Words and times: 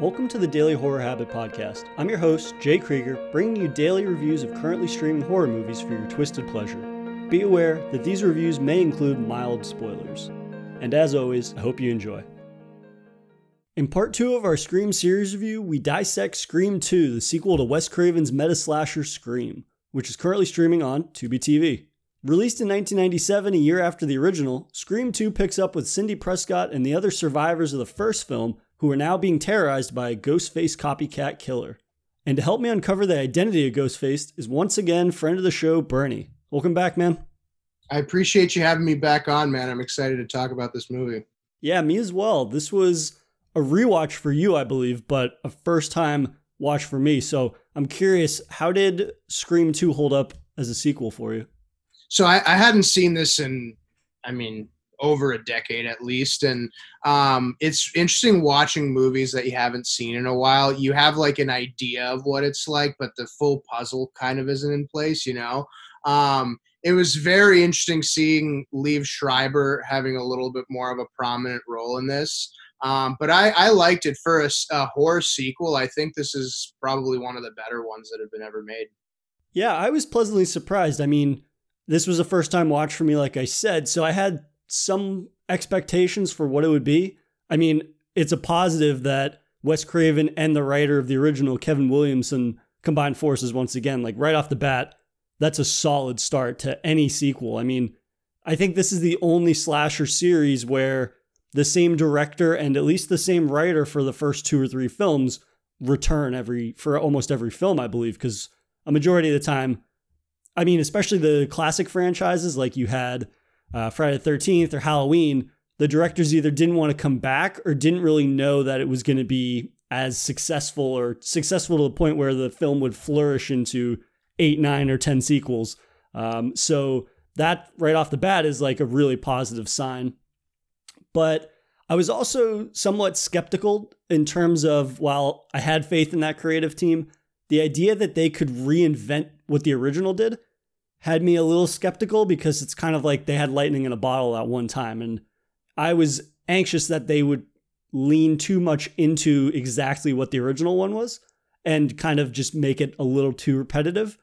Welcome 0.00 0.26
to 0.30 0.38
the 0.38 0.46
Daily 0.46 0.74
Horror 0.74 1.00
Habit 1.00 1.28
Podcast. 1.28 1.84
I'm 1.96 2.08
your 2.08 2.18
host, 2.18 2.56
Jay 2.60 2.78
Krieger, 2.78 3.28
bringing 3.30 3.54
you 3.54 3.68
daily 3.68 4.04
reviews 4.04 4.42
of 4.42 4.52
currently 4.54 4.88
streaming 4.88 5.22
horror 5.22 5.46
movies 5.46 5.80
for 5.80 5.90
your 5.90 6.08
twisted 6.08 6.48
pleasure. 6.48 6.80
Be 7.30 7.42
aware 7.42 7.76
that 7.92 8.02
these 8.02 8.24
reviews 8.24 8.58
may 8.58 8.80
include 8.80 9.20
mild 9.20 9.64
spoilers. 9.64 10.32
And 10.80 10.94
as 10.94 11.14
always, 11.14 11.54
I 11.54 11.60
hope 11.60 11.78
you 11.78 11.92
enjoy. 11.92 12.24
In 13.76 13.86
part 13.86 14.12
two 14.12 14.34
of 14.34 14.44
our 14.44 14.56
Scream 14.56 14.92
series 14.92 15.32
review, 15.32 15.62
we 15.62 15.78
dissect 15.78 16.36
Scream 16.36 16.80
2, 16.80 17.14
the 17.14 17.20
sequel 17.20 17.56
to 17.56 17.64
Wes 17.64 17.88
Craven's 17.88 18.32
meta 18.32 18.56
slasher 18.56 19.04
Scream, 19.04 19.64
which 19.92 20.10
is 20.10 20.16
currently 20.16 20.46
streaming 20.46 20.82
on 20.82 21.04
Tubi 21.04 21.38
TV. 21.38 21.86
Released 22.24 22.60
in 22.60 22.68
1997, 22.68 23.54
a 23.54 23.58
year 23.58 23.80
after 23.80 24.06
the 24.06 24.18
original, 24.18 24.68
Scream 24.72 25.12
2 25.12 25.30
picks 25.30 25.58
up 25.58 25.76
with 25.76 25.86
Sidney 25.86 26.16
Prescott 26.16 26.72
and 26.72 26.84
the 26.84 26.94
other 26.94 27.12
survivors 27.12 27.72
of 27.72 27.78
the 27.78 27.86
first 27.86 28.26
film 28.26 28.56
who 28.78 28.90
are 28.90 28.96
now 28.96 29.16
being 29.16 29.38
terrorized 29.38 29.94
by 29.94 30.10
a 30.10 30.16
Ghostface 30.16 30.76
copycat 30.76 31.38
killer. 31.38 31.78
And 32.26 32.36
to 32.36 32.42
help 32.42 32.60
me 32.60 32.68
uncover 32.68 33.06
the 33.06 33.18
identity 33.18 33.68
of 33.68 33.74
Ghostface 33.74 34.32
is 34.36 34.48
once 34.48 34.78
again 34.78 35.10
friend 35.10 35.36
of 35.36 35.44
the 35.44 35.50
show, 35.50 35.82
Bernie. 35.82 36.30
Welcome 36.50 36.74
back, 36.74 36.96
man. 36.96 37.24
I 37.90 37.98
appreciate 37.98 38.56
you 38.56 38.62
having 38.62 38.84
me 38.84 38.94
back 38.94 39.28
on, 39.28 39.50
man. 39.50 39.68
I'm 39.68 39.80
excited 39.80 40.16
to 40.16 40.26
talk 40.26 40.50
about 40.50 40.72
this 40.72 40.90
movie. 40.90 41.24
Yeah, 41.60 41.82
me 41.82 41.98
as 41.98 42.12
well. 42.12 42.44
This 42.46 42.72
was 42.72 43.18
a 43.54 43.60
rewatch 43.60 44.12
for 44.12 44.32
you, 44.32 44.56
I 44.56 44.64
believe, 44.64 45.06
but 45.06 45.38
a 45.44 45.50
first 45.50 45.92
time 45.92 46.36
watch 46.58 46.84
for 46.84 46.98
me. 46.98 47.20
So 47.20 47.56
I'm 47.74 47.86
curious, 47.86 48.40
how 48.48 48.72
did 48.72 49.12
Scream 49.28 49.72
2 49.72 49.92
hold 49.92 50.12
up 50.12 50.34
as 50.56 50.68
a 50.68 50.74
sequel 50.74 51.10
for 51.10 51.34
you? 51.34 51.46
So 52.08 52.24
I, 52.24 52.42
I 52.46 52.56
hadn't 52.56 52.84
seen 52.84 53.14
this 53.14 53.38
in, 53.38 53.76
I 54.24 54.32
mean, 54.32 54.68
over 55.04 55.32
a 55.32 55.44
decade 55.44 55.86
at 55.86 56.02
least. 56.02 56.42
And 56.42 56.70
um, 57.04 57.56
it's 57.60 57.90
interesting 57.94 58.42
watching 58.42 58.92
movies 58.92 59.30
that 59.32 59.44
you 59.44 59.52
haven't 59.52 59.86
seen 59.86 60.16
in 60.16 60.26
a 60.26 60.34
while. 60.34 60.72
You 60.72 60.92
have 60.92 61.16
like 61.16 61.38
an 61.38 61.50
idea 61.50 62.06
of 62.06 62.24
what 62.24 62.44
it's 62.44 62.66
like 62.66 62.96
but 62.98 63.10
the 63.16 63.26
full 63.38 63.62
puzzle 63.70 64.10
kind 64.18 64.38
of 64.38 64.48
isn't 64.48 64.72
in 64.72 64.88
place 64.88 65.26
you 65.26 65.34
know? 65.34 65.66
Um, 66.04 66.58
it 66.82 66.92
was 66.92 67.16
very 67.16 67.64
interesting 67.64 68.02
seeing 68.02 68.66
Liev 68.74 69.06
Schreiber 69.06 69.82
having 69.88 70.16
a 70.16 70.24
little 70.24 70.52
bit 70.52 70.66
more 70.68 70.92
of 70.92 70.98
a 70.98 71.06
prominent 71.16 71.62
role 71.66 71.96
in 71.96 72.06
this. 72.06 72.52
Um, 72.82 73.16
but 73.18 73.30
I, 73.30 73.50
I 73.56 73.70
liked 73.70 74.04
it 74.04 74.18
for 74.22 74.42
a, 74.42 74.50
a 74.70 74.86
horror 74.86 75.22
sequel. 75.22 75.76
I 75.76 75.86
think 75.86 76.14
this 76.14 76.34
is 76.34 76.74
probably 76.82 77.16
one 77.18 77.36
of 77.36 77.42
the 77.42 77.52
better 77.52 77.86
ones 77.86 78.10
that 78.10 78.20
have 78.20 78.30
been 78.30 78.42
ever 78.42 78.62
made. 78.62 78.88
Yeah 79.54 79.74
i 79.74 79.88
was 79.88 80.04
pleasantly 80.04 80.44
surprised. 80.44 81.00
I 81.00 81.06
mean 81.06 81.44
this 81.86 82.06
was 82.06 82.18
a 82.18 82.24
first 82.24 82.50
time 82.50 82.68
watch 82.68 82.94
for 82.94 83.04
me 83.04 83.16
like 83.16 83.36
i 83.36 83.46
said. 83.46 83.88
So 83.88 84.04
i 84.04 84.12
had 84.12 84.44
some 84.74 85.28
expectations 85.48 86.32
for 86.32 86.46
what 86.48 86.64
it 86.64 86.68
would 86.68 86.84
be. 86.84 87.16
I 87.48 87.56
mean, 87.56 87.82
it's 88.14 88.32
a 88.32 88.36
positive 88.36 89.02
that 89.04 89.40
Wes 89.62 89.84
Craven 89.84 90.30
and 90.36 90.54
the 90.54 90.62
writer 90.62 90.98
of 90.98 91.06
the 91.06 91.16
original, 91.16 91.58
Kevin 91.58 91.88
Williamson, 91.88 92.60
combined 92.82 93.16
forces 93.16 93.52
once 93.52 93.74
again. 93.74 94.02
Like 94.02 94.14
right 94.18 94.34
off 94.34 94.48
the 94.48 94.56
bat, 94.56 94.94
that's 95.38 95.58
a 95.58 95.64
solid 95.64 96.20
start 96.20 96.58
to 96.60 96.84
any 96.84 97.08
sequel. 97.08 97.56
I 97.56 97.62
mean, 97.62 97.94
I 98.44 98.56
think 98.56 98.74
this 98.74 98.92
is 98.92 99.00
the 99.00 99.18
only 99.22 99.54
slasher 99.54 100.06
series 100.06 100.66
where 100.66 101.14
the 101.52 101.64
same 101.64 101.96
director 101.96 102.52
and 102.52 102.76
at 102.76 102.84
least 102.84 103.08
the 103.08 103.16
same 103.16 103.50
writer 103.50 103.86
for 103.86 104.02
the 104.02 104.12
first 104.12 104.44
two 104.44 104.60
or 104.60 104.66
three 104.66 104.88
films 104.88 105.40
return 105.80 106.34
every 106.34 106.72
for 106.72 106.98
almost 106.98 107.30
every 107.30 107.50
film, 107.50 107.78
I 107.78 107.86
believe, 107.86 108.14
because 108.14 108.48
a 108.86 108.92
majority 108.92 109.28
of 109.28 109.34
the 109.34 109.44
time, 109.44 109.82
I 110.56 110.64
mean, 110.64 110.80
especially 110.80 111.18
the 111.18 111.46
classic 111.46 111.88
franchises 111.88 112.56
like 112.56 112.76
you 112.76 112.86
had 112.86 113.28
uh, 113.74 113.90
Friday 113.90 114.16
the 114.16 114.30
13th 114.30 114.72
or 114.72 114.80
Halloween, 114.80 115.50
the 115.78 115.88
directors 115.88 116.34
either 116.34 116.50
didn't 116.50 116.76
want 116.76 116.90
to 116.90 116.96
come 116.96 117.18
back 117.18 117.60
or 117.66 117.74
didn't 117.74 118.02
really 118.02 118.26
know 118.26 118.62
that 118.62 118.80
it 118.80 118.88
was 118.88 119.02
going 119.02 119.16
to 119.16 119.24
be 119.24 119.72
as 119.90 120.16
successful 120.16 120.84
or 120.84 121.16
successful 121.20 121.76
to 121.76 121.82
the 121.84 121.90
point 121.90 122.16
where 122.16 122.34
the 122.34 122.50
film 122.50 122.80
would 122.80 122.96
flourish 122.96 123.50
into 123.50 123.98
eight, 124.38 124.60
nine, 124.60 124.90
or 124.90 124.96
10 124.96 125.20
sequels. 125.20 125.76
Um, 126.14 126.54
so 126.56 127.08
that 127.36 127.70
right 127.78 127.96
off 127.96 128.10
the 128.10 128.16
bat 128.16 128.46
is 128.46 128.60
like 128.60 128.80
a 128.80 128.86
really 128.86 129.16
positive 129.16 129.68
sign. 129.68 130.14
But 131.12 131.52
I 131.88 131.96
was 131.96 132.08
also 132.08 132.68
somewhat 132.72 133.18
skeptical 133.18 133.92
in 134.08 134.24
terms 134.24 134.64
of 134.64 135.00
while 135.00 135.46
I 135.52 135.60
had 135.60 135.84
faith 135.84 136.12
in 136.12 136.20
that 136.20 136.38
creative 136.38 136.74
team, 136.76 137.08
the 137.48 137.60
idea 137.60 137.94
that 137.94 138.14
they 138.14 138.30
could 138.30 138.48
reinvent 138.48 139.30
what 139.46 139.64
the 139.64 139.74
original 139.74 140.14
did 140.14 140.38
had 141.04 141.22
me 141.22 141.36
a 141.36 141.42
little 141.44 141.66
skeptical 141.66 142.24
because 142.24 142.62
it's 142.62 142.74
kind 142.74 142.96
of 142.96 143.04
like 143.04 143.26
they 143.26 143.34
had 143.34 143.50
lightning 143.50 143.84
in 143.84 143.92
a 143.92 143.96
bottle 143.96 144.34
at 144.38 144.48
one 144.48 144.66
time. 144.66 145.02
And 145.02 145.20
I 145.76 145.92
was 145.92 146.32
anxious 146.48 146.88
that 146.88 147.08
they 147.08 147.22
would 147.22 147.44
lean 147.92 148.38
too 148.38 148.58
much 148.58 148.88
into 148.96 149.50
exactly 149.52 150.14
what 150.14 150.30
the 150.30 150.40
original 150.40 150.78
one 150.78 150.94
was 150.94 151.20
and 151.62 151.98
kind 151.98 152.20
of 152.20 152.32
just 152.32 152.54
make 152.54 152.80
it 152.80 152.94
a 152.98 153.04
little 153.04 153.34
too 153.34 153.58
repetitive. 153.58 154.16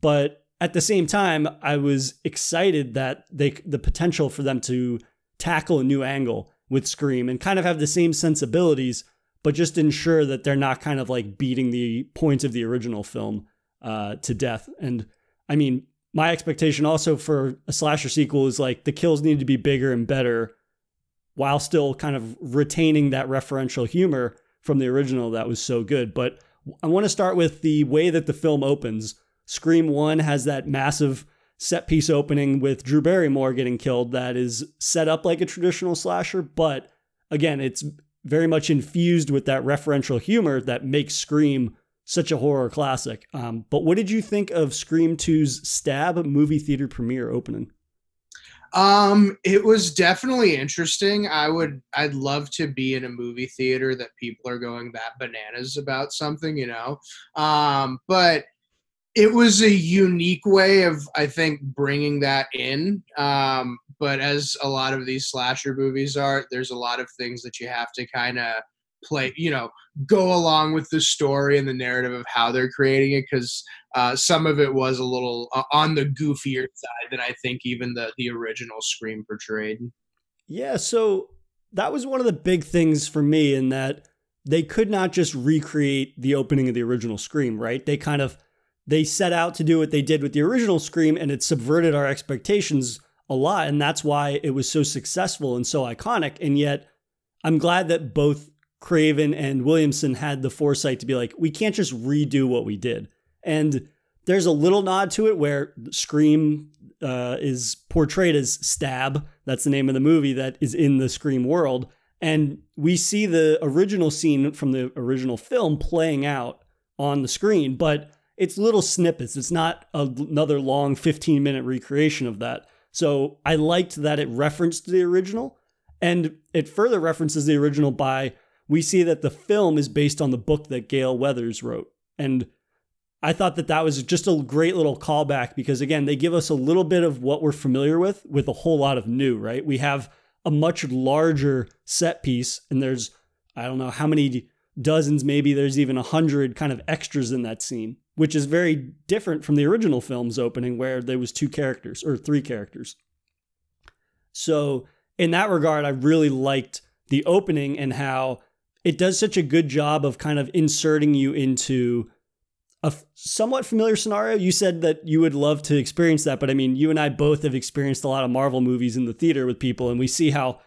But 0.00 0.44
at 0.60 0.72
the 0.72 0.80
same 0.80 1.06
time, 1.06 1.46
I 1.62 1.76
was 1.76 2.14
excited 2.24 2.94
that 2.94 3.26
they 3.30 3.50
the 3.64 3.78
potential 3.78 4.28
for 4.28 4.42
them 4.42 4.60
to 4.62 4.98
tackle 5.38 5.78
a 5.78 5.84
new 5.84 6.02
angle 6.02 6.50
with 6.68 6.88
Scream 6.88 7.28
and 7.28 7.38
kind 7.38 7.60
of 7.60 7.64
have 7.64 7.78
the 7.78 7.86
same 7.86 8.12
sensibilities, 8.12 9.04
but 9.44 9.54
just 9.54 9.78
ensure 9.78 10.24
that 10.24 10.42
they're 10.42 10.56
not 10.56 10.80
kind 10.80 10.98
of 10.98 11.08
like 11.08 11.38
beating 11.38 11.70
the 11.70 12.08
points 12.14 12.42
of 12.42 12.50
the 12.50 12.64
original 12.64 13.04
film 13.04 13.46
uh, 13.82 14.16
to 14.16 14.34
death. 14.34 14.68
And 14.80 15.06
I 15.48 15.54
mean, 15.54 15.86
my 16.14 16.30
expectation 16.30 16.86
also 16.86 17.16
for 17.16 17.56
a 17.66 17.72
slasher 17.72 18.08
sequel 18.08 18.46
is 18.46 18.60
like 18.60 18.84
the 18.84 18.92
kills 18.92 19.20
need 19.20 19.40
to 19.40 19.44
be 19.44 19.56
bigger 19.56 19.92
and 19.92 20.06
better 20.06 20.54
while 21.34 21.58
still 21.58 21.94
kind 21.94 22.14
of 22.14 22.36
retaining 22.40 23.10
that 23.10 23.28
referential 23.28 23.88
humor 23.88 24.36
from 24.60 24.78
the 24.78 24.86
original 24.86 25.32
that 25.32 25.48
was 25.48 25.60
so 25.60 25.82
good. 25.82 26.14
But 26.14 26.38
I 26.82 26.86
want 26.86 27.04
to 27.04 27.10
start 27.10 27.36
with 27.36 27.62
the 27.62 27.82
way 27.84 28.10
that 28.10 28.26
the 28.26 28.32
film 28.32 28.62
opens. 28.62 29.16
Scream 29.44 29.88
1 29.88 30.20
has 30.20 30.44
that 30.44 30.68
massive 30.68 31.26
set 31.58 31.88
piece 31.88 32.08
opening 32.08 32.60
with 32.60 32.84
Drew 32.84 33.02
Barrymore 33.02 33.52
getting 33.52 33.76
killed 33.76 34.12
that 34.12 34.36
is 34.36 34.64
set 34.78 35.08
up 35.08 35.24
like 35.24 35.40
a 35.40 35.46
traditional 35.46 35.96
slasher, 35.96 36.42
but 36.42 36.88
again, 37.30 37.60
it's 37.60 37.84
very 38.24 38.46
much 38.46 38.70
infused 38.70 39.30
with 39.30 39.44
that 39.46 39.64
referential 39.64 40.20
humor 40.20 40.60
that 40.60 40.84
makes 40.84 41.14
Scream 41.14 41.76
such 42.04 42.30
a 42.30 42.36
horror 42.36 42.70
classic. 42.70 43.26
Um, 43.32 43.64
but 43.70 43.84
what 43.84 43.96
did 43.96 44.10
you 44.10 44.20
think 44.22 44.50
of 44.50 44.74
Scream 44.74 45.16
2's 45.16 45.68
Stab 45.68 46.24
movie 46.24 46.58
theater 46.58 46.88
premiere 46.88 47.30
opening? 47.30 47.70
Um, 48.74 49.38
it 49.44 49.64
was 49.64 49.94
definitely 49.94 50.56
interesting. 50.56 51.28
I 51.28 51.48
would, 51.48 51.80
I'd 51.96 52.14
love 52.14 52.50
to 52.52 52.66
be 52.66 52.94
in 52.94 53.04
a 53.04 53.08
movie 53.08 53.46
theater 53.46 53.94
that 53.94 54.16
people 54.18 54.50
are 54.50 54.58
going 54.58 54.90
that 54.92 55.18
bananas 55.18 55.76
about 55.76 56.12
something, 56.12 56.56
you 56.56 56.66
know. 56.66 56.98
Um, 57.36 58.00
but 58.08 58.44
it 59.14 59.32
was 59.32 59.62
a 59.62 59.70
unique 59.70 60.44
way 60.44 60.82
of, 60.82 61.08
I 61.14 61.28
think, 61.28 61.62
bringing 61.62 62.18
that 62.20 62.48
in. 62.52 63.02
Um, 63.16 63.78
but 64.00 64.18
as 64.18 64.56
a 64.60 64.68
lot 64.68 64.92
of 64.92 65.06
these 65.06 65.28
slasher 65.28 65.74
movies 65.74 66.16
are, 66.16 66.44
there's 66.50 66.72
a 66.72 66.76
lot 66.76 66.98
of 66.98 67.08
things 67.16 67.42
that 67.42 67.60
you 67.60 67.68
have 67.68 67.92
to 67.92 68.06
kind 68.08 68.40
of 68.40 68.56
play 69.04 69.32
you 69.36 69.50
know 69.50 69.68
go 70.06 70.34
along 70.34 70.72
with 70.72 70.88
the 70.90 71.00
story 71.00 71.58
and 71.58 71.68
the 71.68 71.74
narrative 71.74 72.12
of 72.12 72.24
how 72.26 72.50
they're 72.50 72.70
creating 72.70 73.12
it 73.12 73.24
because 73.30 73.62
uh, 73.94 74.16
some 74.16 74.44
of 74.44 74.58
it 74.58 74.74
was 74.74 74.98
a 74.98 75.04
little 75.04 75.48
uh, 75.54 75.62
on 75.72 75.94
the 75.94 76.04
goofier 76.04 76.66
side 76.74 77.10
than 77.10 77.20
i 77.20 77.32
think 77.42 77.60
even 77.64 77.94
the 77.94 78.12
the 78.16 78.28
original 78.30 78.80
scream 78.80 79.24
portrayed. 79.26 79.78
Yeah 80.48 80.76
so 80.76 81.28
that 81.72 81.92
was 81.92 82.06
one 82.06 82.20
of 82.20 82.26
the 82.26 82.32
big 82.32 82.64
things 82.64 83.08
for 83.08 83.22
me 83.22 83.54
in 83.54 83.68
that 83.70 84.06
they 84.46 84.62
could 84.62 84.90
not 84.90 85.12
just 85.12 85.34
recreate 85.34 86.20
the 86.20 86.34
opening 86.34 86.68
of 86.68 86.74
the 86.74 86.82
original 86.82 87.18
scream 87.18 87.58
right? 87.58 87.84
They 87.84 87.96
kind 87.96 88.22
of 88.22 88.38
they 88.86 89.04
set 89.04 89.32
out 89.32 89.54
to 89.54 89.64
do 89.64 89.78
what 89.78 89.90
they 89.90 90.02
did 90.02 90.22
with 90.22 90.32
the 90.32 90.42
original 90.42 90.78
scream 90.78 91.16
and 91.16 91.30
it 91.30 91.42
subverted 91.42 91.94
our 91.94 92.06
expectations 92.06 93.00
a 93.28 93.34
lot 93.34 93.68
and 93.68 93.80
that's 93.80 94.04
why 94.04 94.40
it 94.42 94.50
was 94.50 94.70
so 94.70 94.82
successful 94.82 95.56
and 95.56 95.66
so 95.66 95.82
iconic 95.84 96.36
and 96.40 96.58
yet 96.58 96.86
i'm 97.42 97.58
glad 97.58 97.88
that 97.88 98.12
both 98.12 98.50
Craven 98.84 99.32
and 99.32 99.64
Williamson 99.64 100.12
had 100.12 100.42
the 100.42 100.50
foresight 100.50 101.00
to 101.00 101.06
be 101.06 101.14
like, 101.14 101.32
we 101.38 101.50
can't 101.50 101.74
just 101.74 101.98
redo 102.04 102.46
what 102.46 102.66
we 102.66 102.76
did. 102.76 103.08
And 103.42 103.88
there's 104.26 104.44
a 104.44 104.52
little 104.52 104.82
nod 104.82 105.10
to 105.12 105.26
it 105.26 105.38
where 105.38 105.72
Scream 105.90 106.70
uh, 107.00 107.38
is 107.40 107.76
portrayed 107.88 108.36
as 108.36 108.58
Stab. 108.60 109.26
That's 109.46 109.64
the 109.64 109.70
name 109.70 109.88
of 109.88 109.94
the 109.94 110.00
movie 110.00 110.34
that 110.34 110.58
is 110.60 110.74
in 110.74 110.98
the 110.98 111.08
Scream 111.08 111.44
world. 111.44 111.90
And 112.20 112.58
we 112.76 112.98
see 112.98 113.24
the 113.24 113.58
original 113.62 114.10
scene 114.10 114.52
from 114.52 114.72
the 114.72 114.92
original 114.96 115.38
film 115.38 115.78
playing 115.78 116.26
out 116.26 116.62
on 116.98 117.22
the 117.22 117.28
screen, 117.28 117.76
but 117.76 118.10
it's 118.36 118.58
little 118.58 118.82
snippets. 118.82 119.34
It's 119.34 119.50
not 119.50 119.86
another 119.94 120.60
long 120.60 120.94
15 120.94 121.42
minute 121.42 121.64
recreation 121.64 122.26
of 122.26 122.38
that. 122.40 122.66
So 122.92 123.38
I 123.46 123.56
liked 123.56 123.96
that 123.96 124.18
it 124.18 124.28
referenced 124.28 124.86
the 124.86 125.02
original 125.02 125.56
and 126.02 126.36
it 126.52 126.68
further 126.68 127.00
references 127.00 127.46
the 127.46 127.56
original 127.56 127.90
by 127.90 128.34
we 128.68 128.82
see 128.82 129.02
that 129.02 129.22
the 129.22 129.30
film 129.30 129.78
is 129.78 129.88
based 129.88 130.20
on 130.20 130.30
the 130.30 130.38
book 130.38 130.68
that 130.68 130.88
Gale 130.88 131.16
Weathers 131.16 131.62
wrote. 131.62 131.90
And 132.18 132.46
I 133.22 133.32
thought 133.32 133.56
that 133.56 133.68
that 133.68 133.84
was 133.84 134.02
just 134.02 134.26
a 134.26 134.42
great 134.42 134.76
little 134.76 134.98
callback 134.98 135.54
because, 135.54 135.80
again, 135.80 136.04
they 136.04 136.16
give 136.16 136.34
us 136.34 136.48
a 136.48 136.54
little 136.54 136.84
bit 136.84 137.02
of 137.02 137.22
what 137.22 137.42
we're 137.42 137.52
familiar 137.52 137.98
with, 137.98 138.24
with 138.28 138.48
a 138.48 138.52
whole 138.52 138.78
lot 138.78 138.98
of 138.98 139.06
new, 139.06 139.38
right? 139.38 139.64
We 139.64 139.78
have 139.78 140.12
a 140.44 140.50
much 140.50 140.84
larger 140.88 141.68
set 141.84 142.22
piece, 142.22 142.60
and 142.70 142.82
there's, 142.82 143.10
I 143.56 143.64
don't 143.64 143.78
know 143.78 143.90
how 143.90 144.06
many 144.06 144.48
dozens, 144.80 145.24
maybe 145.24 145.54
there's 145.54 145.78
even 145.78 145.96
a 145.96 146.02
hundred 146.02 146.56
kind 146.56 146.72
of 146.72 146.82
extras 146.86 147.32
in 147.32 147.42
that 147.42 147.62
scene, 147.62 147.96
which 148.14 148.34
is 148.34 148.44
very 148.44 148.92
different 149.06 149.44
from 149.44 149.54
the 149.54 149.66
original 149.66 150.00
film's 150.00 150.38
opening 150.38 150.76
where 150.76 151.00
there 151.00 151.18
was 151.18 151.32
two 151.32 151.48
characters 151.48 152.02
or 152.04 152.16
three 152.16 152.42
characters. 152.42 152.96
So 154.32 154.86
in 155.16 155.30
that 155.30 155.48
regard, 155.48 155.84
I 155.84 155.90
really 155.90 156.28
liked 156.28 156.82
the 157.08 157.24
opening 157.24 157.78
and 157.78 157.92
how 157.92 158.40
it 158.84 158.98
does 158.98 159.18
such 159.18 159.36
a 159.36 159.42
good 159.42 159.68
job 159.68 160.04
of 160.04 160.18
kind 160.18 160.38
of 160.38 160.50
inserting 160.54 161.14
you 161.14 161.32
into 161.32 162.10
a 162.82 162.92
somewhat 163.14 163.64
familiar 163.64 163.96
scenario. 163.96 164.36
You 164.36 164.52
said 164.52 164.82
that 164.82 165.08
you 165.08 165.20
would 165.20 165.34
love 165.34 165.62
to 165.62 165.76
experience 165.76 166.24
that, 166.24 166.38
but 166.38 166.50
I 166.50 166.54
mean, 166.54 166.76
you 166.76 166.90
and 166.90 167.00
I 167.00 167.08
both 167.08 167.42
have 167.42 167.54
experienced 167.54 168.04
a 168.04 168.08
lot 168.08 168.24
of 168.24 168.30
Marvel 168.30 168.60
movies 168.60 168.96
in 168.96 169.06
the 169.06 169.14
theater 169.14 169.46
with 169.46 169.58
people, 169.58 169.90
and 169.90 169.98
we 169.98 170.06
see 170.06 170.30
how 170.30 170.60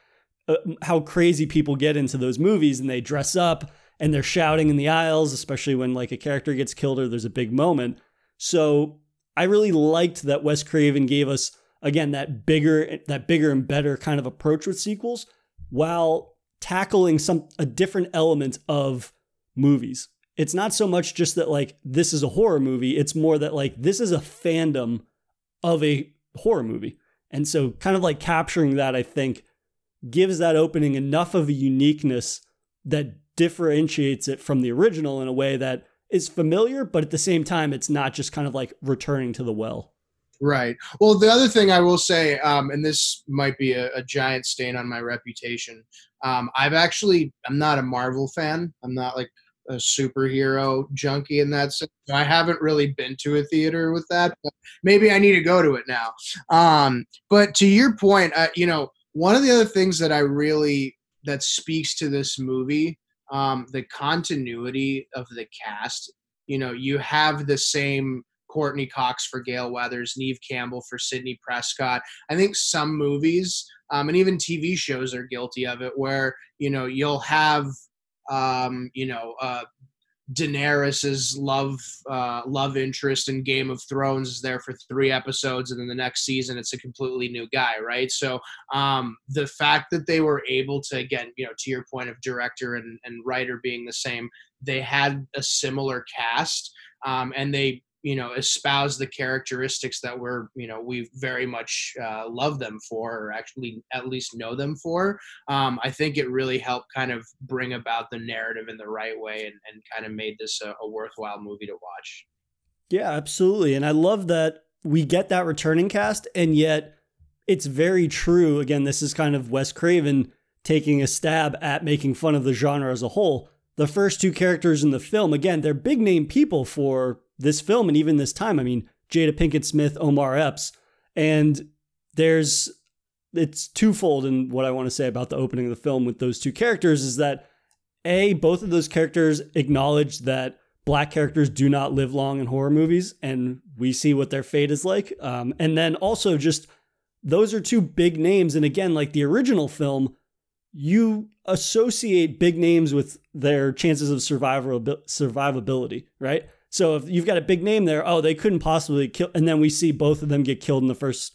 uh, 0.48 0.56
how 0.82 1.00
crazy 1.00 1.46
people 1.46 1.76
get 1.76 1.96
into 1.96 2.18
those 2.18 2.40
movies, 2.40 2.80
and 2.80 2.90
they 2.90 3.02
dress 3.02 3.36
up 3.36 3.72
and 4.00 4.14
they're 4.14 4.24
shouting 4.24 4.70
in 4.70 4.78
the 4.78 4.90
aisles, 4.90 5.34
especially 5.34 5.76
when 5.76 5.94
like 5.94 6.12
a 6.12 6.18
character 6.18 6.54
gets 6.54 6.74
killed 6.74 7.00
or 7.00 7.08
there's 7.08 7.26
a 7.26 7.30
big 7.30 7.52
moment. 7.52 8.00
So 8.38 9.00
I 9.36 9.44
really 9.44 9.72
liked 9.72 10.24
that 10.24 10.44
Wes 10.44 10.64
Craven 10.64 11.06
gave 11.06 11.28
us 11.28 11.52
again 11.82 12.12
that 12.12 12.46
bigger 12.46 13.00
that 13.08 13.28
bigger 13.28 13.52
and 13.52 13.68
better 13.68 13.98
kind 13.98 14.20
of 14.20 14.26
approach 14.26 14.66
with 14.66 14.80
sequels 14.80 15.26
while 15.70 16.37
tackling 16.60 17.20
some 17.20 17.48
a 17.60 17.66
different 17.66 18.10
element 18.14 18.60
of 18.68 19.14
movies. 19.56 20.10
It's 20.36 20.54
not 20.54 20.74
so 20.74 20.88
much 20.88 21.16
just 21.16 21.36
that 21.36 21.50
like 21.50 21.78
this 21.84 22.14
is 22.14 22.24
a 22.24 22.30
horror 22.30 22.60
movie, 22.60 22.98
it's 22.98 23.16
more 23.16 23.38
that 23.38 23.54
like 23.54 23.76
this 23.82 24.00
is 24.00 24.12
a 24.12 24.18
fandom 24.18 25.02
of 25.64 25.84
a 25.84 26.14
horror 26.36 26.64
movie. 26.64 26.98
And 27.32 27.48
so 27.48 27.72
kind 27.72 27.96
of 27.96 28.04
like 28.04 28.20
capturing 28.20 28.76
that 28.76 28.96
I 28.96 29.04
think 29.04 29.44
gives 30.10 30.38
that 30.38 30.56
opening 30.56 30.96
enough 30.96 31.34
of 31.34 31.50
a 31.50 31.54
uniqueness 31.54 32.42
that 32.86 33.16
differentiates 33.36 34.28
it 34.28 34.40
from 34.40 34.62
the 34.62 34.72
original 34.72 35.22
in 35.22 35.28
a 35.28 35.34
way 35.34 35.58
that 35.58 35.86
is 36.10 36.30
familiar, 36.30 36.86
but 36.86 37.04
at 37.04 37.12
the 37.12 37.18
same 37.18 37.44
time, 37.44 37.74
it's 37.74 37.90
not 37.90 38.14
just 38.14 38.32
kind 38.32 38.48
of 38.48 38.56
like 38.56 38.74
returning 38.82 39.34
to 39.34 39.44
the 39.44 39.54
well. 39.54 39.94
Right. 40.40 40.76
Well, 41.00 41.18
the 41.18 41.32
other 41.32 41.48
thing 41.48 41.72
I 41.72 41.80
will 41.80 41.98
say, 41.98 42.40
um, 42.40 42.70
and 42.70 42.86
this 42.86 43.24
might 43.28 43.58
be 43.58 43.74
a, 43.74 43.92
a, 43.96 44.04
giant 44.04 44.46
stain 44.46 44.76
on 44.76 44.88
my 44.88 45.00
reputation, 45.00 45.84
um, 46.24 46.52
I've 46.56 46.74
actually, 46.74 47.34
I'm 47.48 47.58
not 47.58 47.80
a 47.80 47.84
Marvel 47.84 48.28
fan. 48.28 48.72
I'm 48.84 48.94
not 48.94 49.18
like 49.18 49.32
a 49.70 49.76
superhero 49.76 50.92
junkie 50.94 51.40
in 51.40 51.50
that 51.52 51.74
sense. 51.74 51.92
I 52.14 52.24
haven't 52.24 52.62
really 52.62 52.94
been 52.94 53.16
to 53.22 53.38
a 53.38 53.44
theater 53.44 53.92
with 53.92 54.06
that, 54.10 54.34
but 54.44 54.54
maybe 54.84 55.12
I 55.12 55.20
need 55.20 55.34
to 55.34 55.42
go 55.42 55.62
to 55.62 55.76
it 55.76 55.86
now. 55.88 56.14
Um, 56.50 57.06
but 57.30 57.56
to 57.56 57.68
your 57.68 57.96
point, 57.98 58.34
uh, 58.36 58.48
you 58.56 58.68
know, 58.68 58.90
one 59.14 59.36
of 59.36 59.44
the 59.44 59.52
other 59.52 59.66
things 59.66 59.98
that 60.00 60.12
I 60.12 60.20
really, 60.20 60.96
that 61.26 61.44
speaks 61.44 61.96
to 61.96 62.10
this 62.10 62.38
movie, 62.38 63.00
um, 63.32 63.66
the 63.72 63.84
continuity 63.84 65.08
of 65.16 65.28
the 65.36 65.48
cast, 65.66 66.14
you 66.46 66.58
know, 66.58 66.72
you 66.72 66.98
have 67.00 67.48
the 67.48 67.58
same 67.58 68.24
Courteney 68.50 68.88
Cox 68.88 69.26
for 69.26 69.40
Gale 69.40 69.72
Weathers, 69.72 70.14
Neve 70.18 70.40
Campbell 70.48 70.84
for 70.90 70.98
Sidney 70.98 71.40
Prescott. 71.44 72.02
I 72.30 72.36
think 72.36 72.56
some 72.56 72.98
movies 72.98 73.66
um, 73.90 74.10
and 74.10 74.18
even 74.18 74.38
TV 74.38 74.78
shows 74.78 75.14
are 75.14 75.24
guilty 75.24 75.66
of 75.66 75.82
it, 75.82 75.94
where 75.96 76.36
you 76.60 76.70
know 76.70 76.86
you'll 76.86 77.20
have 77.20 77.68
um, 78.30 78.90
you 78.94 79.06
know 79.06 79.36
uh, 79.42 79.64
Daenerys's 80.34 81.38
love 81.38 81.80
uh, 82.10 82.42
love 82.46 82.76
interest 82.76 83.30
in 83.30 83.44
Game 83.44 83.70
of 83.70 83.82
Thrones 83.88 84.30
is 84.30 84.42
there 84.42 84.60
for 84.60 84.74
three 84.90 85.12
episodes, 85.12 85.72
and 85.72 85.80
then 85.80 85.88
the 85.88 85.96
next 85.96 86.26
season 86.26 86.58
it's 86.58 86.74
a 86.74 86.80
completely 86.80 87.30
new 87.30 87.48
guy, 87.54 87.76
right? 87.80 88.12
So 88.12 88.40
um, 88.74 89.18
the 89.30 89.48
fact 89.48 89.88
that 89.92 90.06
they 90.06 90.20
were 90.20 90.44
able 90.48 90.82
to, 90.90 90.98
again, 90.98 91.32
you 91.38 91.46
know, 91.46 91.54
to 91.58 91.70
your 91.70 91.86
point 91.92 92.10
of 92.10 92.20
director 92.22 92.76
and, 92.76 93.00
and 93.06 93.26
writer 93.26 93.60
being 93.64 93.86
the 93.86 93.94
same, 93.94 94.30
they 94.62 94.82
had 94.82 95.26
a 95.36 95.44
similar 95.44 96.04
cast, 96.14 96.74
um, 97.06 97.32
and 97.36 97.54
they 97.54 97.84
you 98.04 98.16
know 98.16 98.34
espouse 98.34 98.98
the 98.98 99.08
characteristics 99.08 100.00
that 100.02 100.18
we're 100.18 100.48
you 100.56 100.68
know 100.68 100.80
we 100.80 101.10
very 101.16 101.46
much 101.46 101.94
uh, 102.02 102.30
love 102.30 102.60
them 102.60 102.80
for 102.88 103.18
or 103.18 103.32
actually 103.32 103.82
at 103.94 104.08
least 104.08 104.38
know 104.38 104.56
them 104.56 104.76
for 104.76 105.20
um, 105.48 105.80
i 105.84 105.90
think 105.90 106.18
it 106.18 106.30
really 106.30 106.58
helped 106.58 106.88
kind 106.94 107.12
of 107.12 107.26
bring 107.42 107.74
about 107.74 108.10
the 108.12 108.20
narrative 108.20 108.68
in 108.70 108.78
the 108.78 108.88
right 108.88 109.20
way 109.20 109.46
and, 109.46 109.56
and 109.72 109.82
kind 109.92 110.06
of 110.06 110.12
made 110.16 110.36
this 110.40 110.62
a, 110.62 110.74
a 110.82 110.90
worthwhile 110.90 111.40
movie 111.40 111.66
to 111.66 111.74
watch. 111.74 112.26
Yeah 112.90 113.12
absolutely. 113.12 113.74
And 113.74 113.86
i 113.86 113.92
love 113.92 114.28
that 114.28 114.66
we 114.84 115.06
get 115.06 115.30
that 115.30 115.46
returning 115.46 115.90
cast 115.90 116.28
and 116.36 116.56
yet 116.56 116.96
it's 117.48 117.66
very 117.66 118.08
true. 118.08 118.60
Again 118.60 118.84
this 118.84 119.02
is 119.02 119.14
kind 119.14 119.36
of 119.36 119.52
wes 119.52 119.72
craven 119.72 120.32
taking 120.64 121.02
a 121.02 121.08
stab 121.08 121.56
at 121.62 121.84
making 121.84 122.14
fun 122.14 122.36
of 122.36 122.44
the 122.44 122.54
genre 122.54 122.92
as 122.92 123.02
a 123.02 123.10
whole. 123.10 123.50
The 123.78 123.88
first 123.88 124.20
two 124.20 124.32
characters 124.32 124.84
in 124.84 124.92
the 124.92 125.00
film 125.00 125.34
again 125.34 125.62
they're 125.62 125.74
big 125.74 126.00
name 126.00 126.26
people 126.26 126.66
for 126.66 127.20
this 127.38 127.62
film 127.62 127.88
and 127.88 127.98
even 127.98 128.18
this 128.18 128.34
time. 128.34 128.60
I 128.60 128.64
mean, 128.64 128.90
Jada 129.12 129.32
Pinkett 129.32 129.66
Smith, 129.66 129.98
Omar 130.00 130.38
Epps, 130.38 130.72
and 131.16 131.70
there's 132.16 132.70
it's 133.34 133.68
twofold 133.68 134.26
in 134.26 134.50
what 134.50 134.66
I 134.66 134.72
want 134.72 134.88
to 134.88 134.92
say 134.92 135.08
about 135.08 135.30
the 135.30 135.36
opening 135.36 135.66
of 135.66 135.70
the 135.70 135.82
film 135.82 136.06
with 136.06 136.20
those 136.20 136.40
two 136.40 136.52
characters 136.52 137.04
is 137.04 137.18
that 137.18 137.48
a 138.06 138.34
both 138.34 138.64
of 138.64 138.70
those 138.70 138.88
characters 138.88 139.42
acknowledge 139.54 140.20
that 140.20 140.60
black 140.86 141.12
characters 141.12 141.50
do 141.50 141.68
not 141.68 141.94
live 141.94 142.14
long 142.14 142.40
in 142.40 142.48
horror 142.48 142.70
movies, 142.70 143.16
and 143.22 143.60
we 143.78 143.92
see 143.92 144.14
what 144.14 144.30
their 144.30 144.44
fate 144.44 144.72
is 144.72 144.86
like. 144.86 145.14
Um, 145.20 145.54
and 145.60 145.78
then 145.78 145.96
also 145.98 146.38
just 146.38 146.68
those 147.24 147.54
are 147.54 147.60
two 147.60 147.82
big 147.82 148.18
names, 148.18 148.56
and 148.56 148.64
again, 148.64 148.94
like 148.94 149.12
the 149.12 149.26
original 149.26 149.68
film, 149.68 150.16
you 150.72 151.30
associate 151.46 152.40
big 152.40 152.58
names 152.58 152.94
with 152.94 153.18
their 153.34 153.72
chances 153.72 154.10
of 154.10 154.20
survivability, 154.20 156.06
right? 156.20 156.48
So 156.70 156.96
if 156.96 157.10
you've 157.10 157.26
got 157.26 157.38
a 157.38 157.42
big 157.42 157.64
name 157.64 157.86
there, 157.86 158.06
oh, 158.06 158.22
they 158.22 158.36
couldn't 158.36 158.60
possibly 158.60 159.08
kill. 159.08 159.30
And 159.34 159.48
then 159.48 159.60
we 159.60 159.70
see 159.70 159.92
both 159.92 160.22
of 160.22 160.30
them 160.30 160.44
get 160.44 160.62
killed 160.62 160.84
in 160.84 160.90
the 160.90 160.96
first 160.96 161.34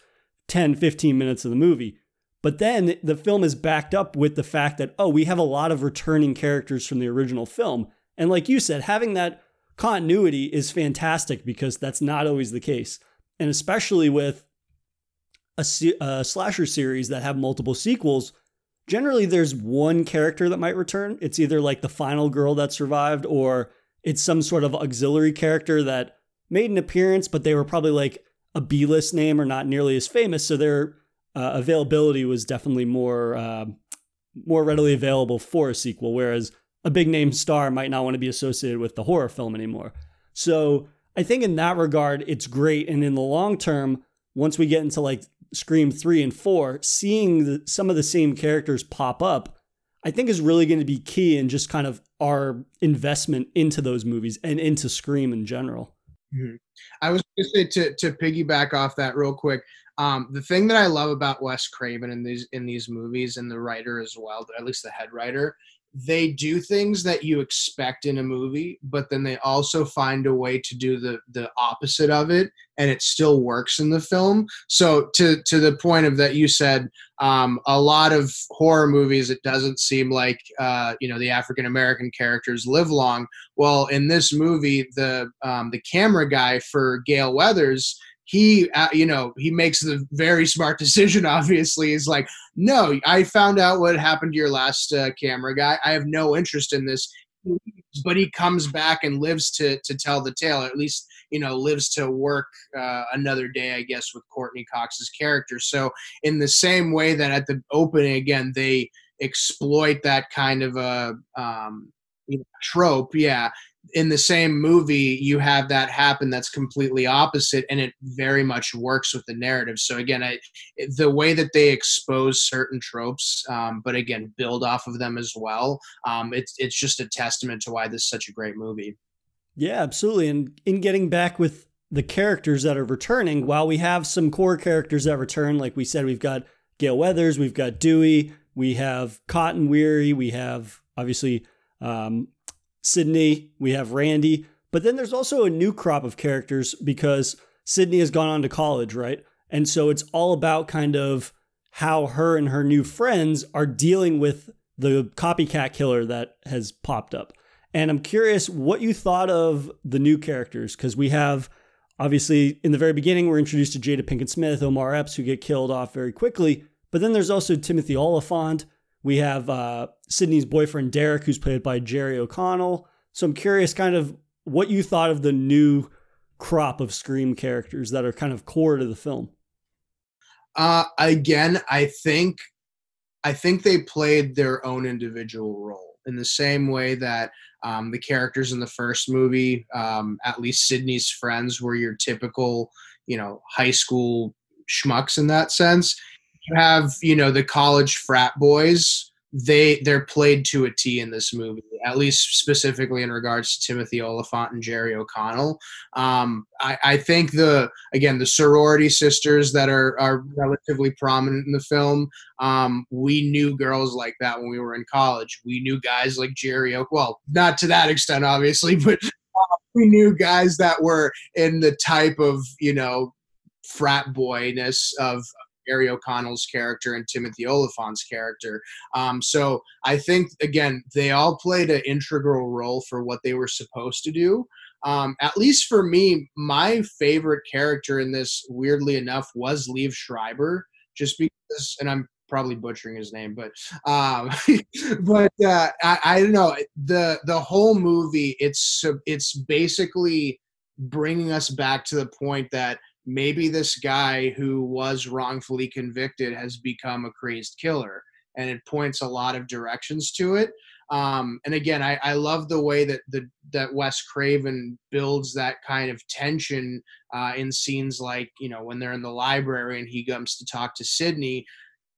10, 0.49 0.75
15 0.75 1.17
minutes 1.17 1.45
of 1.45 1.51
the 1.51 1.57
movie. 1.57 1.99
But 2.43 2.59
then 2.59 2.97
the 3.03 3.17
film 3.17 3.45
is 3.45 3.55
backed 3.55 3.95
up 3.95 4.17
with 4.17 4.35
the 4.35 4.43
fact 4.43 4.79
that, 4.79 4.95
oh, 4.99 5.09
we 5.09 5.25
have 5.25 5.39
a 5.39 5.43
lot 5.43 5.71
of 5.71 5.83
returning 5.83 6.35
characters 6.35 6.87
from 6.87 6.99
the 6.99 7.09
original 7.09 7.47
film. 7.47 7.87
And 8.19 8.29
like 8.29 8.49
you 8.49 8.59
said, 8.61 8.83
having 8.83 9.15
that 9.15 9.43
continuity 9.77 10.47
is 10.47 10.71
fantastic 10.71 11.45
because 11.45 11.77
that's 11.77 12.03
not 12.03 12.27
always 12.27 12.51
the 12.51 12.61
case. 12.61 12.99
And 13.39 13.49
especially 13.49 14.11
with 14.11 14.45
a, 15.57 15.65
a 16.01 16.25
slasher 16.25 16.67
series 16.67 17.09
that 17.09 17.23
have 17.23 17.37
multiple 17.37 17.75
sequels, 17.75 18.33
generally 18.89 19.25
there's 19.25 19.55
one 19.55 20.05
character 20.05 20.49
that 20.49 20.59
might 20.59 20.77
return. 20.77 21.19
It's 21.23 21.39
either 21.39 21.61
like 21.61 21.81
the 21.81 21.89
final 21.89 22.29
girl 22.29 22.55
that 22.57 22.73
survived 22.73 23.25
or 23.25 23.71
it's 24.03 24.23
some 24.23 24.43
sort 24.43 24.65
of 24.65 24.75
auxiliary 24.75 25.33
character 25.33 25.83
that 25.83 26.19
made 26.51 26.71
an 26.71 26.79
appearance, 26.79 27.29
but 27.29 27.45
they 27.45 27.55
were 27.55 27.65
probably 27.65 27.91
like 27.91 28.25
a 28.55 28.61
B 28.61 28.85
list 28.87 29.15
name 29.15 29.41
or 29.41 29.45
not 29.45 29.67
nearly 29.67 29.97
as 29.97 30.07
famous. 30.07 30.47
So 30.47 30.57
their 30.57 30.97
uh, 31.35 31.53
availability 31.55 32.25
was 32.25 32.45
definitely 32.45 32.85
more 32.85 33.35
uh, 33.35 33.67
more 34.47 34.65
readily 34.65 34.95
available 34.95 35.39
for 35.39 35.71
a 35.71 35.75
sequel, 35.75 36.15
whereas 36.15 36.53
a 36.85 36.91
big 36.91 37.09
name 37.09 37.33
star 37.33 37.71
might 37.71 37.91
not 37.91 38.05
want 38.05 38.15
to 38.15 38.19
be 38.19 38.29
associated 38.29 38.79
with 38.79 38.97
the 38.97 39.05
horror 39.05 39.29
film 39.29 39.55
anymore. 39.55 39.93
So 40.33 40.89
I 41.17 41.23
think 41.23 41.43
in 41.43 41.57
that 41.57 41.77
regard, 41.77 42.25
it's 42.27 42.47
great. 42.47 42.89
And 42.89 43.05
in 43.05 43.15
the 43.15 43.21
long 43.21 43.57
term, 43.57 44.03
once 44.35 44.59
we 44.59 44.67
get 44.67 44.83
into 44.83 45.01
like 45.01 45.23
Scream 45.55 45.91
3 45.91 46.23
and 46.23 46.35
4, 46.35 46.81
seeing 46.83 47.45
the, 47.45 47.63
some 47.67 47.91
of 47.91 47.97
the 47.97 48.03
same 48.03 48.35
characters 48.35 48.83
pop 48.83 49.23
up 49.23 49.59
I 50.05 50.11
think 50.11 50.29
is 50.29 50.41
really 50.41 50.67
going 50.67 50.81
to 50.81 50.85
be 50.85 50.99
key 50.99 51.37
in 51.37 51.49
just 51.49 51.69
kind 51.69 51.87
of 51.87 52.01
our 52.23 52.65
investment 52.81 53.49
into 53.57 53.83
those 53.83 54.05
movies 54.05 54.39
and 54.45 54.61
into 54.61 54.89
Scream 54.89 55.33
in 55.33 55.45
general. 55.45 55.93
Mm-hmm. 56.35 56.55
I 57.03 57.11
was 57.11 57.23
going 57.37 57.69
to 57.69 57.73
say 57.73 57.93
to 57.99 58.13
piggyback 58.13 58.73
off 58.73 58.97
that 58.97 59.17
real 59.17 59.35
quick. 59.35 59.63
Um, 59.99 60.29
the 60.31 60.41
thing 60.41 60.67
that 60.69 60.77
I 60.77 60.87
love 60.87 61.11
about 61.11 61.43
Wes 61.43 61.69
Craven 61.69 62.11
in 62.11 62.23
these 62.23 62.49
in 62.53 62.65
these 62.65 62.89
movies 62.89 63.37
and 63.37 63.51
the 63.51 63.61
writer 63.61 64.01
as 64.01 64.17
well, 64.19 64.47
at 64.57 64.65
least 64.65 64.85
the 64.85 64.91
head 64.91 65.13
writer, 65.13 65.57
they 65.95 66.33
do 66.33 66.59
things 66.59 67.03
that 67.03 67.23
you 67.23 67.41
expect 67.41 68.07
in 68.07 68.19
a 68.19 68.23
movie, 68.23 68.79
but 68.83 69.11
then 69.11 69.23
they 69.23 69.37
also 69.39 69.85
find 69.85 70.27
a 70.27 70.35
way 70.35 70.59
to 70.59 70.77
do 70.77 70.99
the 70.99 71.19
the 71.33 71.51
opposite 71.59 72.09
of 72.11 72.31
it, 72.31 72.51
and 72.79 72.91
it 72.91 73.03
still 73.03 73.43
works 73.43 73.79
in 73.79 73.91
the 73.91 74.01
film. 74.01 74.47
So 74.69 75.11
to 75.15 75.43
to 75.43 75.61
the 75.61 75.77
point 75.77 76.07
of 76.07 76.17
that 76.17 76.35
you 76.35 76.49
said, 76.49 76.89
um, 77.21 77.61
a 77.67 77.81
lot 77.81 78.13
of 78.13 78.35
horror 78.51 78.87
movies, 78.87 79.29
it 79.29 79.43
doesn't 79.43 79.81
seem 79.81 80.11
like 80.11 80.41
uh, 80.59 80.95
you 81.01 81.09
know 81.09 81.19
the 81.19 81.31
African 81.31 81.67
American 81.67 82.11
characters 82.11 82.67
live 82.67 82.91
long. 82.91 83.27
Well, 83.57 83.87
in 83.87 84.09
this 84.09 84.33
movie, 84.33 84.89
the 84.97 85.31
um, 85.43 85.71
the 85.71 85.83
camera 85.83 86.29
guy 86.29 86.59
for 86.61 87.03
Gale 87.07 87.35
Weathers 87.35 88.01
he 88.33 88.71
uh, 88.71 88.89
you 88.93 89.05
know 89.05 89.35
he 89.37 89.51
makes 89.51 89.81
the 89.81 90.05
very 90.13 90.47
smart 90.47 90.79
decision 90.79 91.27
obviously 91.39 91.93
is 91.93 92.09
like 92.09 92.27
no 92.57 92.99
i 93.07 93.23
found 93.23 93.59
out 93.59 93.79
what 93.79 93.97
happened 93.97 94.33
to 94.33 94.39
your 94.39 94.51
last 94.51 94.93
uh, 94.93 95.11
camera 95.21 95.55
guy 95.55 95.79
i 95.85 95.93
have 95.93 96.07
no 96.07 96.35
interest 96.35 96.73
in 96.73 96.87
this 96.87 97.13
but 98.05 98.17
he 98.17 98.31
comes 98.31 98.67
back 98.67 99.05
and 99.05 99.21
lives 99.21 99.51
to 99.51 99.79
to 99.85 99.95
tell 99.95 100.23
the 100.23 100.35
tale 100.35 100.63
at 100.63 100.77
least 100.77 101.07
you 101.31 101.39
know 101.39 101.55
lives 101.55 101.91
to 101.91 102.11
work 102.11 102.47
uh, 102.77 103.05
another 103.13 103.49
day 103.49 103.75
i 103.75 103.83
guess 103.83 104.15
with 104.15 104.25
courteney 104.33 104.65
cox's 104.65 105.11
character 105.11 105.61
so 105.61 105.91
in 106.23 106.39
the 106.39 106.49
same 106.49 106.93
way 106.93 107.15
that 107.15 107.31
at 107.31 107.47
the 107.47 107.63
opening 107.71 108.15
again 108.15 108.51
they 108.55 108.89
exploit 109.21 110.03
that 110.03 110.29
kind 110.31 110.63
of 110.63 110.77
a 110.77 111.15
um, 111.37 111.93
trope, 112.63 113.15
yeah. 113.15 113.51
In 113.95 114.09
the 114.09 114.19
same 114.19 114.61
movie, 114.61 115.19
you 115.21 115.39
have 115.41 115.69
that 115.69 115.91
happen 115.91 116.31
that's 116.31 116.49
completely 116.49 117.07
opposite, 117.07 117.65
and 117.69 117.81
it 117.81 117.93
very 118.03 118.45
much 118.45 118.75
works 118.75 119.13
with 119.13 119.25
the 119.27 119.35
narrative. 119.35 119.79
So 119.79 119.99
again, 119.99 120.23
I, 120.23 120.39
the 120.97 121.11
way 121.11 121.35
that 121.35 121.51
they 121.53 121.71
expose 121.71 122.47
certain 122.47 122.79
tropes, 122.81 123.45
um, 123.49 123.83
but 123.85 123.95
again, 123.97 124.33
build 124.39 124.63
off 124.63 124.87
of 124.87 124.99
them 124.99 125.19
as 125.19 125.33
well. 125.35 125.81
Um, 126.07 126.33
it's 126.33 126.55
it's 126.59 126.79
just 126.79 127.01
a 127.01 127.09
testament 127.09 127.63
to 127.63 127.73
why 127.73 127.89
this 127.89 128.05
is 128.05 128.09
such 128.09 128.29
a 128.29 128.33
great 128.33 128.57
movie. 128.57 128.97
Yeah, 129.57 129.83
absolutely. 129.83 130.29
And 130.29 130.61
in 130.65 130.81
getting 130.81 131.09
back 131.09 131.39
with 131.39 131.67
the 131.91 132.03
characters 132.03 132.63
that 132.63 132.77
are 132.77 132.85
returning, 132.85 133.47
while 133.47 133.67
we 133.67 133.79
have 133.79 134.07
some 134.07 134.31
core 134.31 134.57
characters 134.57 135.05
that 135.05 135.19
return, 135.19 135.59
like 135.59 135.77
we 135.77 135.85
said, 135.85 136.05
we've 136.05 136.19
got 136.19 136.45
Gale 136.79 136.97
Weathers, 136.97 137.39
we've 137.39 137.53
got 137.53 137.79
Dewey, 137.79 138.33
we 138.55 138.75
have 138.75 139.21
Cotton 139.29 139.69
Weary, 139.69 140.13
we 140.13 140.31
have 140.31 140.81
obviously 140.97 141.45
um, 141.81 142.29
Sidney, 142.83 143.51
we 143.59 143.73
have 143.73 143.93
Randy, 143.93 144.47
but 144.71 144.83
then 144.83 144.97
there's 144.97 145.13
also 145.13 145.45
a 145.45 145.51
new 145.51 145.73
crop 145.73 146.05
of 146.05 146.17
characters 146.17 146.75
because 146.75 147.37
Sidney 147.65 148.01
has 148.01 148.11
gone 148.11 148.29
on 148.29 148.43
to 148.43 148.49
college, 148.49 148.95
right? 148.95 149.25
And 149.51 149.69
so 149.69 149.91
it's 149.91 150.05
all 150.13 150.33
about 150.33 150.69
kind 150.69 150.97
of 150.97 151.33
how 151.73 152.07
her 152.07 152.37
and 152.37 152.49
her 152.49 152.65
new 152.65 152.85
friends 152.85 153.45
are 153.55 153.67
dealing 153.67 154.19
with 154.19 154.51
the 154.77 155.11
copycat 155.17 155.73
killer 155.73 156.05
that 156.07 156.37
has 156.47 156.73
popped 156.73 157.15
up. 157.15 157.33
And 157.75 157.91
I'm 157.91 158.01
curious 158.01 158.49
what 158.49 158.81
you 158.81 158.93
thought 158.93 159.31
of 159.31 159.71
the 159.85 159.99
new 159.99 160.19
characters 160.19 160.77
because 160.77 160.97
we 160.97 161.11
have 161.11 161.49
obviously 161.99 162.61
in 162.65 162.73
the 162.73 162.79
very 162.79 162.93
beginning 162.93 163.29
we're 163.29 163.39
introduced 163.39 163.73
to 163.75 163.79
Jada 163.79 164.03
Pinkett 164.03 164.29
Smith, 164.29 164.63
Omar 164.63 164.95
Epps, 164.95 165.15
who 165.15 165.23
get 165.23 165.41
killed 165.41 165.71
off 165.71 165.95
very 165.95 166.13
quickly. 166.13 166.65
But 166.91 167.01
then 167.01 167.13
there's 167.13 167.31
also 167.31 167.57
Timothy 167.57 167.97
Olyphant. 167.97 168.67
We 169.03 169.17
have 169.19 169.51
uh, 169.51 169.89
Sidney's 170.09 170.45
boyfriend 170.45 170.93
Derek, 170.93 171.25
who's 171.25 171.39
played 171.39 171.63
by 171.63 171.81
Jerry 171.81 172.19
O'Connell. 172.19 172.89
So 173.13 173.27
I'm 173.27 173.35
curious, 173.35 173.75
kind 173.75 173.95
of, 173.95 174.17
what 174.45 174.71
you 174.71 174.83
thought 174.83 175.11
of 175.11 175.23
the 175.23 175.33
new 175.33 175.89
crop 176.39 176.81
of 176.81 176.93
Scream 176.93 177.35
characters 177.35 177.91
that 177.91 178.05
are 178.05 178.13
kind 178.13 178.33
of 178.33 178.45
core 178.45 178.77
to 178.77 178.87
the 178.87 178.97
film. 178.97 179.31
Uh, 180.57 180.85
again, 180.99 181.61
I 181.71 181.87
think, 182.03 182.39
I 183.25 183.33
think 183.33 183.63
they 183.63 183.83
played 183.83 184.35
their 184.35 184.65
own 184.67 184.85
individual 184.87 185.65
role 185.65 185.95
in 186.07 186.17
the 186.17 186.25
same 186.25 186.69
way 186.69 186.97
that 186.97 187.31
um, 187.63 187.93
the 187.93 187.99
characters 187.99 188.53
in 188.53 188.59
the 188.59 188.67
first 188.67 189.09
movie, 189.09 189.67
um, 189.73 190.19
at 190.25 190.41
least 190.41 190.67
Sidney's 190.67 191.09
friends, 191.09 191.61
were 191.61 191.77
your 191.77 191.95
typical, 191.95 192.73
you 193.07 193.17
know, 193.17 193.41
high 193.49 193.71
school 193.71 194.35
schmucks 194.69 195.19
in 195.19 195.27
that 195.29 195.53
sense 195.53 195.97
have 196.55 196.93
you 197.03 197.17
know 197.17 197.31
the 197.31 197.45
college 197.45 197.97
frat 197.97 198.33
boys 198.39 199.13
they 199.33 199.81
they're 199.81 200.05
played 200.05 200.45
to 200.45 200.67
a 200.67 200.71
T 200.71 201.01
in 201.01 201.11
this 201.11 201.33
movie, 201.33 201.63
at 201.85 201.97
least 201.97 202.39
specifically 202.39 203.03
in 203.03 203.11
regards 203.11 203.57
to 203.57 203.67
Timothy 203.67 204.03
Olyphant 204.03 204.53
and 204.53 204.63
Jerry 204.63 204.95
O'Connell. 204.95 205.59
Um, 205.95 206.45
I, 206.61 206.79
I 206.85 206.97
think 206.99 207.33
the 207.33 207.71
again 207.95 208.19
the 208.19 208.27
sorority 208.27 208.91
sisters 208.91 209.53
that 209.55 209.69
are 209.71 209.99
are 209.99 210.25
relatively 210.37 210.91
prominent 210.99 211.47
in 211.47 211.53
the 211.53 211.61
film. 211.61 212.09
Um, 212.41 212.85
we 212.91 213.31
knew 213.31 213.57
girls 213.57 213.95
like 213.95 214.17
that 214.21 214.39
when 214.39 214.51
we 214.51 214.59
were 214.59 214.75
in 214.75 214.85
college. 214.93 215.41
We 215.47 215.61
knew 215.61 215.81
guys 215.81 216.19
like 216.19 216.35
Jerry 216.35 216.75
O'Connell. 216.75 216.89
Well, 216.93 217.21
not 217.29 217.57
to 217.59 217.67
that 217.69 217.89
extent, 217.89 218.25
obviously, 218.25 218.77
but 218.85 219.03
uh, 219.03 219.57
we 219.75 219.89
knew 219.89 220.15
guys 220.15 220.59
that 220.59 220.83
were 220.83 221.11
in 221.35 221.61
the 221.61 221.77
type 221.87 222.19
of 222.19 222.39
you 222.61 222.75
know 222.75 223.15
frat 223.67 224.13
boyness 224.13 224.93
of 225.01 225.23
Jerry 225.67 225.89
O'Connell's 225.89 226.47
character 226.47 226.95
and 226.95 227.07
Timothy 227.09 227.47
Olyphant's 227.47 228.05
character. 228.05 228.63
Um, 228.95 229.23
so 229.23 229.63
I 229.85 229.99
think 229.99 230.31
again 230.41 230.83
they 230.95 231.11
all 231.11 231.37
played 231.37 231.71
an 231.71 231.83
integral 231.87 232.51
role 232.51 232.83
for 232.89 233.03
what 233.03 233.21
they 233.25 233.35
were 233.35 233.49
supposed 233.49 234.05
to 234.05 234.13
do. 234.13 234.47
Um, 234.85 235.15
at 235.21 235.37
least 235.37 235.67
for 235.67 235.83
me, 235.83 236.29
my 236.37 236.83
favorite 236.99 237.43
character 237.51 238.01
in 238.01 238.11
this, 238.11 238.45
weirdly 238.49 238.97
enough, 238.97 239.31
was 239.35 239.69
Liev 239.69 239.93
Schreiber, 239.93 240.67
just 240.97 241.19
because, 241.19 241.77
and 241.81 241.89
I'm 241.89 242.09
probably 242.29 242.55
butchering 242.55 242.97
his 242.97 243.13
name, 243.13 243.35
but 243.35 243.53
um, 243.87 244.31
but 245.03 245.31
uh, 245.45 245.69
I, 245.83 245.99
I 246.05 246.21
don't 246.21 246.33
know 246.33 246.57
the 246.85 247.21
the 247.27 247.39
whole 247.39 247.79
movie. 247.79 248.37
It's 248.41 248.85
it's 249.07 249.37
basically 249.37 250.41
bringing 250.79 251.31
us 251.31 251.51
back 251.51 251.85
to 251.85 251.97
the 251.97 252.07
point 252.07 252.49
that 252.51 252.79
maybe 253.07 253.49
this 253.49 253.79
guy 253.79 254.31
who 254.31 254.63
was 254.63 255.07
wrongfully 255.07 255.69
convicted 255.69 256.33
has 256.35 256.57
become 256.57 257.05
a 257.05 257.11
crazed 257.11 257.59
killer. 257.61 258.03
And 258.37 258.49
it 258.49 258.65
points 258.67 259.03
a 259.03 259.09
lot 259.09 259.35
of 259.35 259.47
directions 259.47 260.13
to 260.13 260.37
it. 260.37 260.53
Um, 260.91 261.41
and 261.47 261.55
again 261.55 261.83
I, 261.83 261.99
I 262.03 262.13
love 262.13 262.49
the 262.49 262.61
way 262.61 262.85
that 262.85 263.01
the 263.09 263.27
that 263.53 263.73
wes 263.73 264.03
craven 264.03 264.79
builds 264.91 265.33
that 265.35 265.57
kind 265.67 265.91
of 265.91 266.07
tension 266.09 266.83
uh, 267.15 267.33
in 267.35 267.51
scenes 267.51 267.99
like 267.99 268.31
you 268.41 268.51
know 268.51 268.63
when 268.63 268.79
they're 268.79 268.93
in 268.93 269.01
the 269.01 269.09
library 269.09 269.79
and 269.79 269.89
he 269.89 270.05
comes 270.05 270.37
to 270.37 270.45
talk 270.45 270.75
to 270.75 270.85
sidney 270.85 271.47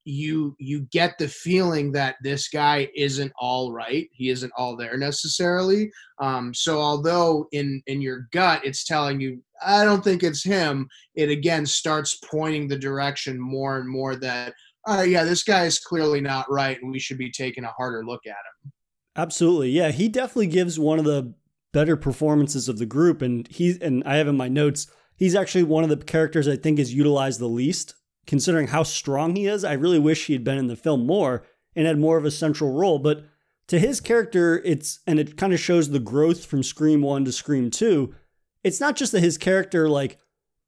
you 0.05 0.55
you 0.59 0.81
get 0.93 1.17
the 1.19 1.29
feeling 1.29 1.93
that 1.93 2.17
this 2.23 2.49
guy 2.49 2.89
isn't 2.95 3.33
all 3.39 3.73
right. 3.73 4.09
He 4.13 4.31
isn't 4.31 4.53
all 4.57 4.77
there 4.77 4.97
necessarily. 4.99 5.91
Um, 6.19 6.53
so 6.53 6.79
although 6.79 7.49
in 7.53 7.83
in 7.87 8.01
your 8.01 8.29
gut 8.31 8.65
it's 8.65 8.85
telling 8.85 9.21
you 9.21 9.43
i 9.65 9.85
don't 9.85 10.05
think 10.05 10.23
it's 10.23 10.45
him 10.45 10.89
it 11.15 11.29
again 11.29 11.67
starts 11.67 12.19
pointing 12.25 12.69
the 12.69 12.79
direction 12.79 13.39
more 13.41 13.79
and 13.79 13.89
more 13.89 14.15
that 14.17 14.53
oh 14.87 15.03
yeah 15.03 15.25
this 15.25 15.43
guy 15.43 15.65
is 15.65 15.79
clearly 15.79 16.21
not 16.21 16.51
right 16.51 16.81
and 16.81 16.91
we 16.91 16.99
should 16.99 17.19
be 17.19 17.31
taking 17.31 17.65
a 17.65 17.73
harder 17.73 18.05
look 18.05 18.27
at 18.27 18.31
him. 18.31 18.73
Absolutely. 19.17 19.71
Yeah 19.71 19.91
he 19.91 20.09
definitely 20.09 20.49
gives 20.49 20.79
one 20.79 20.99
of 20.99 21.05
the 21.05 21.35
better 21.73 21.97
performances 21.97 22.69
of 22.69 22.79
the 22.79 22.87
group 22.87 23.21
and 23.23 23.49
he 23.49 23.77
and 23.81 24.05
i 24.05 24.17
have 24.17 24.29
in 24.29 24.37
my 24.37 24.49
notes 24.49 24.87
he's 25.17 25.35
actually 25.35 25.65
one 25.65 25.83
of 25.83 25.91
the 25.91 25.97
characters 25.97 26.47
i 26.47 26.57
think 26.57 26.79
is 26.79 26.95
utilized 26.95 27.41
the 27.41 27.47
least 27.47 27.95
considering 28.27 28.69
how 28.69 28.83
strong 28.83 29.37
he 29.37 29.47
is, 29.47 29.65
I 29.65 29.73
really 29.75 29.99
wish 29.99 30.27
he 30.27 30.33
had 30.33 30.45
been 30.45 30.59
in 30.59 30.67
the 30.67 30.77
film 30.77 31.07
more 31.07 31.45
and 31.77 31.87
had 31.87 31.99
more 31.99 32.17
of 32.17 32.25
a 32.25 32.31
central 32.31 32.73
role. 32.73 32.99
But 32.99 33.25
to 33.69 33.79
his 33.79 34.01
character, 34.01 34.61
it's 34.65 35.01
and 35.07 35.19
it 35.19 35.37
kind 35.37 35.53
of 35.53 35.61
shows 35.61 35.91
the 35.91 35.99
growth 35.99 36.45
from 36.45 36.63
Scream 36.63 37.03
1 37.03 37.25
to 37.25 37.33
Scream 37.33 37.71
2. 37.71 38.15
It's 38.63 38.81
not 38.81 38.97
just 38.97 39.13
that 39.13 39.21
his 39.21 39.39
character 39.39 39.89
like 39.89 40.19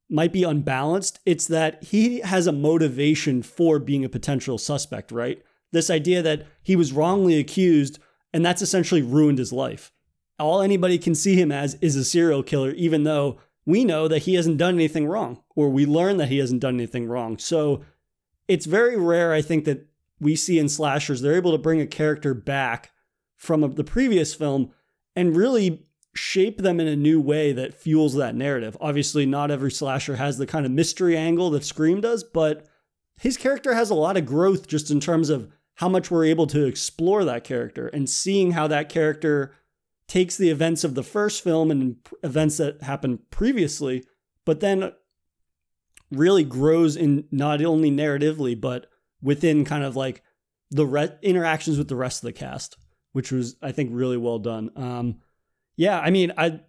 might 0.09 0.33
be 0.33 0.45
unbalanced, 0.45 1.19
it's 1.27 1.47
that 1.49 1.83
he 1.83 2.21
has 2.21 2.47
a 2.47 2.53
motivation 2.53 3.43
for 3.43 3.79
being 3.79 4.05
a 4.05 4.09
potential 4.09 4.57
suspect, 4.59 5.11
right? 5.11 5.43
This 5.73 5.91
idea 5.91 6.23
that 6.23 6.47
he 6.63 6.77
was 6.77 6.93
wrongly 6.93 7.39
accused 7.39 7.99
and 8.33 8.45
that's 8.45 8.63
essentially 8.63 9.03
ruined 9.03 9.39
his 9.39 9.53
life. 9.53 9.93
All 10.39 10.61
anybody 10.61 10.99
can 10.99 11.15
see 11.15 11.41
him 11.41 11.51
as 11.51 11.75
is 11.81 11.97
a 11.97 12.05
serial 12.05 12.43
killer, 12.43 12.71
even 12.73 13.05
though 13.05 13.39
we 13.67 13.85
know 13.85 14.09
that 14.09 14.23
he 14.23 14.35
hasn't 14.35 14.59
done 14.59 14.75
anything 14.75 15.07
wrong, 15.07 15.43
or 15.55 15.69
we 15.69 15.85
learn 15.85 16.17
that 16.19 16.29
he 16.29 16.39
hasn't 16.39 16.61
done 16.63 16.77
anything 16.77 17.07
wrong. 17.07 17.37
So 17.37 17.83
it's 18.49 18.65
very 18.65 18.97
rare, 18.97 19.33
I 19.33 19.43
think, 19.43 19.65
that 19.65 19.87
we 20.21 20.37
see 20.37 20.59
in 20.59 20.69
slashers, 20.69 21.21
they're 21.21 21.35
able 21.35 21.53
to 21.53 21.59
bring 21.59 21.81
a 21.81 21.87
character 21.87 22.33
back 22.33 22.93
from 23.37 23.63
a, 23.63 23.69
the 23.69 23.85
previous 23.85 24.35
film 24.35 24.71
and 25.15 25.37
really 25.37 25.87
shape 26.15 26.59
them 26.59 26.81
in 26.81 26.87
a 26.87 26.97
new 26.97 27.21
way 27.21 27.53
that 27.53 27.75
fuels 27.75 28.15
that 28.15 28.35
narrative. 28.35 28.77
Obviously, 28.81 29.27
not 29.27 29.51
every 29.51 29.71
slasher 29.71 30.17
has 30.17 30.39
the 30.39 30.47
kind 30.47 30.65
of 30.65 30.73
mystery 30.73 31.17
angle 31.17 31.51
that 31.51 31.65
Scream 31.65 32.01
does, 32.01 32.25
but 32.25 32.67
his 33.21 33.37
character 33.37 33.75
has 33.75 33.91
a 33.91 33.95
lot 33.95 34.17
of 34.17 34.25
growth 34.25 34.67
just 34.67 34.91
in 34.91 35.01
terms 35.01 35.29
of 35.29 35.51
how 35.75 35.89
much 35.89 36.11
we're 36.11 36.25
able 36.25 36.47
to 36.47 36.65
explore 36.65 37.25
that 37.25 37.45
character 37.45 37.89
and 37.89 38.09
seeing 38.09 38.53
how 38.53 38.67
that 38.67 38.89
character 38.89 39.53
takes 40.09 40.37
the 40.37 40.51
events 40.51 40.85
of 40.85 40.95
the 40.95 41.03
first 41.03 41.43
film 41.43 41.71
and 41.71 41.97
events 42.23 42.59
that 42.59 42.83
happened 42.83 43.31
previously, 43.31 44.05
but 44.45 44.61
then 44.61 44.93
really 46.11 46.45
grows 46.45 46.97
in 46.97 47.25
not 47.31 47.63
only 47.65 47.91
narratively, 47.91 48.59
but 48.59 48.87
within 49.21 49.65
kind 49.65 49.85
of 49.85 49.97
like 49.97 50.23
the 50.71 50.87
re- 50.87 51.19
interactions 51.23 51.79
with 51.79 51.89
the 51.89 51.97
rest 51.97 52.23
of 52.23 52.27
the 52.27 52.33
cast, 52.33 52.77
which 53.13 53.33
was, 53.33 53.57
I 53.63 53.73
think, 53.73 53.91
really 53.93 54.17
well 54.17 54.39
done. 54.39 54.71
Um, 54.77 55.17
yeah, 55.77 55.99
I 55.99 56.11
mean, 56.11 56.33
I 56.37 56.61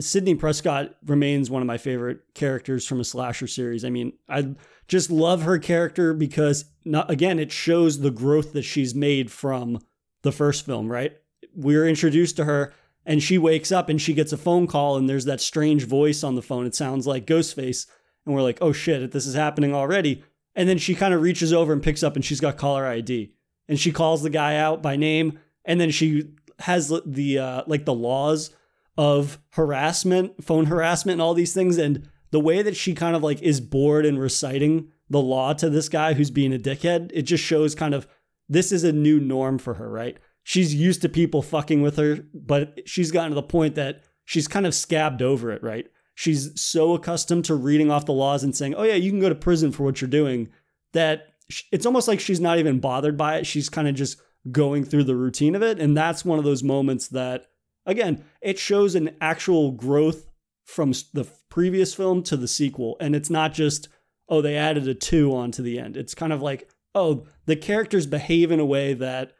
Sidney 0.00 0.34
Prescott 0.34 0.94
remains 1.06 1.50
one 1.50 1.62
of 1.62 1.66
my 1.66 1.78
favorite 1.78 2.20
characters 2.34 2.86
from 2.86 3.00
a 3.00 3.04
slasher 3.04 3.46
series. 3.46 3.84
I 3.84 3.90
mean, 3.90 4.12
I 4.28 4.54
just 4.88 5.10
love 5.10 5.42
her 5.42 5.58
character 5.58 6.12
because, 6.12 6.64
not 6.84 7.10
again, 7.10 7.38
it 7.38 7.52
shows 7.52 8.00
the 8.00 8.10
growth 8.10 8.52
that 8.54 8.62
she's 8.62 8.94
made 8.94 9.30
from 9.30 9.78
the 10.22 10.32
first 10.32 10.66
film. 10.66 10.90
Right, 10.90 11.12
We 11.54 11.76
are 11.76 11.86
introduced 11.86 12.36
to 12.36 12.44
her 12.44 12.72
and 13.06 13.22
she 13.22 13.38
wakes 13.38 13.70
up 13.70 13.88
and 13.88 14.00
she 14.00 14.14
gets 14.14 14.32
a 14.32 14.38
phone 14.38 14.66
call 14.66 14.96
and 14.96 15.08
there's 15.08 15.26
that 15.26 15.40
strange 15.40 15.86
voice 15.86 16.24
on 16.24 16.34
the 16.34 16.42
phone. 16.42 16.66
It 16.66 16.74
sounds 16.74 17.06
like 17.06 17.26
Ghostface. 17.26 17.86
And 18.24 18.34
we're 18.34 18.42
like, 18.42 18.58
oh 18.60 18.72
shit, 18.72 19.12
this 19.12 19.26
is 19.26 19.34
happening 19.34 19.74
already. 19.74 20.24
And 20.54 20.68
then 20.68 20.78
she 20.78 20.94
kind 20.94 21.12
of 21.12 21.20
reaches 21.20 21.52
over 21.52 21.72
and 21.72 21.82
picks 21.82 22.02
up 22.02 22.16
and 22.16 22.24
she's 22.24 22.40
got 22.40 22.56
caller 22.56 22.86
ID. 22.86 23.32
And 23.68 23.78
she 23.78 23.92
calls 23.92 24.22
the 24.22 24.30
guy 24.30 24.56
out 24.56 24.82
by 24.82 24.96
name. 24.96 25.38
And 25.64 25.80
then 25.80 25.90
she 25.90 26.30
has 26.60 26.92
the, 27.04 27.38
uh, 27.38 27.62
like 27.66 27.84
the 27.84 27.94
laws 27.94 28.54
of 28.96 29.38
harassment, 29.50 30.44
phone 30.44 30.66
harassment, 30.66 31.14
and 31.14 31.22
all 31.22 31.34
these 31.34 31.54
things. 31.54 31.76
And 31.76 32.08
the 32.30 32.40
way 32.40 32.62
that 32.62 32.76
she 32.76 32.94
kind 32.94 33.16
of 33.16 33.22
like 33.22 33.42
is 33.42 33.60
bored 33.60 34.06
and 34.06 34.18
reciting 34.18 34.88
the 35.10 35.20
law 35.20 35.52
to 35.54 35.68
this 35.68 35.88
guy 35.88 36.14
who's 36.14 36.30
being 36.30 36.54
a 36.54 36.58
dickhead, 36.58 37.10
it 37.12 37.22
just 37.22 37.44
shows 37.44 37.74
kind 37.74 37.94
of 37.94 38.06
this 38.48 38.72
is 38.72 38.84
a 38.84 38.92
new 38.92 39.20
norm 39.20 39.58
for 39.58 39.74
her, 39.74 39.90
right? 39.90 40.18
She's 40.44 40.74
used 40.74 41.02
to 41.02 41.08
people 41.08 41.42
fucking 41.42 41.82
with 41.82 41.96
her, 41.96 42.20
but 42.32 42.88
she's 42.88 43.10
gotten 43.10 43.30
to 43.30 43.34
the 43.34 43.42
point 43.42 43.74
that 43.74 44.04
she's 44.24 44.46
kind 44.46 44.66
of 44.66 44.74
scabbed 44.74 45.22
over 45.22 45.50
it, 45.50 45.62
right? 45.62 45.86
She's 46.14 46.60
so 46.60 46.94
accustomed 46.94 47.46
to 47.46 47.56
reading 47.56 47.90
off 47.90 48.06
the 48.06 48.12
laws 48.12 48.44
and 48.44 48.54
saying, 48.54 48.76
"Oh 48.76 48.84
yeah, 48.84 48.94
you 48.94 49.10
can 49.10 49.18
go 49.18 49.28
to 49.28 49.34
prison 49.34 49.72
for 49.72 49.82
what 49.82 50.00
you're 50.00 50.08
doing," 50.08 50.48
that 50.92 51.34
it's 51.72 51.86
almost 51.86 52.06
like 52.06 52.20
she's 52.20 52.40
not 52.40 52.58
even 52.58 52.78
bothered 52.78 53.16
by 53.16 53.38
it. 53.38 53.46
She's 53.46 53.68
kind 53.68 53.88
of 53.88 53.96
just 53.96 54.20
going 54.52 54.84
through 54.84 55.04
the 55.04 55.16
routine 55.16 55.56
of 55.56 55.62
it, 55.62 55.80
and 55.80 55.96
that's 55.96 56.24
one 56.24 56.38
of 56.38 56.44
those 56.44 56.62
moments 56.62 57.08
that 57.08 57.46
again, 57.86 58.24
it 58.40 58.58
shows 58.58 58.94
an 58.94 59.16
actual 59.20 59.72
growth 59.72 60.26
from 60.64 60.92
the 61.12 61.26
previous 61.48 61.94
film 61.94 62.22
to 62.22 62.36
the 62.36 62.48
sequel, 62.48 62.96
and 63.00 63.16
it's 63.16 63.30
not 63.30 63.52
just 63.52 63.88
oh 64.28 64.40
they 64.40 64.56
added 64.56 64.86
a 64.86 64.94
2 64.94 65.34
onto 65.34 65.62
the 65.62 65.78
end. 65.78 65.96
It's 65.96 66.14
kind 66.14 66.32
of 66.32 66.42
like 66.42 66.70
oh, 66.94 67.26
the 67.46 67.56
characters 67.56 68.06
behave 68.06 68.52
in 68.52 68.60
a 68.60 68.64
way 68.64 68.94
that 68.94 69.32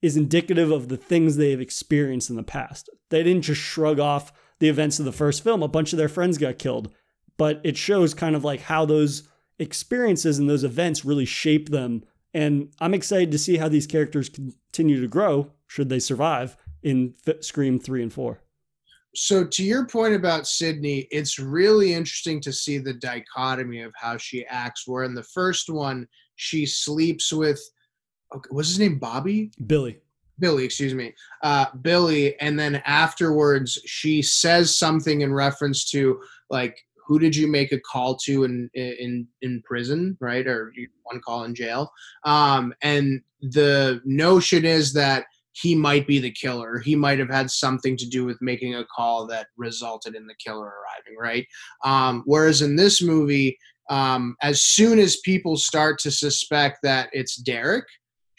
is 0.00 0.16
indicative 0.16 0.70
of 0.70 0.88
the 0.88 0.96
things 0.96 1.36
they've 1.36 1.60
experienced 1.60 2.30
in 2.30 2.36
the 2.36 2.42
past. 2.42 2.88
They 3.10 3.22
didn't 3.22 3.42
just 3.42 3.60
shrug 3.60 3.98
off 3.98 4.32
the 4.60 4.68
events 4.68 4.98
of 4.98 5.04
the 5.04 5.12
first 5.12 5.42
film. 5.42 5.62
A 5.62 5.68
bunch 5.68 5.92
of 5.92 5.98
their 5.98 6.08
friends 6.08 6.38
got 6.38 6.58
killed, 6.58 6.92
but 7.36 7.60
it 7.64 7.76
shows 7.76 8.14
kind 8.14 8.36
of 8.36 8.44
like 8.44 8.60
how 8.62 8.84
those 8.84 9.28
experiences 9.58 10.38
and 10.38 10.48
those 10.48 10.64
events 10.64 11.04
really 11.04 11.24
shape 11.24 11.70
them. 11.70 12.04
And 12.32 12.72
I'm 12.80 12.94
excited 12.94 13.32
to 13.32 13.38
see 13.38 13.56
how 13.56 13.68
these 13.68 13.86
characters 13.86 14.28
continue 14.28 15.00
to 15.00 15.08
grow 15.08 15.52
should 15.66 15.88
they 15.88 15.98
survive 15.98 16.56
in 16.82 17.14
Scream 17.40 17.78
3 17.78 18.02
and 18.04 18.12
4. 18.12 18.40
So, 19.14 19.44
to 19.44 19.64
your 19.64 19.86
point 19.86 20.14
about 20.14 20.46
Sidney, 20.46 21.08
it's 21.10 21.38
really 21.38 21.94
interesting 21.94 22.40
to 22.42 22.52
see 22.52 22.78
the 22.78 22.92
dichotomy 22.92 23.80
of 23.80 23.92
how 23.96 24.16
she 24.16 24.46
acts. 24.46 24.86
Where 24.86 25.02
in 25.02 25.14
the 25.14 25.24
first 25.24 25.70
one, 25.70 26.06
she 26.36 26.66
sleeps 26.66 27.32
with 27.32 27.60
okay, 28.34 28.48
what's 28.50 28.68
his 28.68 28.78
name? 28.78 28.98
Bobby? 28.98 29.50
Billy. 29.66 29.98
Billy, 30.38 30.64
excuse 30.64 30.94
me. 30.94 31.14
Uh, 31.42 31.66
Billy. 31.82 32.38
And 32.40 32.58
then 32.58 32.76
afterwards, 32.86 33.80
she 33.86 34.22
says 34.22 34.74
something 34.74 35.22
in 35.22 35.32
reference 35.32 35.90
to 35.90 36.20
like, 36.50 36.78
who 37.06 37.18
did 37.18 37.34
you 37.34 37.48
make 37.48 37.72
a 37.72 37.80
call 37.80 38.16
to 38.16 38.44
in 38.44 38.68
in 38.74 39.26
in 39.40 39.62
prison, 39.62 40.16
right? 40.20 40.46
Or 40.46 40.72
one 41.04 41.20
call 41.22 41.44
in 41.44 41.54
jail. 41.54 41.90
Um, 42.24 42.74
and 42.82 43.22
the 43.40 44.02
notion 44.04 44.66
is 44.66 44.92
that 44.92 45.24
he 45.52 45.74
might 45.74 46.06
be 46.06 46.18
the 46.18 46.30
killer. 46.30 46.78
He 46.78 46.94
might 46.94 47.18
have 47.18 47.30
had 47.30 47.50
something 47.50 47.96
to 47.96 48.06
do 48.06 48.24
with 48.24 48.40
making 48.40 48.74
a 48.74 48.84
call 48.94 49.26
that 49.28 49.48
resulted 49.56 50.14
in 50.14 50.26
the 50.26 50.34
killer 50.34 50.66
arriving, 50.66 51.18
right? 51.18 51.46
Um, 51.82 52.22
whereas 52.26 52.62
in 52.62 52.76
this 52.76 53.02
movie, 53.02 53.58
um, 53.90 54.36
as 54.42 54.60
soon 54.62 54.98
as 54.98 55.20
people 55.20 55.56
start 55.56 55.98
to 56.00 56.10
suspect 56.10 56.78
that 56.82 57.08
it's 57.12 57.36
Derek, 57.36 57.86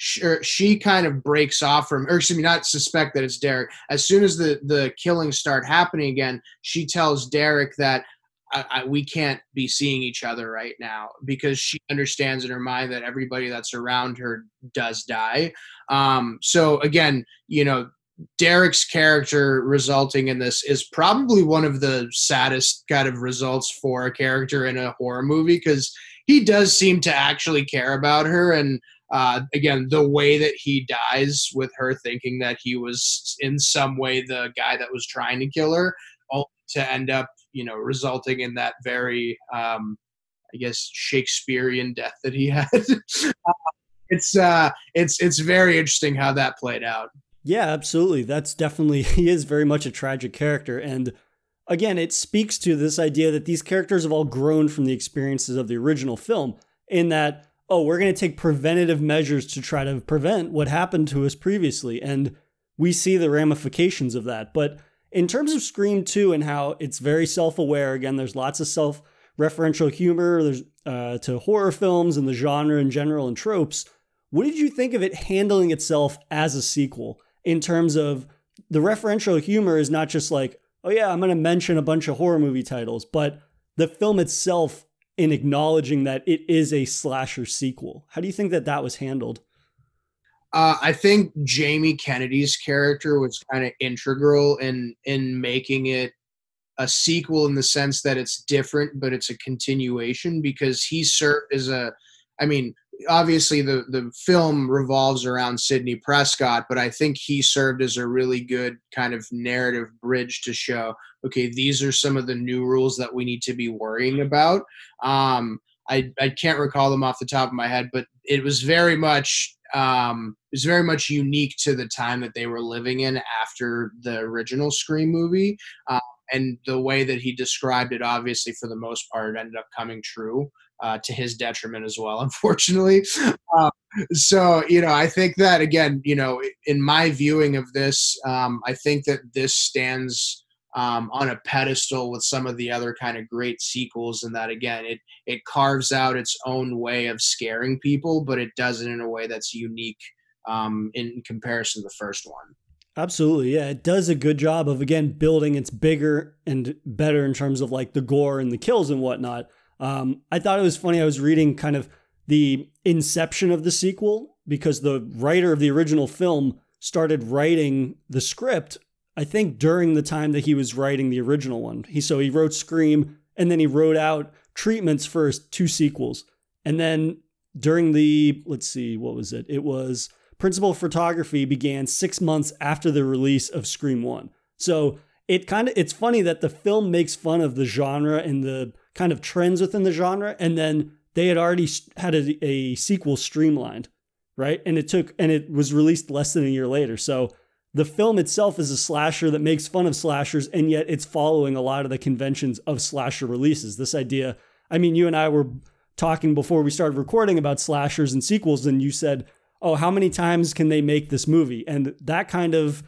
she, 0.02 0.22
she 0.42 0.80
kind 0.80 1.06
of 1.06 1.22
breaks 1.22 1.62
off 1.62 1.90
from, 1.90 2.08
or 2.08 2.16
excuse 2.16 2.38
me, 2.38 2.42
not 2.42 2.66
suspect 2.66 3.14
that 3.14 3.24
it's 3.26 3.38
Derek. 3.38 3.70
As 3.90 4.06
soon 4.06 4.24
as 4.24 4.38
the 4.38 4.60
the 4.64 4.94
killings 4.98 5.38
start 5.38 5.68
happening 5.68 6.10
again, 6.10 6.42
she 6.62 6.86
tells 6.86 7.28
Derek 7.28 7.76
that 7.78 8.06
I, 8.54 8.66
I, 8.72 8.86
we 8.86 9.04
can't 9.04 9.42
be 9.54 9.68
seeing 9.68 10.02
each 10.02 10.24
other 10.24 10.50
right 10.50 10.76
now 10.80 11.10
because 11.26 11.60
she 11.60 11.80
understands 11.92 12.46
in 12.46 12.52
her 12.52 12.62
mind 12.62 12.94
that 12.94 13.04
everybody 13.04 13.50
that's 13.50 13.74
around 13.74 14.18
her 14.20 14.46
does 14.74 15.04
die. 15.04 15.52
Um, 15.90 16.40
so 16.42 16.80
again, 16.80 17.26
you 17.50 17.66
know, 17.66 17.90
Derek's 18.38 18.86
character 18.86 19.62
resulting 19.66 20.30
in 20.30 20.40
this 20.40 20.64
is 20.64 20.88
probably 20.94 21.44
one 21.44 21.66
of 21.66 21.82
the 21.82 22.08
saddest 22.12 22.86
kind 22.88 23.08
of 23.08 23.18
results 23.18 23.78
for 23.82 24.06
a 24.06 24.14
character 24.14 24.66
in 24.66 24.78
a 24.78 24.96
horror 24.98 25.24
movie 25.24 25.58
because 25.58 25.94
he 26.26 26.46
does 26.46 26.78
seem 26.78 27.02
to 27.02 27.14
actually 27.14 27.66
care 27.66 27.94
about 27.96 28.26
her 28.26 28.54
and 28.54 28.80
uh, 29.12 29.42
again 29.54 29.88
the 29.90 30.08
way 30.08 30.38
that 30.38 30.54
he 30.56 30.88
dies 30.88 31.50
with 31.54 31.72
her 31.76 31.94
thinking 31.96 32.40
that 32.40 32.58
he 32.62 32.76
was 32.76 33.36
in 33.40 33.58
some 33.58 33.98
way 33.98 34.22
the 34.22 34.52
guy 34.56 34.78
that 34.78 34.92
was 34.92 35.06
trying 35.06 35.40
to 35.40 35.50
kill 35.50 35.74
her 35.74 35.96
to 36.70 36.92
end 36.92 37.10
up 37.10 37.28
you 37.52 37.64
know 37.64 37.76
resulting 37.76 38.42
in 38.42 38.54
that 38.54 38.74
very 38.84 39.38
um, 39.54 39.98
i 40.54 40.58
guess 40.58 40.90
shakespearean 40.94 41.94
death 41.94 42.14
that 42.24 42.34
he 42.34 42.48
had 42.50 42.68
it's 44.10 44.38
uh 44.38 44.70
it's 44.94 45.20
it's 45.22 45.40
very 45.40 45.78
interesting 45.78 46.16
how 46.16 46.32
that 46.32 46.58
played 46.58 46.84
out 46.84 47.10
yeah, 47.44 47.68
absolutely. 47.68 48.24
That's 48.24 48.54
definitely, 48.54 49.02
he 49.04 49.30
is 49.30 49.44
very 49.44 49.66
much 49.66 49.86
a 49.86 49.92
tragic 49.92 50.34
character. 50.34 50.78
And 50.78 51.14
again, 51.68 51.98
it 51.98 52.14
speaks 52.14 52.58
to 52.60 52.76
this 52.76 53.00
idea 53.00 53.32
that 53.32 53.46
these 53.46 53.62
characters 53.62 54.04
have 54.04 54.12
all 54.12 54.26
grown 54.26 54.68
from 54.68 54.86
the 54.86 54.94
experiences 54.94 55.56
of 55.56 55.68
the 55.68 55.78
original 55.78 56.18
film, 56.18 56.56
in 56.88 57.10
that, 57.10 57.49
oh, 57.70 57.84
we're 57.84 58.00
going 58.00 58.14
to 58.14 58.20
take 58.20 58.38
preventative 58.38 59.02
measures 59.02 59.46
to 59.48 59.62
try 59.62 59.84
to 59.84 60.02
prevent 60.02 60.52
what 60.52 60.68
happened 60.68 61.08
to 61.10 61.26
us 61.26 61.36
previously. 61.36 62.02
And 62.02 62.36
we 62.78 62.92
see 62.92 63.18
the 63.18 63.30
ramifications 63.30 64.16
of 64.16 64.24
that. 64.26 64.54
But 64.54 64.80
in 65.12 65.28
terms 65.28 65.54
of 65.54 65.62
Scream 65.62 66.04
2 66.04 66.34
and 66.34 66.44
how 66.44 66.76
it's 66.80 67.00
very 67.00 67.26
self 67.26 67.60
aware, 67.60 67.94
again, 67.94 68.16
there's 68.16 68.36
lots 68.36 68.60
of 68.60 68.68
self 68.68 69.02
referential 69.40 69.92
humor 69.92 70.54
uh, 70.86 71.18
to 71.20 71.40
horror 71.40 71.72
films 71.72 72.18
and 72.18 72.28
the 72.28 72.34
genre 72.34 72.80
in 72.80 72.92
general 72.92 73.28
and 73.28 73.38
tropes. 73.38 73.86
What 74.32 74.44
did 74.44 74.58
you 74.58 74.70
think 74.70 74.94
of 74.94 75.02
it 75.02 75.14
handling 75.14 75.72
itself 75.72 76.18
as 76.30 76.56
a 76.56 76.62
sequel? 76.62 77.20
in 77.44 77.60
terms 77.60 77.96
of 77.96 78.28
the 78.70 78.80
referential 78.80 79.42
humor 79.42 79.78
is 79.78 79.90
not 79.90 80.10
just 80.10 80.32
like, 80.32 80.60
oh 80.84 80.90
yeah, 80.90 81.12
I'm 81.12 81.20
going 81.20 81.30
to 81.30 81.36
mention 81.36 81.78
a 81.78 81.84
bunch 81.84 82.08
of 82.08 82.18
horror 82.18 82.40
movie 82.40 82.64
titles, 82.64 83.06
but 83.06 83.42
the 83.78 83.88
film 83.88 84.20
itself 84.20 84.86
in 85.20 85.34
acknowledging 85.34 86.06
that 86.06 86.24
it 86.26 86.50
is 86.50 86.72
a 86.72 86.86
slasher 86.86 87.46
sequel. 87.46 88.06
How 88.08 88.22
do 88.22 88.28
you 88.28 88.32
think 88.32 88.52
that 88.52 88.64
that 88.66 88.82
was 88.82 88.96
handled? 88.96 89.42
Uh, 90.54 90.78
I 90.82 90.94
think 90.94 91.34
Jamie 91.44 91.98
Kennedy's 91.98 92.56
character 92.56 93.20
was 93.20 93.44
kind 93.52 93.66
of 93.66 93.74
integral 93.82 94.58
in 94.58 94.96
in 95.04 95.40
making 95.40 95.88
it 95.88 96.14
a 96.78 96.88
sequel 96.88 97.48
in 97.48 97.54
the 97.54 97.62
sense 97.62 98.02
that 98.02 98.18
it's 98.18 98.44
different, 98.44 98.98
but 99.02 99.12
it's 99.12 99.30
a 99.30 99.38
continuation 99.40 100.42
because 100.42 100.86
he 100.86 101.04
served 101.04 101.54
as 101.54 101.68
a, 101.68 101.92
I 102.40 102.46
mean, 102.46 102.74
obviously 103.08 103.62
the 103.62 103.86
the 103.90 104.12
film 104.26 104.70
revolves 104.70 105.26
around 105.26 105.60
Sidney 105.60 105.96
Prescott, 105.96 106.66
but 106.68 106.78
I 106.78 106.90
think 106.90 107.18
he 107.18 107.42
served 107.42 107.82
as 107.82 107.98
a 107.98 108.08
really 108.08 108.42
good 108.42 108.78
kind 108.94 109.14
of 109.14 109.26
narrative 109.32 109.90
bridge 110.02 110.42
to 110.42 110.54
show, 110.54 110.94
okay, 111.26 111.50
these 111.50 111.82
are 111.82 111.92
some 111.92 112.18
of 112.18 112.28
the 112.28 112.36
new 112.36 112.66
rules 112.66 112.98
that 112.98 113.14
we 113.14 113.24
need 113.26 113.42
to 113.44 113.54
be 113.54 113.70
worrying 113.70 114.22
about. 114.22 114.64
Um, 115.04 115.60
I 115.90 116.12
I 116.20 116.30
can't 116.30 116.60
recall 116.60 116.90
them 116.90 117.04
off 117.04 117.20
the 117.20 117.26
top 117.26 117.50
of 117.50 117.54
my 117.54 117.68
head, 117.68 117.90
but 117.94 118.06
it 118.26 118.44
was 118.44 118.62
very 118.62 118.96
much 118.96 119.56
um, 119.74 120.36
it 120.52 120.58
was 120.58 120.66
very 120.66 120.84
much 120.84 121.10
unique 121.10 121.56
to 121.60 121.76
the 121.76 121.88
time 121.88 122.22
that 122.22 122.34
they 122.34 122.48
were 122.48 122.62
living 122.62 123.02
in 123.02 123.22
after 123.42 123.92
the 124.02 124.20
original 124.20 124.72
Scream 124.72 125.10
movie. 125.10 125.58
Uh, 125.88 126.00
and 126.32 126.60
the 126.68 126.80
way 126.80 127.04
that 127.04 127.20
he 127.20 127.34
described 127.34 127.92
it, 127.92 128.04
obviously, 128.04 128.54
for 128.54 128.70
the 128.70 128.76
most 128.76 129.06
part, 129.12 129.36
ended 129.38 129.56
up 129.56 129.66
coming 129.76 130.02
true 130.04 130.52
uh, 130.82 131.00
to 131.04 131.14
his 131.14 131.36
detriment 131.36 131.86
as 131.86 131.98
well, 132.00 132.20
unfortunately. 132.22 133.04
Uh, 133.58 133.70
so, 134.14 134.64
you 134.68 134.82
know, 134.82 134.94
I 134.94 135.08
think 135.08 135.36
that, 135.36 135.62
again, 135.62 136.02
you 136.04 136.16
know, 136.16 136.42
in 136.66 136.82
my 136.82 137.10
viewing 137.12 137.56
of 137.56 137.72
this, 137.74 138.18
um, 138.26 138.62
I 138.66 138.74
think 138.74 139.06
that 139.06 139.20
this 139.34 139.56
stands 139.56 140.46
um, 140.76 141.10
on 141.12 141.30
a 141.30 141.40
pedestal 141.46 142.12
with 142.12 142.24
some 142.24 142.46
of 142.46 142.56
the 142.58 142.72
other 142.72 142.96
kind 143.00 143.18
of 143.18 143.28
great 143.28 143.62
sequels, 143.62 144.24
and 144.24 144.36
that, 144.36 144.50
again, 144.50 144.86
it, 144.86 145.00
it 145.26 145.44
carves 145.46 145.92
out 145.92 146.16
its 146.16 146.38
own 146.46 146.80
way 146.80 147.08
of 147.08 147.22
scaring 147.22 147.80
people, 147.80 148.24
but 148.24 148.40
it 148.40 148.50
does 148.56 148.82
it 148.82 148.90
in 148.90 149.02
a 149.02 149.10
way 149.10 149.28
that's 149.28 149.54
unique 149.54 150.00
um, 150.48 150.92
in 150.94 151.22
comparison 151.26 151.82
to 151.82 151.88
the 151.88 151.96
first 151.98 152.24
one. 152.26 152.56
Absolutely. 152.98 153.56
Yeah. 153.56 153.70
It 153.70 153.84
does 153.84 154.10
a 154.10 154.16
good 154.16 154.38
job 154.38 154.68
of, 154.68 154.82
again, 154.82 155.14
building 155.14 155.56
its 155.56 155.70
bigger 155.70 156.36
and 156.46 156.76
better 156.86 157.24
in 157.24 157.34
terms 157.34 157.62
of 157.62 157.72
like 157.72 157.94
the 157.94 158.02
gore 158.02 158.40
and 158.40 158.52
the 158.52 158.58
kills 158.58 158.90
and 158.90 159.00
whatnot. 159.00 159.48
Um, 159.80 160.22
I 160.32 160.40
thought 160.40 160.60
it 160.60 160.64
was 160.64 160.78
funny. 160.78 161.02
I 161.02 161.06
was 161.06 161.20
reading 161.20 161.56
kind 161.56 161.76
of 161.76 161.90
the 162.28 162.70
inception 162.86 163.52
of 163.52 163.64
the 163.64 163.72
sequel 163.72 164.38
because 164.48 164.82
the 164.82 165.02
writer 165.16 165.52
of 165.52 165.60
the 165.60 165.72
original 165.72 166.08
film 166.08 166.60
started 166.80 167.24
writing 167.24 167.96
the 168.10 168.22
script, 168.22 168.78
I 169.16 169.24
think, 169.24 169.58
during 169.58 169.94
the 169.94 170.02
time 170.02 170.32
that 170.32 170.46
he 170.46 170.54
was 170.54 170.76
writing 170.76 171.10
the 171.10 171.22
original 171.22 171.62
one. 171.62 171.86
He 171.88 172.02
so 172.02 172.20
he 172.20 172.30
wrote 172.30 172.54
Scream 172.54 173.18
and 173.36 173.50
then 173.50 173.60
he 173.60 173.68
wrote 173.68 173.98
out 173.98 174.34
treatments 174.54 175.06
for 175.06 175.32
two 175.32 175.68
sequels. 175.68 176.26
And 176.66 176.80
then 176.80 177.18
during 177.58 177.94
the 177.94 178.44
let's 178.46 178.68
see, 178.68 178.98
what 178.98 179.16
was 179.16 179.34
it? 179.34 179.46
It 179.50 179.64
was 179.64 180.10
principal 180.38 180.74
photography 180.74 181.46
began 181.46 181.88
six 181.88 182.22
months 182.22 182.54
after 182.62 182.92
the 182.92 183.04
release 183.04 183.50
of 183.50 183.68
Scream 183.68 184.04
One. 184.04 184.30
So 184.58 185.00
it 185.28 185.48
kind 185.48 185.68
of 185.68 185.74
it's 185.78 185.94
funny 185.94 186.22
that 186.22 186.42
the 186.42 186.50
film 186.50 186.92
makes 186.92 187.16
fun 187.16 187.42
of 187.42 187.56
the 187.56 187.66
genre 187.66 188.18
and 188.18 188.44
the 188.44 188.74
kind 188.96 189.12
of 189.12 189.22
trends 189.22 189.62
within 189.62 189.84
the 189.84 189.92
genre, 189.92 190.36
and 190.40 190.58
then 190.58 190.94
they 191.14 191.28
had 191.28 191.38
already 191.38 191.68
had 191.98 192.16
a, 192.16 192.46
a 192.46 192.76
sequel 192.76 193.18
streamlined, 193.18 193.90
right? 194.38 194.62
And 194.66 194.78
it 194.78 194.88
took 194.88 195.14
and 195.20 195.32
it 195.32 195.52
was 195.52 195.74
released 195.74 196.10
less 196.10 196.34
than 196.34 196.46
a 196.46 196.50
year 196.50 196.68
later. 196.68 196.98
So 196.98 197.30
the 197.74 197.86
film 197.86 198.18
itself 198.18 198.58
is 198.58 198.72
a 198.72 198.78
slasher 198.78 199.30
that 199.32 199.40
makes 199.40 199.68
fun 199.68 199.86
of 199.86 199.96
slashers, 199.96 200.48
and 200.48 200.72
yet 200.72 200.86
it's 200.88 201.06
following 201.06 201.56
a 201.56 201.62
lot 201.62 201.86
of 201.86 201.92
the 201.92 201.98
conventions 201.98 202.60
of 202.60 202.82
slasher 202.82 203.28
releases. 203.28 203.78
This 203.78 203.94
idea, 203.94 204.38
I 204.72 204.78
mean, 204.78 204.96
you 204.96 205.08
and 205.08 205.16
I 205.16 205.30
were 205.30 205.48
talking 205.96 206.34
before 206.34 206.64
we 206.64 206.72
started 206.72 206.98
recording 206.98 207.38
about 207.38 207.60
slashers 207.60 208.14
and 208.14 208.24
sequels, 208.24 208.66
and 208.66 208.82
you 208.82 208.92
said, 208.92 209.26
oh, 209.62 209.76
how 209.76 209.92
many 209.92 210.10
times 210.10 210.54
can 210.54 210.70
they 210.70 210.82
make 210.82 211.10
this 211.10 211.28
movie? 211.28 211.68
And 211.68 211.94
that 212.02 212.28
kind 212.28 212.56
of 212.56 212.84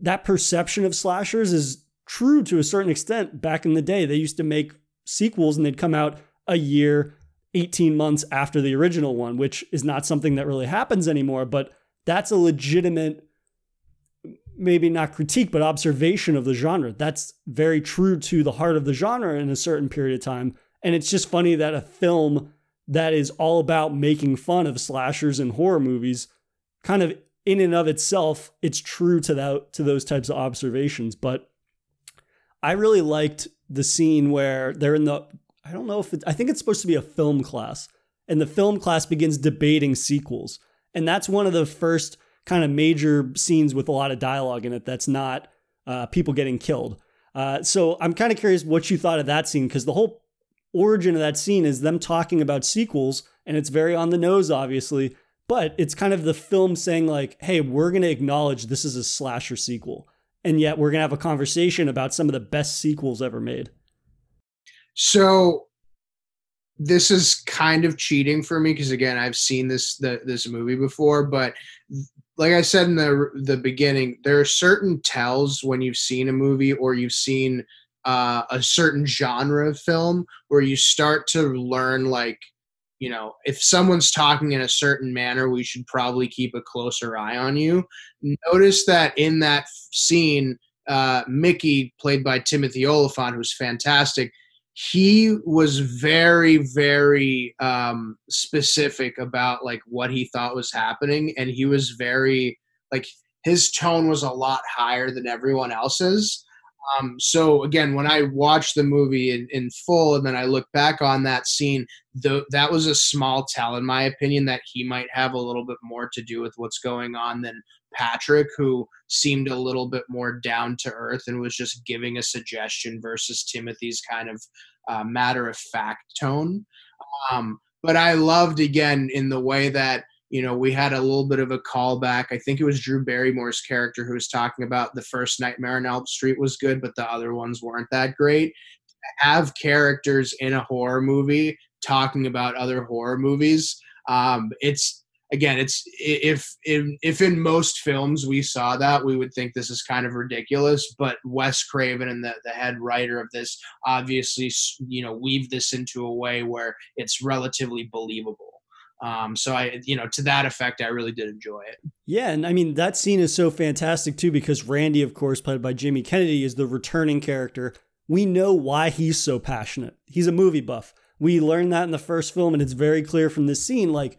that 0.00 0.24
perception 0.24 0.84
of 0.84 0.96
slashers 0.96 1.52
is 1.52 1.84
true 2.06 2.42
to 2.42 2.58
a 2.58 2.64
certain 2.64 2.90
extent. 2.90 3.40
Back 3.40 3.64
in 3.64 3.74
the 3.74 3.82
day, 3.82 4.04
they 4.04 4.16
used 4.16 4.36
to 4.38 4.42
make 4.42 4.72
sequels 5.04 5.56
and 5.56 5.64
they'd 5.64 5.76
come 5.76 5.94
out 5.94 6.18
a 6.46 6.56
year, 6.56 7.14
18 7.54 7.96
months 7.96 8.24
after 8.30 8.60
the 8.60 8.74
original 8.74 9.16
one, 9.16 9.36
which 9.36 9.64
is 9.72 9.84
not 9.84 10.06
something 10.06 10.34
that 10.36 10.46
really 10.46 10.66
happens 10.66 11.08
anymore, 11.08 11.44
but 11.44 11.72
that's 12.04 12.30
a 12.30 12.36
legitimate 12.36 13.28
maybe 14.54 14.90
not 14.90 15.14
critique 15.14 15.50
but 15.50 15.62
observation 15.62 16.36
of 16.36 16.44
the 16.44 16.54
genre. 16.54 16.92
That's 16.92 17.34
very 17.46 17.80
true 17.80 18.18
to 18.20 18.42
the 18.42 18.52
heart 18.52 18.76
of 18.76 18.84
the 18.84 18.92
genre 18.92 19.34
in 19.38 19.48
a 19.48 19.56
certain 19.56 19.88
period 19.88 20.14
of 20.14 20.24
time. 20.24 20.54
And 20.82 20.94
it's 20.94 21.10
just 21.10 21.28
funny 21.28 21.54
that 21.54 21.74
a 21.74 21.80
film 21.80 22.52
that 22.88 23.12
is 23.12 23.30
all 23.30 23.60
about 23.60 23.94
making 23.94 24.36
fun 24.36 24.66
of 24.66 24.80
slashers 24.80 25.40
and 25.40 25.52
horror 25.52 25.80
movies 25.80 26.28
kind 26.82 27.02
of 27.02 27.16
in 27.44 27.60
and 27.60 27.74
of 27.74 27.88
itself 27.88 28.52
it's 28.60 28.80
true 28.80 29.20
to 29.20 29.34
that 29.34 29.72
to 29.72 29.82
those 29.82 30.04
types 30.04 30.28
of 30.28 30.36
observations 30.36 31.14
but 31.14 31.50
i 32.62 32.72
really 32.72 33.00
liked 33.00 33.48
the 33.72 33.84
scene 33.84 34.30
where 34.30 34.72
they're 34.74 34.94
in 34.94 35.04
the 35.04 35.26
i 35.64 35.72
don't 35.72 35.86
know 35.86 36.00
if 36.00 36.12
it, 36.12 36.22
i 36.26 36.32
think 36.32 36.50
it's 36.50 36.58
supposed 36.58 36.80
to 36.80 36.86
be 36.86 36.94
a 36.94 37.02
film 37.02 37.42
class 37.42 37.88
and 38.28 38.40
the 38.40 38.46
film 38.46 38.78
class 38.78 39.06
begins 39.06 39.38
debating 39.38 39.94
sequels 39.94 40.58
and 40.94 41.06
that's 41.06 41.28
one 41.28 41.46
of 41.46 41.52
the 41.52 41.66
first 41.66 42.16
kind 42.44 42.64
of 42.64 42.70
major 42.70 43.30
scenes 43.36 43.74
with 43.74 43.88
a 43.88 43.92
lot 43.92 44.10
of 44.10 44.18
dialogue 44.18 44.66
in 44.66 44.72
it 44.72 44.84
that's 44.84 45.08
not 45.08 45.48
uh, 45.86 46.06
people 46.06 46.34
getting 46.34 46.58
killed 46.58 47.00
uh, 47.34 47.62
so 47.62 47.96
i'm 48.00 48.12
kind 48.12 48.32
of 48.32 48.38
curious 48.38 48.64
what 48.64 48.90
you 48.90 48.98
thought 48.98 49.18
of 49.18 49.26
that 49.26 49.48
scene 49.48 49.66
because 49.66 49.84
the 49.84 49.92
whole 49.92 50.22
origin 50.72 51.14
of 51.14 51.20
that 51.20 51.36
scene 51.36 51.64
is 51.64 51.80
them 51.80 51.98
talking 51.98 52.40
about 52.40 52.64
sequels, 52.64 53.22
and 53.46 53.56
it's 53.56 53.68
very 53.68 53.94
on 53.94 54.10
the 54.10 54.18
nose, 54.18 54.50
obviously, 54.50 55.16
but 55.48 55.74
it's 55.78 55.94
kind 55.94 56.12
of 56.12 56.24
the 56.24 56.34
film 56.34 56.76
saying, 56.76 57.06
like, 57.06 57.36
hey, 57.40 57.60
we're 57.60 57.90
going 57.90 58.02
to 58.02 58.10
acknowledge 58.10 58.66
this 58.66 58.84
is 58.84 58.96
a 58.96 59.04
slasher 59.04 59.56
sequel. 59.56 60.08
And 60.44 60.60
yet 60.60 60.78
we're 60.78 60.90
going 60.90 60.98
to 60.98 61.02
have 61.02 61.12
a 61.12 61.16
conversation 61.16 61.88
about 61.88 62.14
some 62.14 62.28
of 62.28 62.32
the 62.32 62.40
best 62.40 62.78
sequels 62.78 63.22
ever 63.22 63.40
made. 63.40 63.70
So 64.94 65.66
this 66.78 67.10
is 67.10 67.36
kind 67.46 67.84
of 67.84 67.96
cheating 67.96 68.42
for 68.42 68.58
me 68.58 68.72
because 68.72 68.90
again 68.90 69.16
I've 69.16 69.36
seen 69.36 69.68
this 69.68 69.96
the, 69.96 70.20
this 70.24 70.48
movie 70.48 70.74
before, 70.74 71.24
but 71.24 71.54
like 72.36 72.52
I 72.52 72.62
said 72.62 72.86
in 72.86 72.96
the 72.96 73.30
the 73.34 73.56
beginning, 73.56 74.18
there 74.24 74.40
are 74.40 74.44
certain 74.44 75.00
tells 75.02 75.62
when 75.62 75.80
you've 75.80 75.96
seen 75.96 76.28
a 76.28 76.32
movie 76.32 76.72
or 76.72 76.94
you've 76.94 77.12
seen 77.12 77.64
uh, 78.04 78.42
a 78.50 78.62
certain 78.62 79.06
genre 79.06 79.68
of 79.68 79.78
film 79.78 80.26
where 80.48 80.60
you 80.60 80.76
start 80.76 81.26
to 81.28 81.54
learn 81.54 82.06
like 82.06 82.40
you 83.02 83.10
know 83.10 83.34
if 83.44 83.60
someone's 83.60 84.12
talking 84.12 84.52
in 84.52 84.60
a 84.60 84.68
certain 84.68 85.12
manner 85.12 85.48
we 85.48 85.64
should 85.64 85.84
probably 85.88 86.28
keep 86.28 86.54
a 86.54 86.62
closer 86.62 87.16
eye 87.16 87.36
on 87.36 87.56
you. 87.56 87.84
Notice 88.52 88.86
that 88.86 89.12
in 89.18 89.40
that 89.40 89.66
scene 89.90 90.56
uh, 90.88 91.22
mickey 91.26 91.92
played 92.00 92.22
by 92.22 92.38
timothy 92.38 92.86
olyphant 92.86 93.34
who's 93.34 93.54
fantastic 93.56 94.32
he 94.74 95.36
was 95.44 95.80
very 95.80 96.58
very 96.74 97.54
um, 97.60 98.16
specific 98.30 99.18
about 99.18 99.64
like 99.64 99.80
what 99.86 100.10
he 100.10 100.30
thought 100.32 100.54
was 100.54 100.72
happening 100.72 101.34
and 101.36 101.50
he 101.50 101.64
was 101.64 101.90
very 101.90 102.58
like 102.92 103.06
his 103.42 103.72
tone 103.72 104.08
was 104.08 104.22
a 104.22 104.30
lot 104.30 104.62
higher 104.76 105.10
than 105.10 105.26
everyone 105.26 105.72
else's 105.72 106.44
um, 106.98 107.16
so 107.18 107.62
again, 107.62 107.94
when 107.94 108.06
I 108.06 108.22
watched 108.22 108.74
the 108.74 108.82
movie 108.82 109.30
in, 109.30 109.46
in 109.50 109.70
full 109.70 110.16
and 110.16 110.26
then 110.26 110.36
I 110.36 110.44
look 110.44 110.66
back 110.72 111.00
on 111.00 111.22
that 111.22 111.46
scene, 111.46 111.86
the, 112.14 112.44
that 112.50 112.70
was 112.70 112.86
a 112.86 112.94
small 112.94 113.44
tell, 113.44 113.76
in 113.76 113.84
my 113.84 114.02
opinion, 114.02 114.44
that 114.46 114.62
he 114.64 114.84
might 114.84 115.08
have 115.12 115.32
a 115.32 115.40
little 115.40 115.64
bit 115.64 115.78
more 115.82 116.10
to 116.12 116.22
do 116.22 116.40
with 116.40 116.54
what's 116.56 116.78
going 116.78 117.14
on 117.14 117.42
than 117.42 117.62
Patrick, 117.94 118.48
who 118.56 118.88
seemed 119.08 119.48
a 119.48 119.56
little 119.56 119.88
bit 119.88 120.04
more 120.08 120.40
down 120.40 120.76
to 120.80 120.92
earth 120.92 121.22
and 121.26 121.40
was 121.40 121.54
just 121.54 121.84
giving 121.86 122.18
a 122.18 122.22
suggestion 122.22 123.00
versus 123.00 123.44
Timothy's 123.44 124.00
kind 124.00 124.28
of 124.28 124.42
uh, 124.88 125.04
matter 125.04 125.48
of 125.48 125.56
fact 125.56 126.18
tone. 126.18 126.66
Um, 127.30 127.58
but 127.82 127.96
I 127.96 128.14
loved 128.14 128.60
again 128.60 129.10
in 129.12 129.28
the 129.28 129.40
way 129.40 129.68
that 129.68 130.04
you 130.32 130.40
know, 130.40 130.56
we 130.56 130.72
had 130.72 130.94
a 130.94 131.00
little 131.00 131.28
bit 131.28 131.40
of 131.40 131.50
a 131.50 131.58
callback. 131.58 132.28
I 132.30 132.38
think 132.38 132.58
it 132.58 132.64
was 132.64 132.80
Drew 132.80 133.04
Barrymore's 133.04 133.60
character 133.60 134.02
who 134.02 134.14
was 134.14 134.28
talking 134.28 134.64
about 134.64 134.94
the 134.94 135.02
first 135.02 135.38
Nightmare 135.38 135.76
on 135.76 135.84
Elm 135.84 136.06
Street 136.06 136.40
was 136.40 136.56
good, 136.56 136.80
but 136.80 136.96
the 136.96 137.08
other 137.12 137.34
ones 137.34 137.62
weren't 137.62 137.88
that 137.90 138.16
great. 138.16 138.54
Have 139.18 139.52
characters 139.60 140.32
in 140.40 140.54
a 140.54 140.64
horror 140.64 141.02
movie 141.02 141.58
talking 141.84 142.26
about 142.26 142.56
other 142.56 142.82
horror 142.84 143.18
movies. 143.18 143.78
Um, 144.08 144.50
it's 144.62 145.04
again, 145.34 145.58
it's 145.58 145.82
if 145.98 146.48
in 146.64 146.96
if 147.02 147.20
in 147.20 147.38
most 147.38 147.80
films 147.80 148.26
we 148.26 148.40
saw 148.40 148.78
that, 148.78 149.04
we 149.04 149.18
would 149.18 149.34
think 149.34 149.52
this 149.52 149.68
is 149.68 149.82
kind 149.82 150.06
of 150.06 150.14
ridiculous. 150.14 150.94
But 150.98 151.18
Wes 151.26 151.62
Craven 151.62 152.08
and 152.08 152.24
the 152.24 152.32
the 152.44 152.52
head 152.52 152.80
writer 152.80 153.20
of 153.20 153.28
this 153.34 153.60
obviously, 153.84 154.50
you 154.88 155.02
know, 155.02 155.12
weave 155.12 155.50
this 155.50 155.74
into 155.74 156.06
a 156.06 156.14
way 156.14 156.42
where 156.42 156.74
it's 156.96 157.20
relatively 157.20 157.90
believable. 157.92 158.51
Um, 159.02 159.34
so 159.34 159.54
I, 159.54 159.80
you 159.82 159.96
know, 159.96 160.06
to 160.12 160.22
that 160.22 160.46
effect, 160.46 160.80
I 160.80 160.86
really 160.86 161.10
did 161.10 161.28
enjoy 161.28 161.62
it. 161.68 161.78
Yeah, 162.06 162.30
and 162.30 162.46
I 162.46 162.52
mean 162.52 162.74
that 162.74 162.96
scene 162.96 163.18
is 163.18 163.34
so 163.34 163.50
fantastic 163.50 164.16
too 164.16 164.30
because 164.30 164.64
Randy, 164.64 165.02
of 165.02 165.12
course, 165.12 165.40
played 165.40 165.60
by 165.60 165.72
Jamie 165.72 166.02
Kennedy, 166.02 166.44
is 166.44 166.54
the 166.54 166.66
returning 166.66 167.20
character. 167.20 167.74
We 168.06 168.24
know 168.24 168.52
why 168.52 168.90
he's 168.90 169.18
so 169.18 169.38
passionate. 169.38 169.96
He's 170.06 170.28
a 170.28 170.32
movie 170.32 170.60
buff. 170.60 170.94
We 171.18 171.40
learned 171.40 171.72
that 171.72 171.84
in 171.84 171.90
the 171.90 171.98
first 171.98 172.32
film, 172.32 172.54
and 172.54 172.62
it's 172.62 172.72
very 172.72 173.02
clear 173.02 173.28
from 173.28 173.46
this 173.46 173.64
scene. 173.64 173.92
Like 173.92 174.18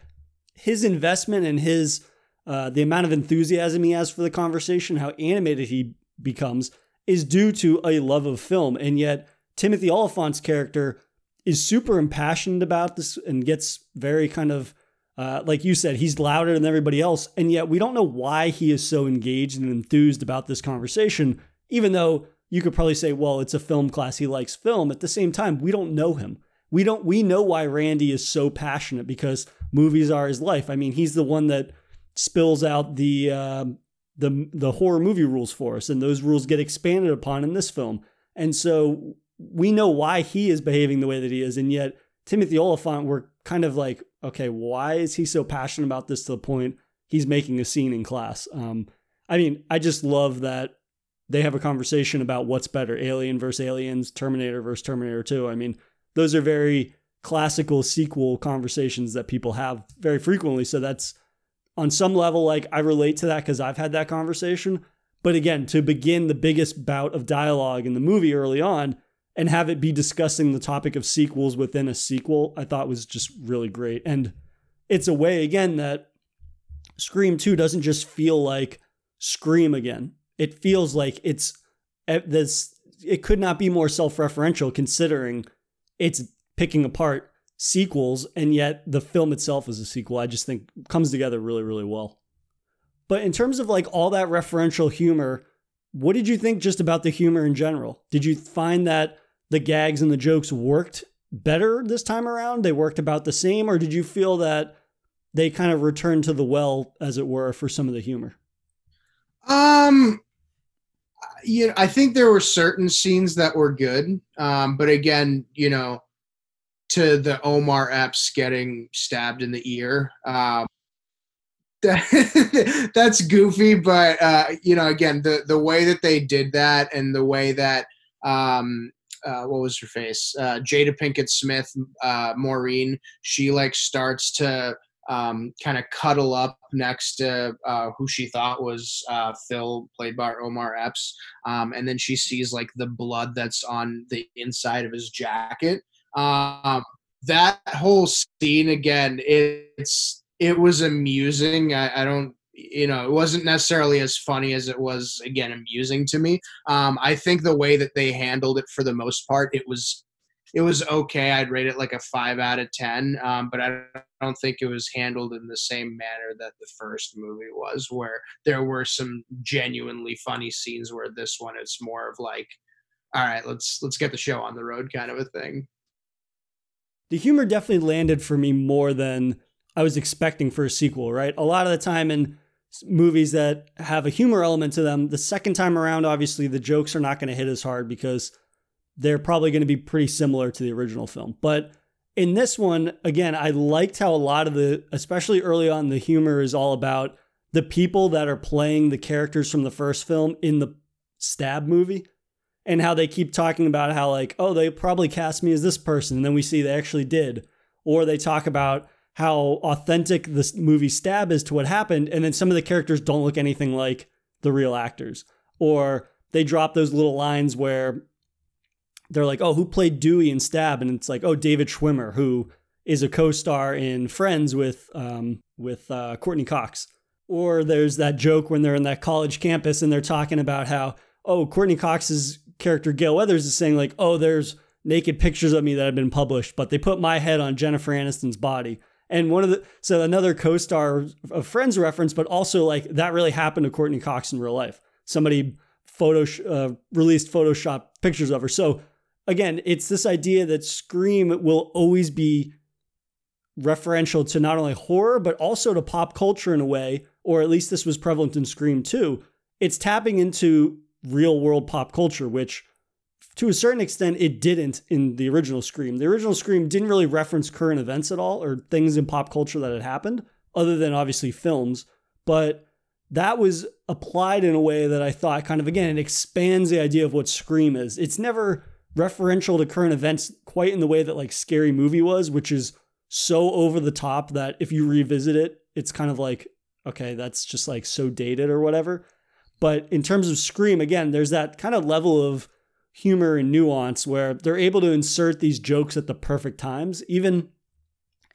his 0.55 0.83
investment 0.83 1.45
and 1.45 1.61
his 1.61 2.05
uh, 2.45 2.69
the 2.69 2.81
amount 2.81 3.05
of 3.05 3.13
enthusiasm 3.13 3.83
he 3.83 3.91
has 3.91 4.11
for 4.11 4.21
the 4.21 4.29
conversation, 4.29 4.97
how 4.97 5.11
animated 5.11 5.69
he 5.69 5.95
becomes, 6.21 6.71
is 7.07 7.23
due 7.23 7.53
to 7.53 7.79
a 7.85 7.99
love 7.99 8.25
of 8.25 8.39
film. 8.39 8.75
And 8.75 8.99
yet, 8.99 9.29
Timothy 9.55 9.89
Olyphant's 9.89 10.41
character 10.41 10.99
is 11.45 11.63
super 11.63 11.99
impassioned 11.99 12.63
about 12.63 12.95
this 12.95 13.17
and 13.17 13.45
gets 13.45 13.79
very 13.95 14.27
kind 14.27 14.51
of 14.51 14.73
uh, 15.17 15.43
like 15.45 15.63
you 15.63 15.75
said, 15.75 15.97
he's 15.97 16.17
louder 16.17 16.53
than 16.53 16.65
everybody 16.65 16.99
else, 16.99 17.29
and 17.37 17.51
yet 17.51 17.69
we 17.69 17.77
don't 17.77 17.93
know 17.93 18.01
why 18.01 18.49
he 18.49 18.71
is 18.71 18.87
so 18.87 19.05
engaged 19.05 19.59
and 19.59 19.69
enthused 19.69 20.23
about 20.23 20.47
this 20.47 20.61
conversation. 20.61 21.39
Even 21.69 21.91
though 21.91 22.25
you 22.49 22.61
could 22.61 22.73
probably 22.73 22.95
say, 22.95 23.13
well, 23.13 23.39
it's 23.39 23.53
a 23.53 23.59
film 23.59 23.89
class, 23.89 24.17
he 24.17 24.27
likes 24.27 24.55
film. 24.55 24.89
At 24.89 25.01
the 25.01 25.07
same 25.07 25.31
time, 25.31 25.59
we 25.59 25.71
don't 25.71 25.93
know 25.93 26.15
him. 26.15 26.39
We 26.71 26.83
don't. 26.83 27.05
We 27.05 27.21
know 27.21 27.43
why 27.43 27.67
Randy 27.67 28.11
is 28.11 28.27
so 28.27 28.49
passionate 28.49 29.05
because 29.05 29.45
movies 29.71 30.09
are 30.09 30.27
his 30.27 30.41
life. 30.41 30.71
I 30.71 30.75
mean, 30.75 30.93
he's 30.93 31.13
the 31.13 31.23
one 31.23 31.45
that 31.47 31.69
spills 32.15 32.63
out 32.63 32.95
the 32.95 33.29
uh, 33.29 33.65
the 34.17 34.49
the 34.51 34.71
horror 34.71 34.99
movie 34.99 35.23
rules 35.23 35.51
for 35.51 35.77
us, 35.77 35.89
and 35.89 36.01
those 36.01 36.23
rules 36.23 36.47
get 36.47 36.59
expanded 36.59 37.11
upon 37.11 37.43
in 37.43 37.53
this 37.53 37.69
film. 37.69 38.01
And 38.35 38.55
so 38.55 39.15
we 39.37 39.71
know 39.71 39.89
why 39.89 40.21
he 40.21 40.49
is 40.49 40.61
behaving 40.61 40.99
the 40.99 41.07
way 41.07 41.19
that 41.19 41.31
he 41.31 41.41
is, 41.41 41.57
and 41.57 41.71
yet 41.71 41.93
Timothy 42.25 42.57
Olyphant, 42.57 43.05
we're 43.05 43.25
kind 43.43 43.65
of 43.65 43.75
like, 43.75 44.01
okay, 44.23 44.49
why 44.49 44.95
is 44.95 45.15
he 45.15 45.25
so 45.25 45.43
passionate 45.43 45.87
about 45.87 46.07
this 46.07 46.23
to 46.25 46.33
the 46.33 46.37
point 46.37 46.77
he's 47.07 47.27
making 47.27 47.59
a 47.59 47.65
scene 47.65 47.93
in 47.93 48.03
class? 48.03 48.47
Um, 48.53 48.87
I 49.27 49.37
mean, 49.37 49.63
I 49.69 49.79
just 49.79 50.03
love 50.03 50.41
that 50.41 50.75
they 51.29 51.41
have 51.41 51.55
a 51.55 51.59
conversation 51.59 52.21
about 52.21 52.45
what's 52.45 52.67
better, 52.67 52.97
Alien 52.97 53.39
versus 53.39 53.65
Aliens, 53.65 54.11
Terminator 54.11 54.61
versus 54.61 54.83
Terminator 54.83 55.23
2. 55.23 55.49
I 55.49 55.55
mean, 55.55 55.77
those 56.15 56.35
are 56.35 56.41
very 56.41 56.95
classical 57.23 57.83
sequel 57.83 58.37
conversations 58.37 59.13
that 59.13 59.27
people 59.27 59.53
have 59.53 59.83
very 59.97 60.19
frequently. 60.19 60.65
So 60.65 60.79
that's 60.79 61.13
on 61.75 61.89
some 61.89 62.13
level, 62.13 62.45
like 62.45 62.67
I 62.71 62.79
relate 62.79 63.17
to 63.17 63.25
that 63.27 63.41
because 63.41 63.59
I've 63.59 63.77
had 63.77 63.93
that 63.93 64.07
conversation. 64.07 64.85
But 65.23 65.35
again, 65.35 65.65
to 65.67 65.81
begin 65.81 66.27
the 66.27 66.35
biggest 66.35 66.85
bout 66.85 67.15
of 67.15 67.25
dialogue 67.25 67.85
in 67.85 67.93
the 67.93 67.99
movie 67.99 68.33
early 68.33 68.61
on, 68.61 68.97
and 69.35 69.49
have 69.49 69.69
it 69.69 69.81
be 69.81 69.91
discussing 69.91 70.51
the 70.51 70.59
topic 70.59 70.95
of 70.95 71.05
sequels 71.05 71.57
within 71.57 71.87
a 71.87 71.95
sequel, 71.95 72.53
I 72.55 72.65
thought 72.65 72.87
was 72.87 73.05
just 73.05 73.31
really 73.41 73.69
great. 73.69 74.03
And 74.05 74.33
it's 74.89 75.07
a 75.07 75.13
way, 75.13 75.43
again, 75.43 75.77
that 75.77 76.11
Scream 76.97 77.37
2 77.37 77.55
doesn't 77.55 77.81
just 77.81 78.07
feel 78.07 78.41
like 78.41 78.79
Scream 79.17 79.73
again. 79.73 80.13
It 80.37 80.59
feels 80.59 80.95
like 80.95 81.19
it's 81.23 81.53
eh, 82.07 82.19
this, 82.25 82.75
it 83.03 83.23
could 83.23 83.39
not 83.39 83.57
be 83.57 83.69
more 83.69 83.89
self 83.89 84.17
referential 84.17 84.73
considering 84.73 85.45
it's 85.97 86.23
picking 86.57 86.85
apart 86.85 87.31
sequels, 87.57 88.27
and 88.35 88.53
yet 88.53 88.83
the 88.85 89.01
film 89.01 89.31
itself 89.31 89.67
is 89.69 89.79
a 89.79 89.85
sequel. 89.85 90.17
I 90.17 90.27
just 90.27 90.45
think 90.45 90.69
comes 90.89 91.11
together 91.11 91.39
really, 91.39 91.63
really 91.63 91.85
well. 91.85 92.19
But 93.07 93.23
in 93.23 93.31
terms 93.31 93.59
of 93.59 93.67
like 93.67 93.87
all 93.91 94.09
that 94.11 94.27
referential 94.27 94.91
humor, 94.91 95.45
what 95.91 96.13
did 96.13 96.27
you 96.27 96.37
think 96.37 96.61
just 96.61 96.79
about 96.79 97.03
the 97.03 97.09
humor 97.09 97.45
in 97.45 97.55
general? 97.55 98.03
Did 98.11 98.25
you 98.25 98.35
find 98.35 98.87
that 98.87 99.17
the 99.49 99.59
gags 99.59 100.01
and 100.01 100.11
the 100.11 100.17
jokes 100.17 100.51
worked 100.51 101.03
better 101.31 101.83
this 101.85 102.03
time 102.03 102.27
around? 102.27 102.63
They 102.63 102.71
worked 102.71 102.99
about 102.99 103.25
the 103.25 103.31
same, 103.31 103.69
or 103.69 103.77
did 103.77 103.93
you 103.93 104.03
feel 104.03 104.37
that 104.37 104.77
they 105.33 105.49
kind 105.49 105.71
of 105.71 105.81
returned 105.81 106.23
to 106.25 106.33
the 106.33 106.43
well, 106.43 106.93
as 107.01 107.17
it 107.17 107.27
were, 107.27 107.53
for 107.53 107.67
some 107.67 107.87
of 107.87 107.93
the 107.93 108.01
humor? 108.01 108.35
Um, 109.47 110.21
you 111.43 111.67
know, 111.67 111.73
I 111.75 111.87
think 111.87 112.13
there 112.13 112.31
were 112.31 112.39
certain 112.39 112.89
scenes 112.89 113.35
that 113.35 113.55
were 113.55 113.71
good, 113.71 114.21
um, 114.37 114.77
but 114.77 114.89
again, 114.89 115.45
you 115.53 115.69
know, 115.69 116.03
to 116.89 117.17
the 117.17 117.41
Omar 117.41 117.91
Epps 117.91 118.31
getting 118.31 118.87
stabbed 118.93 119.41
in 119.41 119.51
the 119.51 119.61
ear, 119.69 120.11
um, 120.25 120.67
that, 121.81 122.91
that's 122.95 123.21
goofy, 123.21 123.75
but 123.75 124.21
uh, 124.21 124.45
you 124.63 124.75
know, 124.75 124.87
again, 124.87 125.21
the 125.21 125.43
the 125.47 125.57
way 125.57 125.85
that 125.85 126.01
they 126.01 126.19
did 126.19 126.51
that 126.53 126.93
and 126.93 127.13
the 127.13 127.23
way 127.23 127.51
that 127.51 127.87
um, 128.23 128.91
uh, 129.25 129.43
what 129.43 129.61
was 129.61 129.79
her 129.79 129.87
face? 129.87 130.35
Uh, 130.37 130.59
Jada 130.59 130.95
Pinkett 130.97 131.29
Smith, 131.29 131.71
uh, 132.03 132.33
Maureen. 132.37 132.97
She 133.21 133.51
like 133.51 133.75
starts 133.75 134.31
to 134.33 134.75
um, 135.09 135.53
kind 135.63 135.77
of 135.77 135.83
cuddle 135.91 136.33
up 136.33 136.57
next 136.71 137.15
to 137.17 137.53
uh, 137.65 137.89
who 137.97 138.07
she 138.07 138.27
thought 138.27 138.63
was 138.63 139.03
uh, 139.09 139.33
Phil, 139.47 139.89
played 139.97 140.15
by 140.15 140.33
Omar 140.41 140.75
Epps, 140.75 141.15
um, 141.45 141.73
and 141.73 141.87
then 141.87 141.97
she 141.97 142.15
sees 142.15 142.53
like 142.53 142.69
the 142.75 142.87
blood 142.87 143.35
that's 143.35 143.63
on 143.63 144.05
the 144.09 144.27
inside 144.35 144.85
of 144.85 144.93
his 144.93 145.09
jacket. 145.09 145.81
Um, 146.15 146.83
that 147.23 147.59
whole 147.67 148.07
scene 148.07 148.69
again, 148.69 149.19
it's 149.25 150.23
it 150.39 150.57
was 150.57 150.81
amusing. 150.81 151.73
I, 151.73 152.01
I 152.01 152.05
don't 152.05 152.33
you 152.53 152.87
know, 152.87 153.03
it 153.05 153.11
wasn't 153.11 153.45
necessarily 153.45 153.99
as 153.99 154.17
funny 154.17 154.53
as 154.53 154.67
it 154.67 154.79
was 154.79 155.21
again 155.25 155.51
amusing 155.51 156.05
to 156.07 156.19
me. 156.19 156.39
Um, 156.67 156.99
I 157.01 157.15
think 157.15 157.41
the 157.41 157.57
way 157.57 157.77
that 157.77 157.95
they 157.95 158.11
handled 158.11 158.59
it 158.59 158.65
for 158.73 158.83
the 158.83 158.93
most 158.93 159.27
part, 159.27 159.49
it 159.53 159.67
was 159.67 160.03
it 160.53 160.61
was 160.61 160.87
okay. 160.87 161.31
I'd 161.31 161.49
rate 161.49 161.65
it 161.65 161.79
like 161.79 161.93
a 161.93 161.99
five 161.99 162.37
out 162.37 162.59
of 162.59 162.71
ten, 162.71 163.19
um, 163.23 163.49
but 163.51 163.59
I 163.59 163.81
don't 164.21 164.35
think 164.35 164.57
it 164.61 164.67
was 164.67 164.89
handled 164.93 165.33
in 165.33 165.47
the 165.47 165.57
same 165.57 165.97
manner 165.97 166.35
that 166.37 166.53
the 166.59 166.67
first 166.77 167.17
movie 167.17 167.51
was, 167.51 167.87
where 167.89 168.21
there 168.45 168.63
were 168.63 168.85
some 168.85 169.23
genuinely 169.41 170.15
funny 170.23 170.51
scenes. 170.51 170.93
Where 170.93 171.09
this 171.13 171.37
one, 171.39 171.55
it's 171.59 171.81
more 171.81 172.07
of 172.07 172.19
like, 172.19 172.47
all 173.15 173.25
right, 173.25 173.45
let's 173.47 173.79
let's 173.81 173.97
get 173.97 174.11
the 174.11 174.17
show 174.17 174.41
on 174.41 174.55
the 174.55 174.63
road, 174.63 174.93
kind 174.93 175.09
of 175.09 175.17
a 175.17 175.25
thing. 175.25 175.67
The 177.09 177.17
humor 177.17 177.45
definitely 177.45 177.87
landed 177.87 178.21
for 178.21 178.37
me 178.37 178.53
more 178.53 178.93
than 178.93 179.39
I 179.75 179.81
was 179.81 179.97
expecting 179.97 180.51
for 180.51 180.65
a 180.65 180.69
sequel. 180.69 181.11
Right, 181.11 181.33
a 181.35 181.43
lot 181.43 181.65
of 181.65 181.71
the 181.71 181.79
time 181.79 182.11
in 182.11 182.37
movies 182.85 183.33
that 183.33 183.69
have 183.77 184.05
a 184.05 184.09
humor 184.09 184.43
element 184.43 184.73
to 184.73 184.81
them, 184.81 185.09
the 185.09 185.17
second 185.17 185.53
time 185.53 185.77
around, 185.77 186.05
obviously 186.05 186.47
the 186.47 186.59
jokes 186.59 186.95
are 186.95 186.99
not 186.99 187.19
going 187.19 187.27
to 187.27 187.35
hit 187.35 187.47
as 187.47 187.61
hard 187.61 187.87
because 187.87 188.31
they're 188.97 189.19
probably 189.19 189.51
going 189.51 189.61
to 189.61 189.67
be 189.67 189.77
pretty 189.77 190.07
similar 190.07 190.49
to 190.51 190.63
the 190.63 190.71
original 190.71 191.07
film. 191.07 191.35
But 191.41 191.71
in 192.15 192.33
this 192.33 192.57
one, 192.57 192.93
again, 193.03 193.35
I 193.35 193.49
liked 193.49 193.99
how 193.99 194.13
a 194.13 194.15
lot 194.15 194.47
of 194.47 194.53
the, 194.53 194.83
especially 194.91 195.41
early 195.41 195.69
on, 195.69 195.89
the 195.89 195.97
humor 195.97 196.41
is 196.41 196.53
all 196.55 196.73
about 196.73 197.15
the 197.53 197.63
people 197.63 198.09
that 198.09 198.27
are 198.27 198.37
playing 198.37 198.89
the 198.89 198.97
characters 198.97 199.51
from 199.51 199.63
the 199.63 199.71
first 199.71 200.07
film 200.07 200.35
in 200.41 200.59
the 200.59 200.75
stab 201.17 201.67
movie 201.67 202.05
and 202.65 202.81
how 202.81 202.93
they 202.93 203.07
keep 203.07 203.33
talking 203.33 203.67
about 203.67 203.93
how, 203.93 204.09
like, 204.09 204.35
oh, 204.39 204.53
they 204.53 204.69
probably 204.69 205.07
cast 205.07 205.43
me 205.43 205.51
as 205.51 205.61
this 205.61 205.77
person. 205.77 206.17
And 206.17 206.25
then 206.25 206.33
we 206.33 206.41
see 206.41 206.61
they 206.61 206.73
actually 206.73 207.05
did. 207.05 207.47
Or 207.85 208.05
they 208.05 208.17
talk 208.17 208.47
about 208.47 208.87
how 209.13 209.59
authentic 209.63 210.27
this 210.27 210.55
movie 210.55 210.89
stab 210.89 211.31
is 211.31 211.43
to 211.43 211.53
what 211.53 211.67
happened. 211.67 212.09
And 212.09 212.23
then 212.23 212.33
some 212.33 212.49
of 212.49 212.55
the 212.55 212.61
characters 212.61 212.99
don't 212.99 213.23
look 213.23 213.37
anything 213.37 213.75
like 213.75 214.09
the 214.41 214.51
real 214.51 214.75
actors. 214.75 215.25
Or 215.59 216.09
they 216.31 216.43
drop 216.43 216.73
those 216.73 216.93
little 216.93 217.15
lines 217.15 217.55
where 217.55 218.03
they're 219.09 219.25
like, 219.25 219.41
oh, 219.41 219.53
who 219.53 219.65
played 219.65 219.99
Dewey 219.99 220.31
in 220.31 220.39
Stab? 220.39 220.81
And 220.81 220.91
it's 220.91 221.09
like, 221.09 221.23
oh, 221.23 221.35
David 221.35 221.67
Schwimmer, 221.67 222.15
who 222.15 222.51
is 222.85 223.03
a 223.03 223.09
co-star 223.09 223.75
in 223.75 224.07
Friends 224.07 224.55
with 224.55 224.89
um, 224.95 225.41
with 225.57 225.89
uh, 225.91 226.17
Courteney 226.17 226.45
Cox. 226.45 226.87
Or 227.27 227.63
there's 227.63 227.97
that 227.97 228.17
joke 228.17 228.49
when 228.49 228.63
they're 228.63 228.75
in 228.75 228.83
that 228.83 229.01
college 229.01 229.39
campus 229.39 229.81
and 229.81 229.91
they're 229.91 230.01
talking 230.01 230.39
about 230.39 230.67
how, 230.67 230.95
oh, 231.23 231.45
courteney 231.45 231.77
Cox's 231.77 232.39
character 232.59 232.91
Gale 232.91 233.15
Weathers 233.15 233.45
is 233.45 233.55
saying 233.55 233.77
like, 233.77 233.93
oh, 233.97 234.17
there's 234.17 234.57
naked 234.83 235.19
pictures 235.19 235.53
of 235.53 235.63
me 235.63 235.73
that 235.75 235.85
have 235.85 235.95
been 235.95 236.09
published, 236.09 236.55
but 236.55 236.69
they 236.69 236.77
put 236.77 236.99
my 236.99 237.19
head 237.19 237.39
on 237.39 237.55
Jennifer 237.55 237.91
Aniston's 237.91 238.37
body. 238.37 238.81
And 239.13 239.29
one 239.29 239.43
of 239.43 239.51
the 239.51 239.63
so 239.81 240.01
another 240.01 240.33
co-star 240.33 241.05
of 241.29 241.45
Friends 241.45 241.77
reference, 241.77 242.15
but 242.15 242.25
also 242.25 242.65
like 242.65 242.85
that 242.85 243.13
really 243.13 243.29
happened 243.29 243.65
to 243.65 243.69
Courteney 243.69 243.99
Cox 243.99 244.33
in 244.33 244.39
real 244.39 244.55
life. 244.55 244.81
Somebody 245.05 245.55
photo 245.85 246.25
uh, 246.49 246.73
released 246.91 247.31
Photoshop 247.31 247.83
pictures 248.01 248.31
of 248.31 248.41
her. 248.41 248.49
So 248.49 248.81
again, 249.27 249.61
it's 249.65 249.87
this 249.87 250.07
idea 250.07 250.47
that 250.47 250.63
Scream 250.63 251.43
will 251.43 251.69
always 251.75 252.09
be 252.09 252.53
referential 253.59 254.27
to 254.31 254.39
not 254.39 254.57
only 254.57 254.73
horror 254.73 255.19
but 255.19 255.35
also 255.35 255.75
to 255.75 255.81
pop 255.83 256.15
culture 256.15 256.51
in 256.55 256.59
a 256.59 256.65
way, 256.65 257.05
or 257.23 257.43
at 257.43 257.51
least 257.51 257.69
this 257.69 257.85
was 257.85 257.99
prevalent 257.99 258.35
in 258.35 258.45
Scream 258.45 258.81
2. 258.81 259.23
It's 259.59 259.77
tapping 259.77 260.17
into 260.17 260.79
real 261.07 261.39
world 261.39 261.67
pop 261.67 261.91
culture, 261.91 262.27
which 262.27 262.65
to 263.35 263.49
a 263.49 263.53
certain 263.53 263.81
extent 263.81 264.17
it 264.19 264.39
didn't 264.39 264.81
in 264.89 265.15
the 265.15 265.29
original 265.29 265.61
Scream. 265.61 265.97
The 265.97 266.05
original 266.05 266.35
Scream 266.35 266.67
didn't 266.67 266.89
really 266.89 267.05
reference 267.05 267.49
current 267.49 267.79
events 267.79 268.11
at 268.11 268.19
all 268.19 268.43
or 268.43 268.57
things 268.69 268.97
in 268.97 269.05
pop 269.05 269.31
culture 269.31 269.59
that 269.59 269.71
had 269.71 269.81
happened, 269.81 270.23
other 270.55 270.77
than 270.77 270.93
obviously 270.93 271.31
films. 271.31 271.85
But 272.25 272.65
that 273.09 273.37
was 273.37 273.65
applied 273.87 274.43
in 274.43 274.55
a 274.55 274.61
way 274.61 274.87
that 274.87 275.01
I 275.01 275.11
thought 275.11 275.45
kind 275.45 275.61
of 275.61 275.67
again 275.67 275.97
it 275.97 276.01
expands 276.01 276.69
the 276.69 276.79
idea 276.79 277.05
of 277.05 277.13
what 277.13 277.27
Scream 277.27 277.75
is. 277.75 277.97
It's 277.97 278.19
never 278.19 278.65
referential 278.95 279.57
to 279.57 279.65
current 279.65 279.93
events 279.93 280.31
quite 280.45 280.73
in 280.73 280.79
the 280.79 280.87
way 280.87 281.03
that 281.03 281.15
like 281.15 281.31
Scary 281.31 281.71
Movie 281.71 282.01
was, 282.01 282.29
which 282.29 282.51
is 282.51 282.73
so 283.07 283.51
over 283.51 283.79
the 283.79 283.91
top 283.91 284.31
that 284.31 284.55
if 284.59 284.71
you 284.71 284.87
revisit 284.87 285.35
it, 285.35 285.59
it's 285.75 285.91
kind 285.91 286.09
of 286.09 286.19
like, 286.19 286.47
okay, 286.85 287.13
that's 287.13 287.45
just 287.45 287.67
like 287.67 287.85
so 287.85 288.09
dated 288.09 288.49
or 288.49 288.59
whatever. 288.59 289.05
But 289.59 289.87
in 289.91 290.03
terms 290.03 290.29
of 290.29 290.37
Scream, 290.37 290.81
again, 290.81 291.11
there's 291.11 291.29
that 291.29 291.57
kind 291.57 291.75
of 291.75 291.85
level 291.85 292.21
of 292.21 292.47
humor 292.93 293.35
and 293.35 293.51
nuance 293.51 294.07
where 294.07 294.33
they're 294.33 294.57
able 294.57 294.79
to 294.81 294.91
insert 294.91 295.39
these 295.39 295.59
jokes 295.59 295.97
at 295.97 296.07
the 296.07 296.13
perfect 296.13 296.59
times. 296.59 297.03
Even 297.09 297.49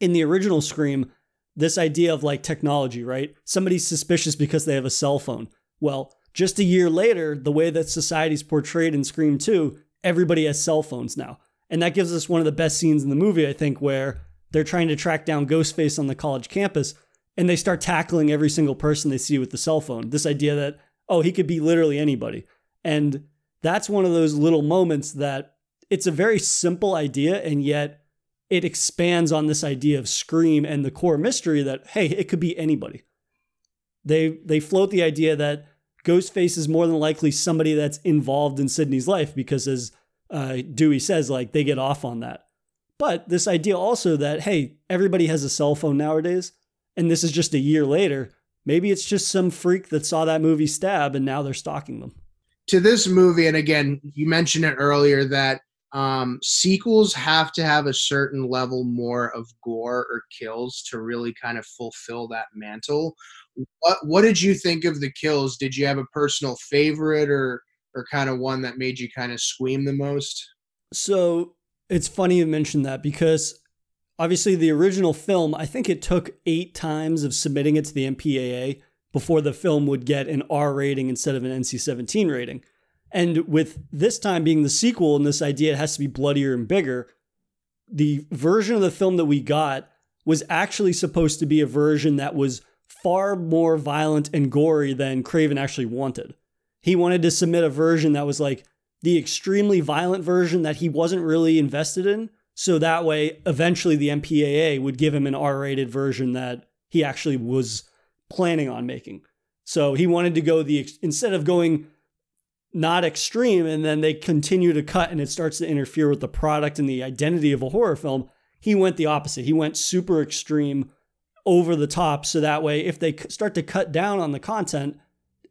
in 0.01 0.12
the 0.12 0.25
original 0.25 0.61
Scream, 0.61 1.11
this 1.57 1.79
idea 1.79 2.12
of 2.12 2.23
like 2.23 2.42
technology, 2.42 3.03
right? 3.03 3.35
Somebody's 3.44 3.87
suspicious 3.87 4.37
because 4.37 4.64
they 4.64 4.75
have 4.75 4.85
a 4.85 4.90
cell 4.90 5.18
phone. 5.18 5.49
Well, 5.81 6.12
just 6.35 6.59
a 6.59 6.64
year 6.64 6.90
later, 6.90 7.37
the 7.37 7.53
way 7.53 7.71
that 7.71 7.88
society's 7.88 8.42
portrayed 8.42 8.94
in 8.94 9.05
Scream 9.05 9.38
2 9.38 9.79
everybody 10.05 10.47
has 10.47 10.62
cell 10.62 10.83
phones 10.83 11.16
now. 11.16 11.38
And 11.71 11.83
that 11.83 11.94
gives 11.94 12.12
us 12.12 12.29
one 12.29 12.40
of 12.40 12.44
the 12.44 12.53
best 12.53 12.79
scenes 12.79 13.03
in 13.03 13.11
the 13.11 13.16
movie, 13.16 13.47
I 13.47 13.53
think, 13.53 13.81
where 13.81 14.21
they're 14.53 14.64
trying 14.64 14.88
to 14.88 14.97
track 14.97 15.27
down 15.27 15.47
Ghostface 15.47 15.99
on 15.99 16.07
the 16.07 16.14
college 16.14 16.49
campus 16.49 16.94
and 17.37 17.49
they 17.49 17.57
start 17.57 17.81
tackling 17.81 18.31
every 18.31 18.51
single 18.51 18.75
person 18.75 19.11
they 19.11 19.18
see 19.18 19.38
with 19.38 19.51
the 19.51 19.59
cell 19.59 19.81
phone. 19.81 20.11
This 20.11 20.27
idea 20.27 20.55
that, 20.55 20.79
oh, 21.09 21.21
he 21.21 21.33
could 21.33 21.47
be 21.47 21.61
literally 21.61 21.99
anybody. 21.99 22.44
And 22.85 23.25
that's 23.62 23.88
one 23.88 24.05
of 24.05 24.12
those 24.12 24.35
little 24.35 24.62
moments 24.62 25.12
that 25.12 25.55
it's 25.90 26.07
a 26.07 26.12
very 26.12 26.38
simple 26.38 26.94
idea 26.94 27.42
and 27.42 27.62
yet 27.62 28.05
it 28.51 28.64
expands 28.64 29.31
on 29.31 29.47
this 29.47 29.62
idea 29.62 29.99
of 29.99 30.09
Scream 30.09 30.64
and 30.64 30.85
the 30.85 30.90
core 30.90 31.18
mystery 31.18 31.62
that, 31.62 31.87
hey, 31.88 32.07
it 32.07 32.29
could 32.29 32.40
be 32.40 32.59
anybody. 32.59 33.03
They 34.05 34.38
they 34.44 34.61
float 34.61 34.90
the 34.90 35.03
idea 35.03 35.37
that 35.37 35.66
Ghostface 36.05 36.57
is 36.57 36.68
more 36.68 36.87
than 36.87 36.99
likely 36.99 37.31
somebody 37.31 37.75
that's 37.75 37.99
involved 37.99 38.59
in 38.59 38.68
Sidney's 38.68 39.09
life 39.09 39.35
because, 39.35 39.68
as 39.68 39.92
uh, 40.31 40.59
Dewey 40.75 40.99
says, 40.99 41.29
like 41.29 41.53
they 41.53 41.64
get 41.64 41.79
off 41.79 42.05
on 42.05 42.21
that. 42.21 42.47
But 42.99 43.29
this 43.29 43.47
idea 43.47 43.77
also 43.77 44.16
that, 44.16 44.40
hey, 44.40 44.77
everybody 44.88 45.27
has 45.27 45.44
a 45.44 45.51
cell 45.51 45.75
phone 45.75 45.99
nowadays, 45.99 46.53
and 46.97 47.11
this 47.11 47.23
is 47.23 47.33
just 47.33 47.55
a 47.55 47.59
year 47.59 47.85
later. 47.85 48.31
Maybe 48.64 48.90
it's 48.90 49.05
just 49.05 49.29
some 49.29 49.51
freak 49.51 49.88
that 49.88 50.07
saw 50.07 50.25
that 50.25 50.42
movie 50.42 50.66
Stab 50.66 51.14
and 51.14 51.25
now 51.25 51.42
they're 51.42 51.55
stalking 51.55 52.01
them. 52.01 52.14
To 52.69 52.81
this 52.81 53.09
movie, 53.09 53.47
and 53.47 53.57
again, 53.57 54.01
you 54.03 54.29
mentioned 54.29 54.65
it 54.65 54.75
earlier 54.75 55.25
that 55.25 55.63
um, 55.93 56.39
sequels 56.43 57.15
have 57.15 57.53
to 57.53 57.65
have 57.65 57.87
a 57.87 57.95
certain 57.95 58.49
level 58.49 58.85
more 58.85 59.35
of 59.35 59.49
gore 59.65 60.07
or 60.11 60.23
kills 60.39 60.83
to 60.91 61.01
really 61.01 61.35
kind 61.41 61.57
of 61.57 61.67
fulfill 61.67 62.29
that 62.29 62.47
mantle. 62.55 63.15
What 63.81 63.99
what 64.03 64.23
did 64.23 64.41
you 64.41 64.55
think 64.55 64.85
of 64.85 65.01
the 65.01 65.11
kills? 65.13 65.57
Did 65.57 65.77
you 65.77 65.87
have 65.87 65.99
a 65.99 66.05
personal 66.07 66.57
favorite 66.57 67.31
or 67.31 67.63
or 67.95 68.05
kind 68.11 68.29
of 68.29 68.39
one 68.39 68.63
that 68.63 68.79
made 68.79 68.99
you 68.99 69.09
kind 69.11 69.33
of 69.33 69.41
scream 69.41 69.85
the 69.85 69.93
most? 69.93 70.47
So 70.93 71.55
it's 71.89 72.09
funny 72.09 72.37
you 72.37 72.47
mentioned 72.47 72.85
that 72.85 73.03
because 73.03 73.59
obviously 74.19 74.55
the 74.55 74.71
original 74.71 75.15
film, 75.15 75.55
I 75.55 75.67
think 75.67 75.89
it 75.89 76.03
took 76.03 76.31
eight 76.45 76.75
times 76.75 77.25
of 77.25 77.35
submitting 77.35 77.77
it 77.77 77.87
to 77.87 77.95
the 77.95 78.11
MPAA 78.11 78.83
before 79.12 79.40
the 79.40 79.53
film 79.53 79.87
would 79.87 80.05
get 80.05 80.29
an 80.29 80.42
R 80.51 80.73
rating 80.73 81.09
instead 81.09 81.35
of 81.35 81.44
an 81.44 81.51
NC 81.51 81.81
17 81.81 82.29
rating. 82.29 82.62
And 83.11 83.49
with 83.49 83.79
this 83.90 84.18
time 84.18 84.44
being 84.44 84.62
the 84.62 84.68
sequel 84.68 85.16
and 85.16 85.27
this 85.27 85.40
idea 85.40 85.73
it 85.73 85.79
has 85.79 85.94
to 85.94 86.01
be 86.01 86.07
bloodier 86.07 86.55
and 86.55 86.68
bigger, 86.68 87.09
the 87.90 88.27
version 88.31 88.77
of 88.77 88.83
the 88.83 88.90
film 88.90 89.16
that 89.16 89.25
we 89.25 89.40
got 89.40 89.88
was 90.27 90.42
actually 90.51 90.92
supposed 90.92 91.38
to 91.38 91.47
be 91.47 91.61
a 91.61 91.66
version 91.66 92.16
that 92.16 92.35
was 92.35 92.61
far 92.87 93.35
more 93.35 93.79
violent 93.79 94.29
and 94.35 94.53
gory 94.53 94.92
than 94.92 95.23
Craven 95.23 95.57
actually 95.57 95.87
wanted. 95.87 96.35
He 96.83 96.97
wanted 96.97 97.23
to 97.23 97.31
submit 97.31 97.64
a 97.64 97.71
version 97.71 98.12
that 98.12 98.27
was 98.27 98.40
like 98.40 98.64
the 99.03 99.18
extremely 99.18 99.81
violent 99.81 100.25
version 100.25 100.62
that 100.62 100.77
he 100.77 100.88
wasn't 100.88 101.25
really 101.25 101.59
invested 101.59 102.07
in. 102.07 102.31
So 102.55 102.79
that 102.79 103.05
way, 103.05 103.40
eventually, 103.47 103.97
the 103.97 104.09
MPAA 104.09 104.83
would 104.83 104.99
give 104.99 105.14
him 105.14 105.27
an 105.27 105.35
R 105.35 105.61
rated 105.61 105.90
version 105.90 106.33
that 106.33 106.68
he 106.88 107.05
actually 107.05 107.37
was 107.37 107.88
planning 108.31 108.69
on 108.69 108.87
making. 108.87 109.23
So 109.64 109.95
he 109.95 110.07
wanted 110.07 110.35
to 110.35 110.41
go 110.41 110.62
the, 110.62 110.88
instead 111.03 111.35
of 111.35 111.45
going 111.45 111.88
not 112.73 113.05
extreme 113.05 113.67
and 113.67 113.85
then 113.85 114.01
they 114.01 114.14
continue 114.14 114.73
to 114.73 114.83
cut 114.83 115.11
and 115.11 115.21
it 115.21 115.29
starts 115.29 115.59
to 115.59 115.67
interfere 115.67 116.09
with 116.09 116.21
the 116.21 116.29
product 116.29 116.79
and 116.79 116.88
the 116.88 117.03
identity 117.03 117.53
of 117.53 117.62
a 117.62 117.71
horror 117.71 117.97
film, 117.97 118.29
he 118.61 118.75
went 118.75 118.97
the 118.97 119.07
opposite. 119.07 119.45
He 119.45 119.53
went 119.53 119.77
super 119.77 120.23
extreme 120.23 120.91
over 121.47 121.75
the 121.75 121.87
top 121.87 122.27
so 122.27 122.41
that 122.41 122.62
way 122.62 122.85
if 122.85 122.99
they 122.99 123.17
start 123.29 123.55
to 123.55 123.62
cut 123.62 123.91
down 123.91 124.21
on 124.21 124.33
the 124.33 124.41
content, 124.41 124.99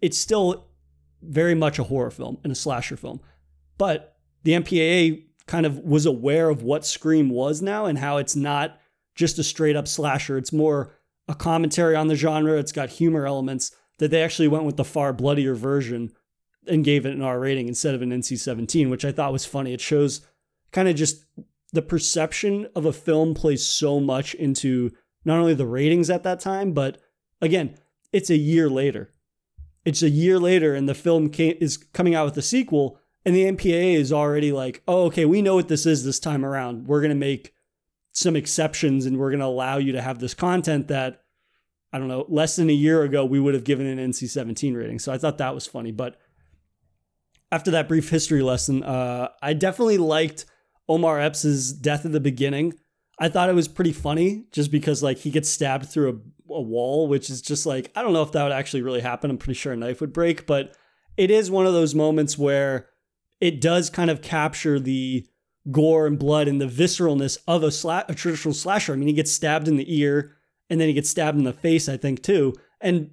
it's 0.01 0.17
still 0.17 0.67
very 1.21 1.55
much 1.55 1.79
a 1.79 1.83
horror 1.83 2.11
film 2.11 2.37
and 2.43 2.51
a 2.51 2.55
slasher 2.55 2.97
film. 2.97 3.19
But 3.77 4.15
the 4.43 4.51
MPAA 4.53 5.23
kind 5.47 5.65
of 5.65 5.79
was 5.79 6.05
aware 6.05 6.49
of 6.49 6.61
what 6.61 6.85
Scream 6.85 7.29
was 7.29 7.61
now 7.61 7.85
and 7.85 7.97
how 7.97 8.17
it's 8.17 8.35
not 8.35 8.79
just 9.15 9.39
a 9.39 9.43
straight 9.43 9.75
up 9.75 9.87
slasher. 9.87 10.37
It's 10.37 10.53
more 10.53 10.96
a 11.27 11.35
commentary 11.35 11.95
on 11.95 12.07
the 12.07 12.15
genre. 12.15 12.57
It's 12.57 12.71
got 12.71 12.89
humor 12.89 13.25
elements 13.25 13.75
that 13.99 14.11
they 14.11 14.21
actually 14.21 14.47
went 14.47 14.65
with 14.65 14.77
the 14.77 14.83
far 14.83 15.13
bloodier 15.13 15.55
version 15.55 16.11
and 16.67 16.83
gave 16.83 17.05
it 17.05 17.13
an 17.13 17.21
R 17.21 17.39
rating 17.39 17.67
instead 17.67 17.95
of 17.95 18.01
an 18.01 18.11
NC 18.11 18.37
17, 18.39 18.89
which 18.89 19.05
I 19.05 19.11
thought 19.11 19.33
was 19.33 19.45
funny. 19.45 19.73
It 19.73 19.81
shows 19.81 20.21
kind 20.71 20.87
of 20.87 20.95
just 20.95 21.25
the 21.73 21.81
perception 21.81 22.67
of 22.75 22.85
a 22.85 22.93
film 22.93 23.33
plays 23.33 23.65
so 23.65 23.99
much 23.99 24.33
into 24.35 24.91
not 25.25 25.39
only 25.39 25.53
the 25.53 25.65
ratings 25.65 26.09
at 26.09 26.23
that 26.23 26.39
time, 26.39 26.73
but 26.73 27.01
again, 27.41 27.75
it's 28.13 28.29
a 28.29 28.37
year 28.37 28.69
later. 28.69 29.13
It's 29.85 30.01
a 30.01 30.09
year 30.09 30.39
later, 30.39 30.75
and 30.75 30.87
the 30.87 30.93
film 30.93 31.29
came, 31.29 31.57
is 31.59 31.77
coming 31.77 32.15
out 32.15 32.25
with 32.25 32.37
a 32.37 32.41
sequel, 32.41 32.99
and 33.25 33.35
the 33.35 33.45
MPAA 33.45 33.95
is 33.95 34.11
already 34.11 34.51
like, 34.51 34.81
oh, 34.87 35.03
okay, 35.05 35.25
we 35.25 35.41
know 35.41 35.55
what 35.55 35.67
this 35.67 35.85
is 35.85 36.03
this 36.03 36.19
time 36.19 36.45
around. 36.45 36.87
We're 36.87 37.01
going 37.01 37.09
to 37.09 37.15
make 37.15 37.53
some 38.17 38.35
exceptions 38.35 39.05
and 39.05 39.19
we're 39.19 39.29
going 39.29 39.41
to 39.41 39.45
allow 39.45 39.77
you 39.77 39.91
to 39.91 40.01
have 40.01 40.17
this 40.17 40.33
content 40.33 40.87
that, 40.87 41.21
I 41.93 41.99
don't 41.99 42.07
know, 42.07 42.25
less 42.27 42.55
than 42.55 42.67
a 42.67 42.73
year 42.73 43.03
ago, 43.03 43.23
we 43.23 43.39
would 43.39 43.53
have 43.53 43.63
given 43.63 43.85
an 43.85 43.99
NC 44.11 44.27
17 44.27 44.73
rating. 44.73 44.97
So 44.97 45.13
I 45.13 45.19
thought 45.19 45.37
that 45.37 45.53
was 45.53 45.67
funny. 45.67 45.91
But 45.91 46.19
after 47.51 47.69
that 47.69 47.87
brief 47.87 48.09
history 48.09 48.41
lesson, 48.41 48.83
uh, 48.83 49.29
I 49.43 49.53
definitely 49.53 49.99
liked 49.99 50.45
Omar 50.89 51.21
Epps's 51.21 51.71
death 51.71 52.07
at 52.07 52.11
the 52.11 52.19
beginning. 52.19 52.73
I 53.19 53.29
thought 53.29 53.49
it 53.49 53.55
was 53.55 53.67
pretty 53.67 53.93
funny 53.93 54.45
just 54.51 54.71
because 54.71 55.03
like 55.03 55.19
he 55.19 55.29
gets 55.29 55.47
stabbed 55.47 55.87
through 55.87 56.09
a, 56.49 56.53
a 56.55 56.61
wall, 56.61 57.07
which 57.07 57.29
is 57.29 57.39
just 57.39 57.67
like, 57.67 57.91
I 57.95 58.01
don't 58.01 58.13
know 58.13 58.23
if 58.23 58.31
that 58.31 58.41
would 58.41 58.51
actually 58.51 58.81
really 58.81 59.01
happen. 59.01 59.29
I'm 59.29 59.37
pretty 59.37 59.59
sure 59.59 59.73
a 59.73 59.77
knife 59.77 60.01
would 60.01 60.11
break, 60.11 60.47
but 60.47 60.75
it 61.17 61.29
is 61.29 61.51
one 61.51 61.67
of 61.67 61.73
those 61.73 61.93
moments 61.93 62.35
where 62.35 62.89
it 63.39 63.61
does 63.61 63.91
kind 63.91 64.09
of 64.09 64.23
capture 64.23 64.79
the 64.79 65.27
gore 65.71 66.07
and 66.07 66.17
blood 66.19 66.47
and 66.47 66.61
the 66.61 66.65
visceralness 66.65 67.37
of 67.47 67.63
a, 67.63 67.67
sla- 67.67 68.07
a 68.09 68.15
traditional 68.15 68.53
slasher. 68.53 68.93
I 68.93 68.95
mean, 68.95 69.07
he 69.07 69.13
gets 69.13 69.31
stabbed 69.31 69.67
in 69.67 69.77
the 69.77 69.97
ear 69.97 70.33
and 70.69 70.79
then 70.79 70.87
he 70.87 70.93
gets 70.93 71.09
stabbed 71.09 71.37
in 71.37 71.43
the 71.43 71.53
face, 71.53 71.89
I 71.89 71.97
think, 71.97 72.23
too. 72.23 72.53
And 72.81 73.11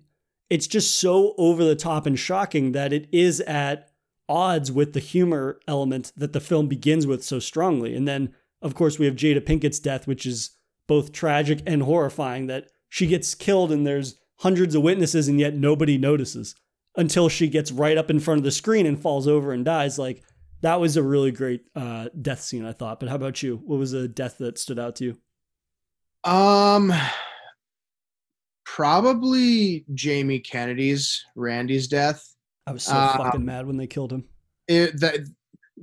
it's 0.51 0.67
just 0.67 0.99
so 0.99 1.35
over 1.39 1.65
the 1.65 1.77
top 1.77 2.07
and 2.07 2.19
shocking 2.19 2.73
that 2.73 2.93
it 2.93 3.09
is 3.13 3.41
at 3.43 3.91
odds 4.29 4.71
with 4.73 4.93
the 4.93 5.01
humor 5.01 5.61
element 5.67 6.13
that 6.17 6.33
the 6.33 6.41
film 6.41 6.69
begins 6.69 7.07
with 7.07 7.25
so 7.25 7.39
strongly. 7.39 7.95
And 7.95 8.07
then, 8.07 8.35
of 8.63 8.75
course, 8.75 8.99
we 8.99 9.07
have 9.07 9.17
Jada 9.17 9.41
Pinkett's 9.41 9.79
death, 9.79 10.07
which 10.07 10.27
is 10.27 10.57
both 10.87 11.13
tragic 11.13 11.61
and 11.67 11.83
horrifying 11.83 12.47
that 12.47 12.69
she 12.89 13.07
gets 13.07 13.35
killed 13.35 13.73
and 13.73 13.87
there's 13.87 14.17
hundreds 14.39 14.75
of 14.75 14.83
witnesses 14.83 15.29
and 15.29 15.41
yet 15.41 15.55
nobody 15.55 15.97
notices 15.99 16.55
until 16.97 17.29
she 17.29 17.49
gets 17.49 17.73
right 17.73 17.99
up 17.99 18.11
in 18.11 18.21
front 18.21 18.39
of 18.39 18.45
the 18.45 18.51
screen 18.51 18.87
and 18.87 19.01
falls 19.01 19.27
over 19.27 19.53
and 19.53 19.65
dies. 19.65 19.99
Like, 19.99 20.23
that 20.65 20.81
was 20.81 20.97
a 20.97 21.03
really 21.03 21.31
great 21.31 21.61
uh, 21.77 22.09
death 22.23 22.41
scene, 22.41 22.65
I 22.65 22.73
thought. 22.73 22.99
But 22.99 23.11
how 23.11 23.17
about 23.17 23.43
you? 23.43 23.61
What 23.67 23.79
was 23.79 23.93
a 23.93 24.09
death 24.09 24.39
that 24.39 24.57
stood 24.57 24.79
out 24.79 24.97
to 24.97 25.05
you? 25.05 25.19
Um, 26.31 26.91
probably 28.65 29.85
Jamie 29.93 30.41
Kennedy's 30.41 31.23
Randy's 31.37 31.87
death. 31.87 32.27
I 32.67 32.73
was 32.73 32.83
so 32.83 32.97
um, 32.97 33.19
fucking 33.19 33.45
mad 33.45 33.67
when 33.67 33.77
they 33.77 33.87
killed 33.87 34.11
him. 34.11 34.25
It, 34.67 34.99
that 35.01 35.19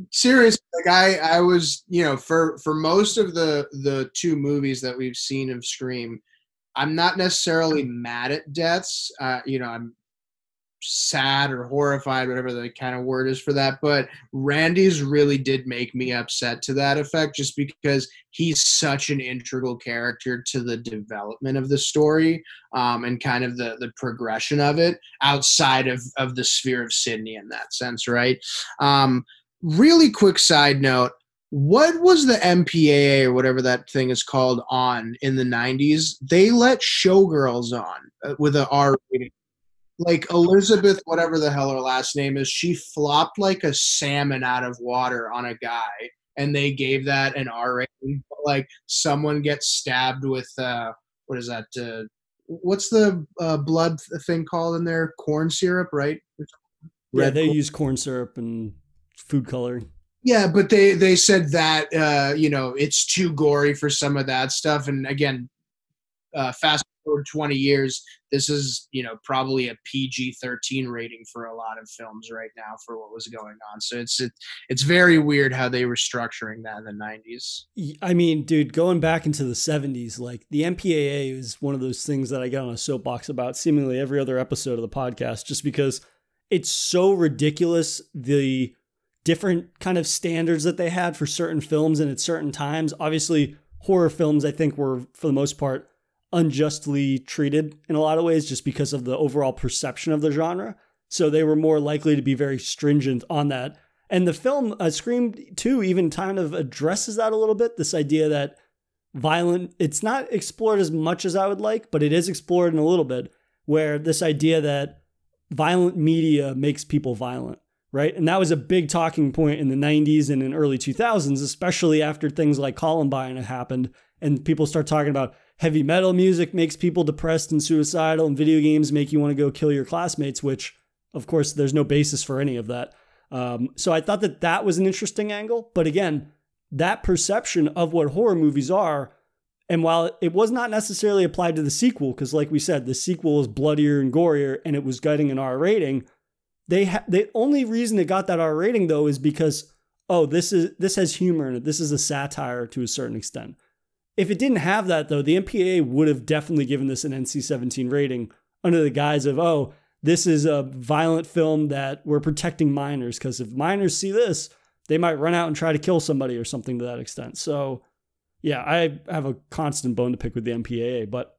serious 0.09 0.57
like 0.73 0.91
I 0.91 1.17
I 1.17 1.41
was 1.41 1.83
you 1.87 2.03
know 2.03 2.17
for 2.17 2.57
for 2.63 2.73
most 2.73 3.19
of 3.19 3.35
the 3.35 3.67
the 3.83 4.09
two 4.15 4.35
movies 4.35 4.81
that 4.81 4.97
we've 4.97 5.15
seen 5.15 5.51
of 5.51 5.63
Scream, 5.63 6.19
I'm 6.75 6.95
not 6.95 7.17
necessarily 7.17 7.83
mad 7.83 8.31
at 8.31 8.51
deaths. 8.51 9.11
Uh, 9.21 9.41
you 9.45 9.59
know, 9.59 9.67
I'm 9.67 9.95
sad 10.81 11.51
or 11.51 11.63
horrified, 11.63 12.27
whatever 12.27 12.51
the 12.51 12.69
kind 12.69 12.95
of 12.95 13.03
word 13.03 13.27
is 13.27 13.41
for 13.41 13.53
that. 13.53 13.79
But 13.81 14.09
Randy's 14.31 15.01
really 15.01 15.37
did 15.37 15.67
make 15.67 15.93
me 15.93 16.11
upset 16.11 16.61
to 16.63 16.73
that 16.73 16.97
effect, 16.97 17.35
just 17.35 17.55
because 17.55 18.09
he's 18.31 18.67
such 18.67 19.09
an 19.09 19.19
integral 19.19 19.77
character 19.77 20.43
to 20.47 20.61
the 20.61 20.77
development 20.77 21.57
of 21.57 21.69
the 21.69 21.77
story 21.77 22.43
um, 22.73 23.03
and 23.03 23.21
kind 23.21 23.43
of 23.43 23.57
the 23.57 23.77
the 23.79 23.91
progression 23.95 24.59
of 24.59 24.79
it 24.79 24.99
outside 25.21 25.87
of 25.87 26.01
of 26.17 26.35
the 26.35 26.43
sphere 26.43 26.83
of 26.83 26.93
Sidney 26.93 27.35
in 27.35 27.49
that 27.49 27.73
sense, 27.73 28.07
right? 28.07 28.37
Um, 28.79 29.25
really 29.61 30.09
quick 30.09 30.39
side 30.39 30.81
note. 30.81 31.11
What 31.49 31.99
was 32.01 32.25
the 32.25 32.35
MPAA 32.35 33.25
or 33.25 33.33
whatever 33.33 33.61
that 33.61 33.89
thing 33.89 34.09
is 34.09 34.23
called 34.23 34.61
on 34.69 35.15
in 35.21 35.35
the 35.35 35.43
90s? 35.43 36.15
They 36.21 36.49
let 36.49 36.79
showgirls 36.79 37.73
on 37.73 37.99
uh, 38.23 38.35
with 38.39 38.55
an 38.55 38.67
R 38.71 38.97
rating 39.11 39.31
like 40.01 40.25
Elizabeth, 40.31 40.99
whatever 41.05 41.37
the 41.37 41.51
hell 41.51 41.69
her 41.69 41.79
last 41.79 42.15
name 42.15 42.35
is, 42.35 42.49
she 42.49 42.73
flopped 42.73 43.37
like 43.37 43.63
a 43.63 43.73
salmon 43.73 44.43
out 44.43 44.63
of 44.63 44.75
water 44.79 45.31
on 45.31 45.45
a 45.45 45.55
guy, 45.55 46.09
and 46.37 46.55
they 46.55 46.71
gave 46.71 47.05
that 47.05 47.35
an 47.35 47.47
R 47.47 47.75
rating. 47.75 48.23
Like 48.43 48.67
someone 48.87 49.43
gets 49.43 49.67
stabbed 49.67 50.25
with 50.25 50.49
uh, 50.57 50.93
what 51.27 51.37
is 51.37 51.47
that? 51.47 51.65
Uh, 51.79 52.07
what's 52.47 52.89
the 52.89 53.25
uh, 53.39 53.57
blood 53.57 53.99
thing 54.25 54.43
called 54.43 54.75
in 54.77 54.83
there? 54.83 55.13
Corn 55.19 55.51
syrup, 55.51 55.89
right? 55.93 56.19
yeah, 57.13 57.29
they 57.29 57.45
corn. 57.45 57.55
use 57.55 57.69
corn 57.69 57.97
syrup 57.97 58.37
and 58.37 58.73
food 59.17 59.47
coloring. 59.47 59.91
Yeah, 60.23 60.47
but 60.47 60.69
they 60.69 60.93
they 60.93 61.15
said 61.15 61.51
that 61.51 61.93
uh, 61.93 62.33
you 62.33 62.49
know 62.49 62.69
it's 62.69 63.05
too 63.05 63.33
gory 63.33 63.75
for 63.75 63.89
some 63.91 64.17
of 64.17 64.25
that 64.25 64.51
stuff, 64.51 64.87
and 64.87 65.05
again, 65.05 65.47
uh, 66.33 66.51
fast 66.53 66.83
forward 67.03 67.25
20 67.31 67.55
years, 67.55 68.03
this 68.31 68.49
is, 68.49 68.87
you 68.91 69.03
know, 69.03 69.17
probably 69.23 69.69
a 69.69 69.75
PG 69.85 70.37
13 70.41 70.87
rating 70.87 71.23
for 71.31 71.45
a 71.45 71.55
lot 71.55 71.79
of 71.81 71.89
films 71.89 72.29
right 72.31 72.49
now 72.55 72.75
for 72.85 72.97
what 72.99 73.13
was 73.13 73.27
going 73.27 73.57
on. 73.73 73.81
So 73.81 73.97
it's, 73.97 74.19
it, 74.19 74.31
it's 74.69 74.83
very 74.83 75.17
weird 75.17 75.53
how 75.53 75.69
they 75.69 75.85
were 75.85 75.95
structuring 75.95 76.63
that 76.63 76.77
in 76.77 76.85
the 76.85 76.91
90s. 76.91 77.95
I 78.01 78.13
mean, 78.13 78.45
dude, 78.45 78.73
going 78.73 78.99
back 78.99 79.25
into 79.25 79.43
the 79.43 79.53
70s, 79.53 80.19
like 80.19 80.45
the 80.49 80.63
MPAA 80.63 81.31
is 81.31 81.61
one 81.61 81.75
of 81.75 81.81
those 81.81 82.05
things 82.05 82.29
that 82.29 82.41
I 82.41 82.47
get 82.47 82.61
on 82.61 82.69
a 82.69 82.77
soapbox 82.77 83.29
about 83.29 83.57
seemingly 83.57 83.99
every 83.99 84.19
other 84.19 84.37
episode 84.37 84.73
of 84.73 84.81
the 84.81 84.89
podcast, 84.89 85.45
just 85.45 85.63
because 85.63 86.01
it's 86.49 86.69
so 86.69 87.11
ridiculous. 87.11 88.01
The, 88.13 88.75
different 89.23 89.79
kind 89.79 89.99
of 89.99 90.07
standards 90.07 90.63
that 90.63 90.77
they 90.77 90.89
had 90.89 91.15
for 91.15 91.27
certain 91.27 91.61
films 91.61 91.99
and 91.99 92.09
at 92.09 92.19
certain 92.19 92.51
times. 92.51 92.91
Obviously, 92.99 93.55
horror 93.81 94.09
films, 94.09 94.43
I 94.43 94.49
think, 94.49 94.77
were 94.77 95.01
for 95.13 95.27
the 95.27 95.33
most 95.33 95.59
part 95.59 95.90
unjustly 96.33 97.19
treated 97.19 97.77
in 97.89 97.95
a 97.95 98.01
lot 98.01 98.17
of 98.17 98.23
ways 98.23 98.47
just 98.47 98.65
because 98.65 98.93
of 98.93 99.05
the 99.05 99.17
overall 99.17 99.53
perception 99.53 100.13
of 100.13 100.21
the 100.21 100.31
genre. 100.31 100.75
So 101.09 101.29
they 101.29 101.43
were 101.43 101.55
more 101.55 101.79
likely 101.79 102.15
to 102.15 102.21
be 102.21 102.33
very 102.33 102.57
stringent 102.57 103.23
on 103.29 103.49
that. 103.49 103.77
And 104.09 104.27
the 104.27 104.33
film 104.33 104.75
uh, 104.79 104.89
Scream 104.89 105.33
2 105.55 105.83
even 105.83 106.09
kind 106.09 106.39
of 106.39 106.53
addresses 106.53 107.17
that 107.17 107.33
a 107.33 107.37
little 107.37 107.55
bit 107.55 107.77
this 107.77 107.93
idea 107.93 108.29
that 108.29 108.57
violent, 109.13 109.73
it's 109.79 110.03
not 110.03 110.31
explored 110.31 110.79
as 110.79 110.91
much 110.91 111.25
as 111.25 111.35
I 111.35 111.47
would 111.47 111.61
like, 111.61 111.91
but 111.91 112.03
it 112.03 112.13
is 112.13 112.29
explored 112.29 112.73
in 112.73 112.79
a 112.79 112.85
little 112.85 113.05
bit, 113.05 113.31
where 113.65 113.99
this 113.99 114.21
idea 114.21 114.61
that 114.61 115.01
violent 115.51 115.97
media 115.97 116.55
makes 116.55 116.85
people 116.85 117.15
violent, 117.15 117.59
right? 117.91 118.15
And 118.15 118.27
that 118.27 118.39
was 118.39 118.51
a 118.51 118.57
big 118.57 118.89
talking 118.89 119.31
point 119.33 119.59
in 119.59 119.67
the 119.67 119.75
90s 119.75 120.29
and 120.29 120.41
in 120.41 120.53
early 120.53 120.77
2000s, 120.77 121.41
especially 121.41 122.01
after 122.01 122.29
things 122.29 122.57
like 122.57 122.75
Columbine 122.75 123.37
happened 123.37 123.91
and 124.21 124.45
people 124.45 124.65
start 124.65 124.87
talking 124.87 125.09
about 125.09 125.35
heavy 125.61 125.83
metal 125.83 126.11
music 126.11 126.55
makes 126.55 126.75
people 126.75 127.03
depressed 127.03 127.51
and 127.51 127.61
suicidal, 127.61 128.25
and 128.25 128.35
video 128.35 128.59
games 128.59 128.91
make 128.91 129.11
you 129.11 129.19
want 129.19 129.29
to 129.29 129.35
go 129.41 129.51
kill 129.51 129.71
your 129.71 129.85
classmates, 129.85 130.41
which, 130.41 130.75
of 131.13 131.27
course, 131.27 131.53
there's 131.53 131.73
no 131.73 131.83
basis 131.83 132.23
for 132.23 132.41
any 132.41 132.57
of 132.57 132.65
that. 132.65 132.95
Um, 133.29 133.69
so 133.75 133.93
I 133.93 134.01
thought 134.01 134.21
that 134.21 134.41
that 134.41 134.65
was 134.65 134.79
an 134.79 134.87
interesting 134.87 135.31
angle. 135.31 135.69
But 135.75 135.85
again, 135.85 136.31
that 136.71 137.03
perception 137.03 137.67
of 137.69 137.93
what 137.93 138.09
horror 138.09 138.33
movies 138.33 138.71
are, 138.71 139.13
and 139.69 139.83
while 139.83 140.17
it 140.19 140.33
was 140.33 140.49
not 140.49 140.71
necessarily 140.71 141.23
applied 141.23 141.55
to 141.57 141.61
the 141.61 141.69
sequel, 141.69 142.11
because 142.11 142.33
like 142.33 142.49
we 142.49 142.59
said, 142.59 142.87
the 142.87 142.95
sequel 142.95 143.39
is 143.39 143.47
bloodier 143.47 144.01
and 144.01 144.11
gorier, 144.11 144.57
and 144.65 144.75
it 144.75 144.83
was 144.83 144.99
getting 144.99 145.29
an 145.29 145.37
R 145.37 145.59
rating. 145.59 146.05
They 146.67 146.85
ha- 146.85 147.05
the 147.07 147.29
only 147.35 147.65
reason 147.65 147.99
it 147.99 148.05
got 148.05 148.25
that 148.25 148.39
R 148.39 148.55
rating 148.55 148.87
though 148.87 149.05
is 149.05 149.19
because 149.19 149.71
oh 150.09 150.25
this 150.25 150.51
is 150.51 150.71
this 150.79 150.95
has 150.95 151.17
humor 151.17 151.47
in 151.47 151.57
it. 151.57 151.65
This 151.65 151.79
is 151.79 151.91
a 151.91 151.99
satire 151.99 152.65
to 152.65 152.81
a 152.81 152.87
certain 152.87 153.15
extent. 153.15 153.57
If 154.17 154.29
it 154.29 154.39
didn't 154.39 154.57
have 154.57 154.87
that, 154.87 155.09
though, 155.09 155.21
the 155.21 155.39
MPAA 155.39 155.85
would 155.85 156.07
have 156.07 156.25
definitely 156.25 156.65
given 156.65 156.87
this 156.87 157.05
an 157.05 157.11
NC 157.11 157.43
17 157.43 157.89
rating 157.89 158.31
under 158.63 158.83
the 158.83 158.89
guise 158.89 159.25
of, 159.25 159.39
oh, 159.39 159.73
this 160.03 160.27
is 160.27 160.45
a 160.45 160.63
violent 160.63 161.27
film 161.27 161.67
that 161.67 162.05
we're 162.05 162.19
protecting 162.19 162.71
minors. 162.71 163.17
Because 163.17 163.39
if 163.39 163.51
minors 163.51 163.95
see 163.95 164.11
this, 164.11 164.49
they 164.87 164.97
might 164.97 165.13
run 165.13 165.33
out 165.33 165.47
and 165.47 165.55
try 165.55 165.71
to 165.71 165.79
kill 165.79 165.99
somebody 165.99 166.35
or 166.35 166.45
something 166.45 166.79
to 166.79 166.85
that 166.85 166.99
extent. 166.99 167.37
So, 167.37 167.83
yeah, 168.41 168.61
I 168.61 168.99
have 169.09 169.25
a 169.25 169.37
constant 169.49 169.95
bone 169.95 170.11
to 170.11 170.17
pick 170.17 170.35
with 170.35 170.43
the 170.43 170.51
MPAA. 170.51 171.09
But 171.09 171.37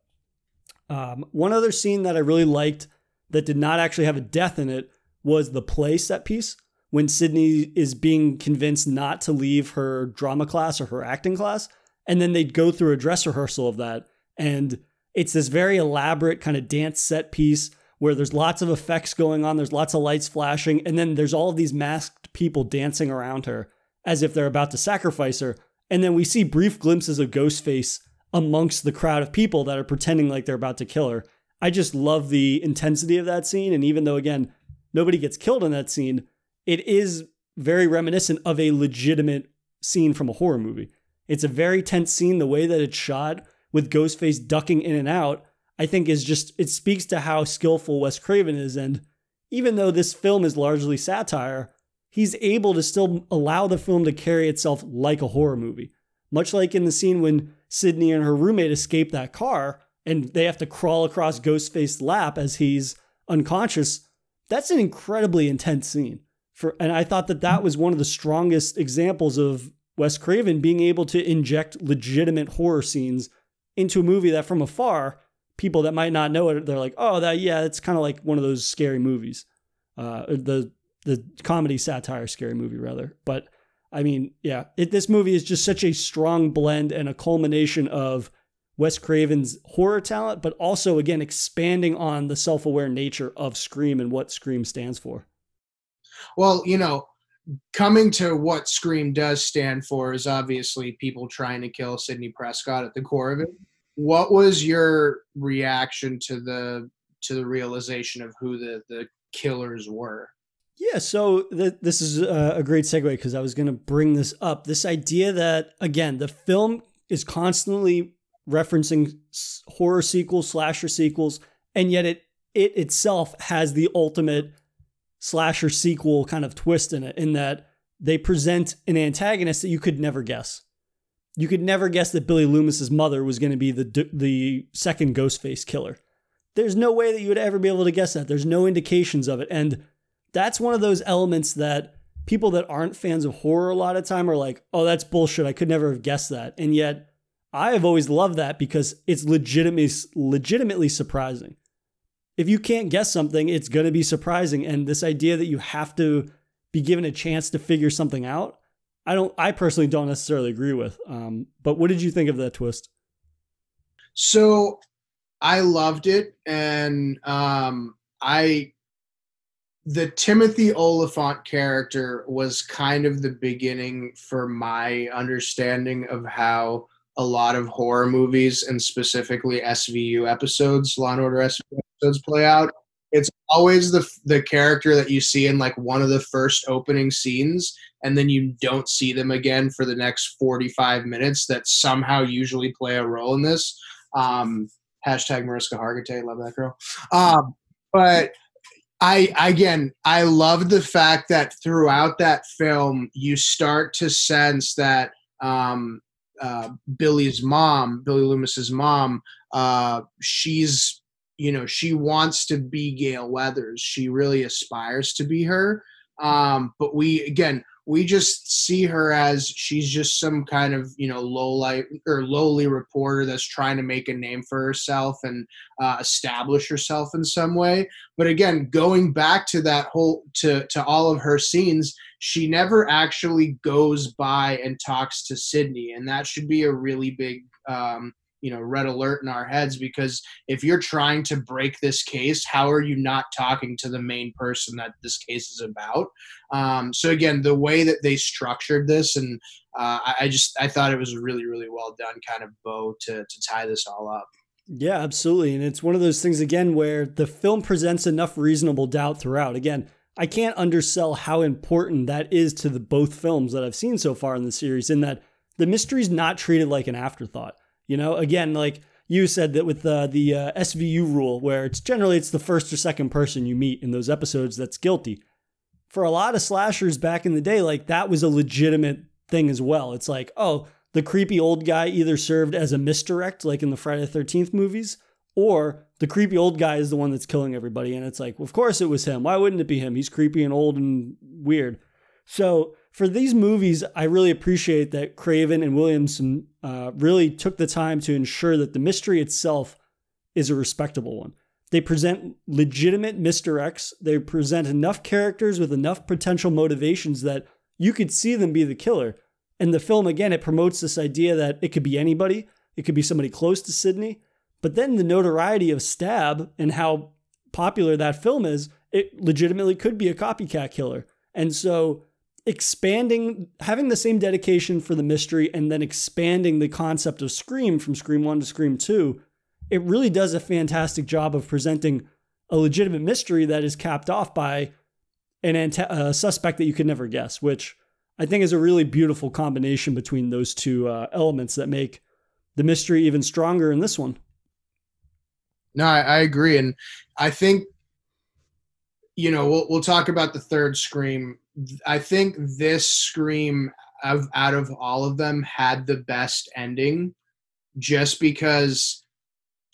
um, 0.88 1.24
one 1.32 1.52
other 1.52 1.72
scene 1.72 2.04
that 2.04 2.16
I 2.16 2.20
really 2.20 2.44
liked 2.44 2.88
that 3.30 3.46
did 3.46 3.56
not 3.56 3.80
actually 3.80 4.04
have 4.04 4.16
a 4.16 4.20
death 4.20 4.58
in 4.58 4.68
it 4.68 4.90
was 5.24 5.52
the 5.52 5.62
play 5.62 5.98
set 5.98 6.24
piece 6.24 6.56
when 6.90 7.08
Sidney 7.08 7.72
is 7.74 7.94
being 7.94 8.38
convinced 8.38 8.86
not 8.86 9.20
to 9.22 9.32
leave 9.32 9.70
her 9.70 10.06
drama 10.06 10.46
class 10.46 10.80
or 10.80 10.86
her 10.86 11.04
acting 11.04 11.36
class 11.36 11.68
and 12.06 12.20
then 12.20 12.32
they'd 12.32 12.54
go 12.54 12.70
through 12.70 12.92
a 12.92 12.96
dress 12.96 13.26
rehearsal 13.26 13.68
of 13.68 13.76
that 13.76 14.06
and 14.38 14.78
It's 15.14 15.34
this 15.34 15.48
very 15.48 15.76
elaborate 15.76 16.40
kind 16.40 16.56
of 16.56 16.68
dance 16.68 17.00
set 17.00 17.32
piece 17.32 17.70
where 17.98 18.14
there's 18.14 18.32
lots 18.32 18.62
of 18.62 18.70
effects 18.70 19.14
going 19.14 19.44
on, 19.44 19.56
there's 19.56 19.72
lots 19.72 19.94
of 19.94 20.02
lights 20.02 20.26
flashing, 20.26 20.84
and 20.86 20.98
then 20.98 21.14
there's 21.14 21.34
all 21.34 21.50
of 21.50 21.56
these 21.56 21.72
masked 21.72 22.32
people 22.32 22.64
dancing 22.64 23.10
around 23.10 23.46
her 23.46 23.70
as 24.04 24.22
if 24.22 24.34
they're 24.34 24.46
about 24.46 24.70
to 24.72 24.78
sacrifice 24.78 25.40
her. 25.40 25.56
And 25.88 26.02
then 26.02 26.14
we 26.14 26.24
see 26.24 26.42
brief 26.42 26.78
glimpses 26.78 27.18
of 27.18 27.30
Ghostface 27.30 28.00
amongst 28.32 28.82
the 28.82 28.92
crowd 28.92 29.22
of 29.22 29.30
people 29.32 29.62
that 29.64 29.78
are 29.78 29.84
pretending 29.84 30.28
like 30.28 30.46
they're 30.46 30.54
about 30.54 30.78
to 30.78 30.84
kill 30.84 31.10
her. 31.10 31.24
I 31.60 31.70
just 31.70 31.94
love 31.94 32.30
the 32.30 32.60
intensity 32.64 33.18
of 33.18 33.26
that 33.26 33.46
scene. 33.46 33.72
And 33.72 33.84
even 33.84 34.04
though, 34.04 34.16
again, 34.16 34.52
nobody 34.92 35.18
gets 35.18 35.36
killed 35.36 35.62
in 35.62 35.70
that 35.72 35.90
scene, 35.90 36.26
it 36.66 36.84
is 36.88 37.24
very 37.56 37.86
reminiscent 37.86 38.40
of 38.44 38.58
a 38.58 38.72
legitimate 38.72 39.50
scene 39.82 40.14
from 40.14 40.28
a 40.28 40.32
horror 40.32 40.58
movie. 40.58 40.90
It's 41.32 41.44
a 41.44 41.48
very 41.48 41.82
tense 41.82 42.12
scene. 42.12 42.38
The 42.38 42.46
way 42.46 42.66
that 42.66 42.82
it's 42.82 42.94
shot 42.94 43.46
with 43.72 43.88
Ghostface 43.88 44.46
ducking 44.46 44.82
in 44.82 44.94
and 44.94 45.08
out, 45.08 45.42
I 45.78 45.86
think 45.86 46.10
is 46.10 46.24
just, 46.24 46.52
it 46.58 46.68
speaks 46.68 47.06
to 47.06 47.20
how 47.20 47.44
skillful 47.44 48.00
Wes 48.00 48.18
Craven 48.18 48.54
is. 48.54 48.76
And 48.76 49.00
even 49.50 49.76
though 49.76 49.90
this 49.90 50.12
film 50.12 50.44
is 50.44 50.58
largely 50.58 50.98
satire, 50.98 51.72
he's 52.10 52.36
able 52.42 52.74
to 52.74 52.82
still 52.82 53.26
allow 53.30 53.66
the 53.66 53.78
film 53.78 54.04
to 54.04 54.12
carry 54.12 54.46
itself 54.46 54.84
like 54.86 55.22
a 55.22 55.28
horror 55.28 55.56
movie. 55.56 55.90
Much 56.30 56.52
like 56.52 56.74
in 56.74 56.84
the 56.84 56.92
scene 56.92 57.22
when 57.22 57.54
Sidney 57.66 58.12
and 58.12 58.22
her 58.22 58.36
roommate 58.36 58.70
escape 58.70 59.10
that 59.12 59.32
car 59.32 59.80
and 60.04 60.34
they 60.34 60.44
have 60.44 60.58
to 60.58 60.66
crawl 60.66 61.06
across 61.06 61.40
Ghostface's 61.40 62.02
lap 62.02 62.36
as 62.36 62.56
he's 62.56 62.94
unconscious. 63.26 64.06
That's 64.50 64.70
an 64.70 64.78
incredibly 64.78 65.48
intense 65.48 65.88
scene. 65.88 66.20
For 66.52 66.76
and 66.78 66.92
I 66.92 67.04
thought 67.04 67.26
that 67.28 67.40
that 67.40 67.62
was 67.62 67.78
one 67.78 67.94
of 67.94 67.98
the 67.98 68.04
strongest 68.04 68.76
examples 68.76 69.38
of 69.38 69.72
Wes 69.96 70.18
Craven 70.18 70.60
being 70.60 70.80
able 70.80 71.04
to 71.06 71.22
inject 71.30 71.82
legitimate 71.82 72.50
horror 72.50 72.82
scenes 72.82 73.28
into 73.76 74.00
a 74.00 74.04
movie 74.04 74.30
that 74.30 74.44
from 74.44 74.62
afar, 74.62 75.20
people 75.56 75.82
that 75.82 75.92
might 75.92 76.12
not 76.12 76.30
know 76.30 76.48
it, 76.48 76.66
they're 76.66 76.78
like, 76.78 76.94
oh, 76.96 77.20
that 77.20 77.38
yeah, 77.38 77.62
it's 77.62 77.80
kind 77.80 77.96
of 77.96 78.02
like 78.02 78.20
one 78.20 78.38
of 78.38 78.44
those 78.44 78.66
scary 78.66 78.98
movies. 78.98 79.44
Uh, 79.96 80.24
the 80.28 80.72
the 81.04 81.22
comedy 81.42 81.76
satire 81.76 82.26
scary 82.26 82.54
movie 82.54 82.78
rather. 82.78 83.16
But 83.24 83.48
I 83.92 84.02
mean, 84.02 84.34
yeah, 84.42 84.64
it, 84.76 84.90
this 84.90 85.08
movie 85.08 85.34
is 85.34 85.44
just 85.44 85.64
such 85.64 85.84
a 85.84 85.92
strong 85.92 86.50
blend 86.50 86.92
and 86.92 87.08
a 87.08 87.14
culmination 87.14 87.88
of 87.88 88.30
Wes 88.78 88.98
Craven's 88.98 89.58
horror 89.66 90.00
talent, 90.00 90.42
but 90.42 90.54
also 90.54 90.98
again 90.98 91.20
expanding 91.20 91.94
on 91.96 92.28
the 92.28 92.36
self-aware 92.36 92.88
nature 92.88 93.32
of 93.36 93.56
Scream 93.56 94.00
and 94.00 94.10
what 94.10 94.32
Scream 94.32 94.64
stands 94.64 94.98
for. 94.98 95.26
Well, 96.36 96.62
you 96.64 96.78
know, 96.78 97.06
coming 97.72 98.10
to 98.12 98.36
what 98.36 98.68
Scream 98.68 99.12
does 99.12 99.44
stand 99.44 99.86
for 99.86 100.12
is 100.12 100.26
obviously 100.26 100.92
people 101.00 101.28
trying 101.28 101.60
to 101.62 101.68
kill 101.68 101.98
Sidney 101.98 102.30
Prescott 102.30 102.84
at 102.84 102.94
the 102.94 103.02
core 103.02 103.32
of 103.32 103.40
it. 103.40 103.48
What 103.94 104.32
was 104.32 104.64
your 104.64 105.20
reaction 105.34 106.18
to 106.26 106.40
the 106.40 106.90
to 107.22 107.34
the 107.34 107.46
realization 107.46 108.22
of 108.22 108.34
who 108.40 108.58
the 108.58 108.82
the 108.88 109.06
killers 109.32 109.88
were? 109.88 110.28
Yeah, 110.78 110.98
so 110.98 111.42
th- 111.42 111.76
this 111.82 112.00
is 112.00 112.20
a 112.20 112.62
great 112.64 112.86
segue 112.86 113.04
because 113.04 113.34
I 113.34 113.40
was 113.40 113.54
going 113.54 113.66
to 113.66 113.72
bring 113.72 114.14
this 114.14 114.34
up. 114.40 114.64
This 114.66 114.84
idea 114.84 115.30
that, 115.32 115.74
again, 115.80 116.18
the 116.18 116.28
film 116.28 116.82
is 117.08 117.24
constantly 117.24 118.14
referencing 118.48 119.18
horror 119.68 120.02
sequels, 120.02 120.48
slasher 120.48 120.88
sequels, 120.88 121.40
and 121.74 121.92
yet 121.92 122.06
it 122.06 122.22
it 122.54 122.76
itself 122.76 123.38
has 123.40 123.74
the 123.74 123.88
ultimate 123.94 124.52
slasher 125.22 125.70
sequel 125.70 126.24
kind 126.24 126.44
of 126.44 126.52
twist 126.52 126.92
in 126.92 127.04
it, 127.04 127.16
in 127.16 127.32
that 127.32 127.68
they 128.00 128.18
present 128.18 128.74
an 128.88 128.96
antagonist 128.96 129.62
that 129.62 129.68
you 129.68 129.78
could 129.78 130.00
never 130.00 130.20
guess. 130.22 130.62
You 131.36 131.46
could 131.46 131.62
never 131.62 131.88
guess 131.88 132.10
that 132.10 132.26
Billy 132.26 132.44
Loomis's 132.44 132.90
mother 132.90 133.22
was 133.22 133.38
going 133.38 133.52
to 133.52 133.56
be 133.56 133.70
the 133.70 134.10
the 134.12 134.66
second 134.72 135.14
Ghostface 135.14 135.64
killer. 135.64 135.98
There's 136.56 136.74
no 136.74 136.92
way 136.92 137.12
that 137.12 137.20
you 137.20 137.28
would 137.28 137.38
ever 137.38 137.60
be 137.60 137.68
able 137.68 137.84
to 137.84 137.92
guess 137.92 138.14
that. 138.14 138.26
There's 138.26 138.44
no 138.44 138.66
indications 138.66 139.28
of 139.28 139.40
it, 139.40 139.48
and 139.48 139.84
that's 140.32 140.58
one 140.58 140.74
of 140.74 140.80
those 140.80 141.02
elements 141.06 141.54
that 141.54 141.94
people 142.26 142.50
that 142.50 142.68
aren't 142.68 142.96
fans 142.96 143.24
of 143.24 143.36
horror 143.36 143.70
a 143.70 143.76
lot 143.76 143.96
of 143.96 144.04
time 144.04 144.28
are 144.28 144.36
like, 144.36 144.64
oh, 144.72 144.84
that's 144.84 145.04
bullshit. 145.04 145.46
I 145.46 145.52
could 145.52 145.68
never 145.68 145.92
have 145.92 146.02
guessed 146.02 146.30
that. 146.30 146.54
And 146.58 146.74
yet 146.74 147.10
I 147.52 147.72
have 147.72 147.84
always 147.84 148.08
loved 148.08 148.36
that 148.36 148.58
because 148.58 148.96
it's 149.06 149.24
legitimately 149.24 149.88
legitimately 150.14 150.88
surprising. 150.88 151.56
If 152.36 152.48
you 152.48 152.58
can't 152.58 152.88
guess 152.88 153.12
something, 153.12 153.48
it's 153.48 153.68
going 153.68 153.86
to 153.86 153.92
be 153.92 154.02
surprising. 154.02 154.66
And 154.66 154.86
this 154.86 155.02
idea 155.02 155.36
that 155.36 155.46
you 155.46 155.58
have 155.58 155.94
to 155.96 156.30
be 156.72 156.80
given 156.80 157.04
a 157.04 157.12
chance 157.12 157.50
to 157.50 157.58
figure 157.58 157.90
something 157.90 158.24
out, 158.24 158.58
I 159.04 159.14
don't. 159.14 159.34
I 159.36 159.52
personally 159.52 159.88
don't 159.88 160.06
necessarily 160.06 160.50
agree 160.50 160.72
with. 160.72 160.98
Um, 161.08 161.48
but 161.62 161.78
what 161.78 161.88
did 161.88 162.00
you 162.00 162.10
think 162.10 162.30
of 162.30 162.36
that 162.36 162.54
twist? 162.54 162.88
So, 164.14 164.80
I 165.40 165.60
loved 165.60 166.06
it, 166.06 166.36
and 166.46 167.18
um, 167.24 167.96
I 168.20 168.72
the 169.84 170.10
Timothy 170.10 170.72
Olyphant 170.72 171.44
character 171.44 172.24
was 172.28 172.62
kind 172.62 173.04
of 173.04 173.20
the 173.20 173.30
beginning 173.30 174.12
for 174.16 174.48
my 174.48 175.08
understanding 175.08 176.06
of 176.08 176.24
how 176.24 176.86
a 177.16 177.24
lot 177.24 177.56
of 177.56 177.68
horror 177.68 178.06
movies 178.06 178.62
and 178.64 178.80
specifically 178.80 179.60
SVU 179.60 180.30
episodes, 180.30 180.96
Law 180.96 181.12
and 181.12 181.20
Order 181.20 181.38
SVU 181.38 181.78
episodes, 182.00 182.22
play 182.22 182.44
out. 182.44 182.72
It's 183.12 183.30
always 183.50 183.92
the 183.92 184.08
the 184.24 184.42
character 184.42 184.94
that 184.96 185.10
you 185.10 185.20
see 185.20 185.46
in 185.46 185.58
like 185.58 185.76
one 185.76 186.00
of 186.00 186.08
the 186.08 186.20
first 186.20 186.64
opening 186.68 187.10
scenes, 187.10 187.76
and 188.02 188.16
then 188.16 188.30
you 188.30 188.54
don't 188.62 188.88
see 188.88 189.12
them 189.12 189.30
again 189.30 189.68
for 189.70 189.84
the 189.84 189.94
next 189.94 190.36
forty 190.38 190.68
five 190.68 191.04
minutes. 191.04 191.46
That 191.46 191.66
somehow 191.66 192.22
usually 192.22 192.72
play 192.78 192.96
a 192.96 193.06
role 193.06 193.34
in 193.34 193.42
this. 193.42 193.78
Um, 194.16 194.68
hashtag 195.06 195.44
Mariska 195.44 195.76
Hargitay, 195.76 196.24
love 196.24 196.38
that 196.38 196.54
girl. 196.56 196.76
Um, 197.12 197.54
but 197.92 198.32
I 199.02 199.34
again, 199.38 199.92
I 200.04 200.22
love 200.22 200.70
the 200.70 200.80
fact 200.80 201.28
that 201.28 201.54
throughout 201.62 202.18
that 202.18 202.46
film, 202.56 203.10
you 203.12 203.36
start 203.36 203.92
to 203.94 204.08
sense 204.08 204.74
that 204.76 205.12
um, 205.42 206.00
uh, 206.40 206.70
Billy's 206.96 207.42
mom, 207.42 208.02
Billy 208.04 208.22
Loomis's 208.22 208.70
mom, 208.70 209.22
uh, 209.52 210.02
she's 210.20 211.02
you 211.38 211.52
know 211.52 211.66
she 211.66 211.94
wants 211.94 212.46
to 212.46 212.58
be 212.58 212.92
Gale 212.92 213.28
Weathers. 213.28 213.80
She 213.80 214.08
really 214.08 214.44
aspires 214.44 215.12
to 215.14 215.24
be 215.24 215.42
her. 215.44 215.84
Um, 216.20 216.74
but 216.78 216.94
we 216.94 217.22
again, 217.22 217.64
we 217.86 218.04
just 218.04 218.64
see 218.64 218.84
her 218.84 219.12
as 219.12 219.48
she's 219.48 219.88
just 219.88 220.20
some 220.20 220.44
kind 220.44 220.74
of 220.74 220.92
you 220.96 221.08
know 221.08 221.20
low 221.20 221.50
light 221.50 221.84
or 222.06 222.24
lowly 222.24 222.66
reporter 222.66 223.26
that's 223.26 223.46
trying 223.46 223.76
to 223.76 223.82
make 223.82 224.08
a 224.08 224.14
name 224.14 224.42
for 224.42 224.62
herself 224.62 225.18
and 225.24 225.46
uh, 225.80 225.96
establish 226.00 226.68
herself 226.68 227.10
in 227.14 227.24
some 227.24 227.54
way 227.54 227.88
but 228.16 228.26
again 228.26 228.68
going 228.70 229.12
back 229.12 229.46
to 229.46 229.60
that 229.60 229.86
whole 229.86 230.24
to 230.34 230.66
to 230.68 230.84
all 230.84 231.10
of 231.10 231.20
her 231.20 231.38
scenes 231.38 231.94
she 232.24 232.46
never 232.46 232.88
actually 232.88 233.58
goes 233.64 234.12
by 234.12 234.56
and 234.62 234.78
talks 234.78 235.24
to 235.24 235.36
Sidney, 235.36 235.94
and 235.96 236.06
that 236.06 236.24
should 236.24 236.46
be 236.46 236.62
a 236.62 236.72
really 236.72 237.10
big 237.18 237.42
um, 237.68 238.12
you 238.42 238.52
know 238.52 238.60
red 238.60 238.86
alert 238.86 239.24
in 239.24 239.28
our 239.28 239.44
heads 239.44 239.76
because 239.76 240.22
if 240.46 240.62
you're 240.62 240.78
trying 240.78 241.24
to 241.24 241.36
break 241.36 241.76
this 241.80 242.04
case 242.04 242.44
how 242.46 242.70
are 242.70 242.80
you 242.80 242.94
not 242.94 243.24
talking 243.36 243.76
to 243.78 243.88
the 243.88 244.00
main 244.00 244.32
person 244.36 244.76
that 244.76 244.92
this 245.02 245.18
case 245.18 245.50
is 245.50 245.60
about? 245.60 246.06
Um, 246.52 246.94
so 246.94 247.10
again 247.10 247.42
the 247.42 247.56
way 247.56 247.82
that 247.82 248.04
they 248.04 248.14
structured 248.14 248.86
this 248.86 249.16
and 249.16 249.40
uh, 249.76 249.98
I, 250.20 250.28
just 250.28 250.54
i 250.60 250.68
thought 250.68 250.92
it 250.92 250.98
was 250.98 251.16
really 251.16 251.46
really 251.46 251.68
well 251.68 251.96
done 251.98 252.20
kind 252.28 252.44
of 252.44 252.50
bow 252.64 252.94
to, 253.00 253.24
to 253.28 253.42
tie 253.50 253.66
this 253.66 253.84
all 253.88 254.08
up. 254.08 254.28
Yeah 254.68 254.98
absolutely 254.98 255.56
and 255.56 255.64
it's 255.64 255.82
one 255.82 255.96
of 255.96 256.00
those 256.00 256.22
things 256.22 256.38
again 256.38 256.76
where 256.76 257.04
the 257.04 257.26
film 257.26 257.62
presents 257.62 258.06
enough 258.06 258.38
reasonable 258.38 258.86
doubt 258.86 259.18
throughout. 259.18 259.56
Again 259.56 259.88
i 260.16 260.26
can't 260.26 260.56
undersell 260.56 261.14
how 261.14 261.40
important 261.40 262.06
that 262.06 262.32
is 262.32 262.52
to 262.52 262.68
the 262.68 262.80
both 262.80 263.14
films 263.14 263.52
that 263.52 263.64
i've 263.64 263.74
seen 263.74 263.98
so 263.98 264.14
far 264.14 264.34
in 264.34 264.44
the 264.44 264.52
series 264.52 264.90
in 264.90 265.00
that 265.00 265.22
the 265.58 265.66
mystery's 265.66 266.10
not 266.10 266.38
treated 266.38 266.68
like 266.68 266.86
an 266.86 266.94
afterthought 266.94 267.56
you 267.92 267.96
know, 267.96 268.16
again, 268.16 268.54
like 268.54 268.80
you 269.08 269.26
said 269.26 269.52
that 269.52 269.66
with 269.66 269.82
the 269.82 270.06
the 270.06 270.34
uh, 270.34 270.52
SVU 270.52 271.00
rule, 271.00 271.40
where 271.40 271.64
it's 271.64 271.80
generally 271.80 272.16
it's 272.16 272.30
the 272.30 272.38
first 272.38 272.72
or 272.72 272.76
second 272.76 273.10
person 273.10 273.46
you 273.46 273.54
meet 273.54 273.82
in 273.82 273.90
those 273.90 274.08
episodes 274.08 274.56
that's 274.56 274.78
guilty. 274.78 275.22
For 275.88 276.02
a 276.02 276.10
lot 276.10 276.34
of 276.34 276.40
slashers 276.40 276.96
back 276.96 277.26
in 277.26 277.34
the 277.34 277.42
day, 277.42 277.60
like 277.60 277.88
that 277.88 278.08
was 278.08 278.22
a 278.22 278.28
legitimate 278.28 279.00
thing 279.28 279.50
as 279.50 279.60
well. 279.60 279.92
It's 279.92 280.08
like, 280.08 280.30
oh, 280.38 280.68
the 280.94 281.02
creepy 281.02 281.38
old 281.38 281.66
guy 281.66 281.88
either 281.88 282.16
served 282.16 282.54
as 282.54 282.72
a 282.72 282.78
misdirect, 282.78 283.44
like 283.44 283.62
in 283.62 283.68
the 283.68 283.76
Friday 283.76 284.00
the 284.00 284.06
Thirteenth 284.06 284.54
movies, 284.54 284.96
or 285.36 285.86
the 286.02 286.08
creepy 286.08 286.36
old 286.36 286.58
guy 286.58 286.78
is 286.78 286.90
the 286.90 286.96
one 286.96 287.12
that's 287.12 287.26
killing 287.26 287.54
everybody. 287.54 287.94
And 287.94 288.04
it's 288.04 288.18
like, 288.18 288.36
well, 288.36 288.44
of 288.44 288.52
course 288.52 288.80
it 288.80 288.88
was 288.88 289.04
him. 289.04 289.22
Why 289.22 289.36
wouldn't 289.36 289.60
it 289.60 289.68
be 289.68 289.78
him? 289.78 289.94
He's 289.94 290.08
creepy 290.08 290.42
and 290.42 290.52
old 290.52 290.76
and 290.76 291.14
weird. 291.22 291.78
So 292.24 292.74
for 292.90 293.06
these 293.06 293.34
movies, 293.34 293.84
I 293.94 294.02
really 294.02 294.32
appreciate 294.32 294.90
that 294.90 295.14
Craven 295.14 295.62
and 295.62 295.76
Williamson 295.76 296.48
uh, 296.60 296.90
really 296.96 297.30
took 297.30 297.56
the 297.56 297.68
time 297.68 298.00
to 298.00 298.16
ensure 298.16 298.56
that 298.56 298.72
the 298.72 298.80
mystery 298.80 299.20
itself 299.20 299.78
is 300.34 300.50
a 300.50 300.56
respectable 300.56 301.20
one. 301.20 301.34
They 301.70 301.80
present 301.80 302.34
legitimate 302.48 303.22
misdirects. 303.22 303.92
They 304.00 304.18
present 304.18 304.66
enough 304.66 305.04
characters 305.04 305.60
with 305.60 305.72
enough 305.72 306.08
potential 306.08 306.50
motivations 306.50 307.22
that 307.22 307.46
you 307.78 307.92
could 307.92 308.10
see 308.10 308.34
them 308.34 308.52
be 308.52 308.64
the 308.64 308.74
killer. 308.74 309.14
And 309.60 309.72
the 309.72 309.78
film, 309.78 310.08
again, 310.08 310.32
it 310.32 310.42
promotes 310.42 310.80
this 310.80 310.98
idea 310.98 311.36
that 311.36 311.60
it 311.62 311.68
could 311.68 311.84
be 311.84 311.96
anybody. 311.96 312.48
It 312.76 312.82
could 312.82 312.96
be 312.96 313.02
somebody 313.02 313.30
close 313.30 313.62
to 313.62 313.72
Sidney, 313.72 314.20
But 314.62 314.76
then 314.76 314.96
the 314.96 315.04
notoriety 315.04 315.70
of 315.70 315.82
Stab 315.82 316.50
and 316.56 316.72
how 316.72 317.10
popular 317.52 317.96
that 317.96 318.22
film 318.22 318.46
is, 318.46 318.70
it 318.90 319.22
legitimately 319.22 319.74
could 319.74 319.98
be 319.98 320.08
a 320.08 320.14
copycat 320.14 320.70
killer. 320.70 321.06
And 321.34 321.54
so 321.54 322.04
expanding, 322.46 323.48
having 323.60 323.88
the 323.88 323.96
same 323.96 324.18
dedication 324.18 324.80
for 324.80 324.94
the 324.94 325.02
mystery 325.02 325.52
and 325.52 325.70
then 325.70 325.82
expanding 325.82 326.58
the 326.58 326.68
concept 326.68 327.22
of 327.22 327.32
Scream 327.32 327.78
from 327.78 327.94
Scream 327.94 328.22
1 328.22 328.40
to 328.40 328.46
Scream 328.46 328.78
2, 328.78 329.20
it 329.70 329.82
really 329.82 330.10
does 330.10 330.34
a 330.34 330.40
fantastic 330.40 331.06
job 331.06 331.34
of 331.34 331.48
presenting 331.48 332.08
a 332.50 332.56
legitimate 332.56 333.02
mystery 333.02 333.44
that 333.46 333.64
is 333.64 333.76
capped 333.76 334.10
off 334.10 334.34
by 334.34 334.72
an 335.42 335.56
ante- 335.56 335.86
a 335.88 336.12
suspect 336.12 336.58
that 336.58 336.66
you 336.66 336.74
could 336.74 336.86
never 336.86 337.06
guess, 337.06 337.40
which 337.40 337.76
I 338.18 338.26
think 338.26 338.44
is 338.44 338.52
a 338.52 338.58
really 338.58 338.84
beautiful 338.84 339.30
combination 339.30 339.94
between 339.94 340.30
those 340.30 340.54
two 340.54 340.88
uh, 340.88 341.06
elements 341.12 341.54
that 341.54 341.68
make 341.68 342.02
the 342.54 342.62
mystery 342.62 343.04
even 343.04 343.22
stronger 343.22 343.72
in 343.72 343.80
this 343.80 343.98
one. 343.98 344.18
No, 345.74 345.84
I, 345.84 346.00
I 346.00 346.18
agree, 346.18 346.58
and 346.58 346.74
I 347.16 347.30
think 347.30 347.64
you 349.16 349.30
know 349.30 349.48
we'll 349.48 349.66
we'll 349.68 349.80
talk 349.80 350.08
about 350.08 350.32
the 350.32 350.40
third 350.40 350.76
Scream. 350.76 351.38
I 351.86 351.98
think 351.98 352.36
this 352.58 352.88
Scream 352.88 353.70
of 354.04 354.26
out 354.34 354.54
of 354.54 354.70
all 354.78 355.04
of 355.04 355.16
them 355.16 355.42
had 355.42 355.86
the 355.86 355.98
best 355.98 356.50
ending, 356.56 357.14
just 357.78 358.20
because 358.20 359.04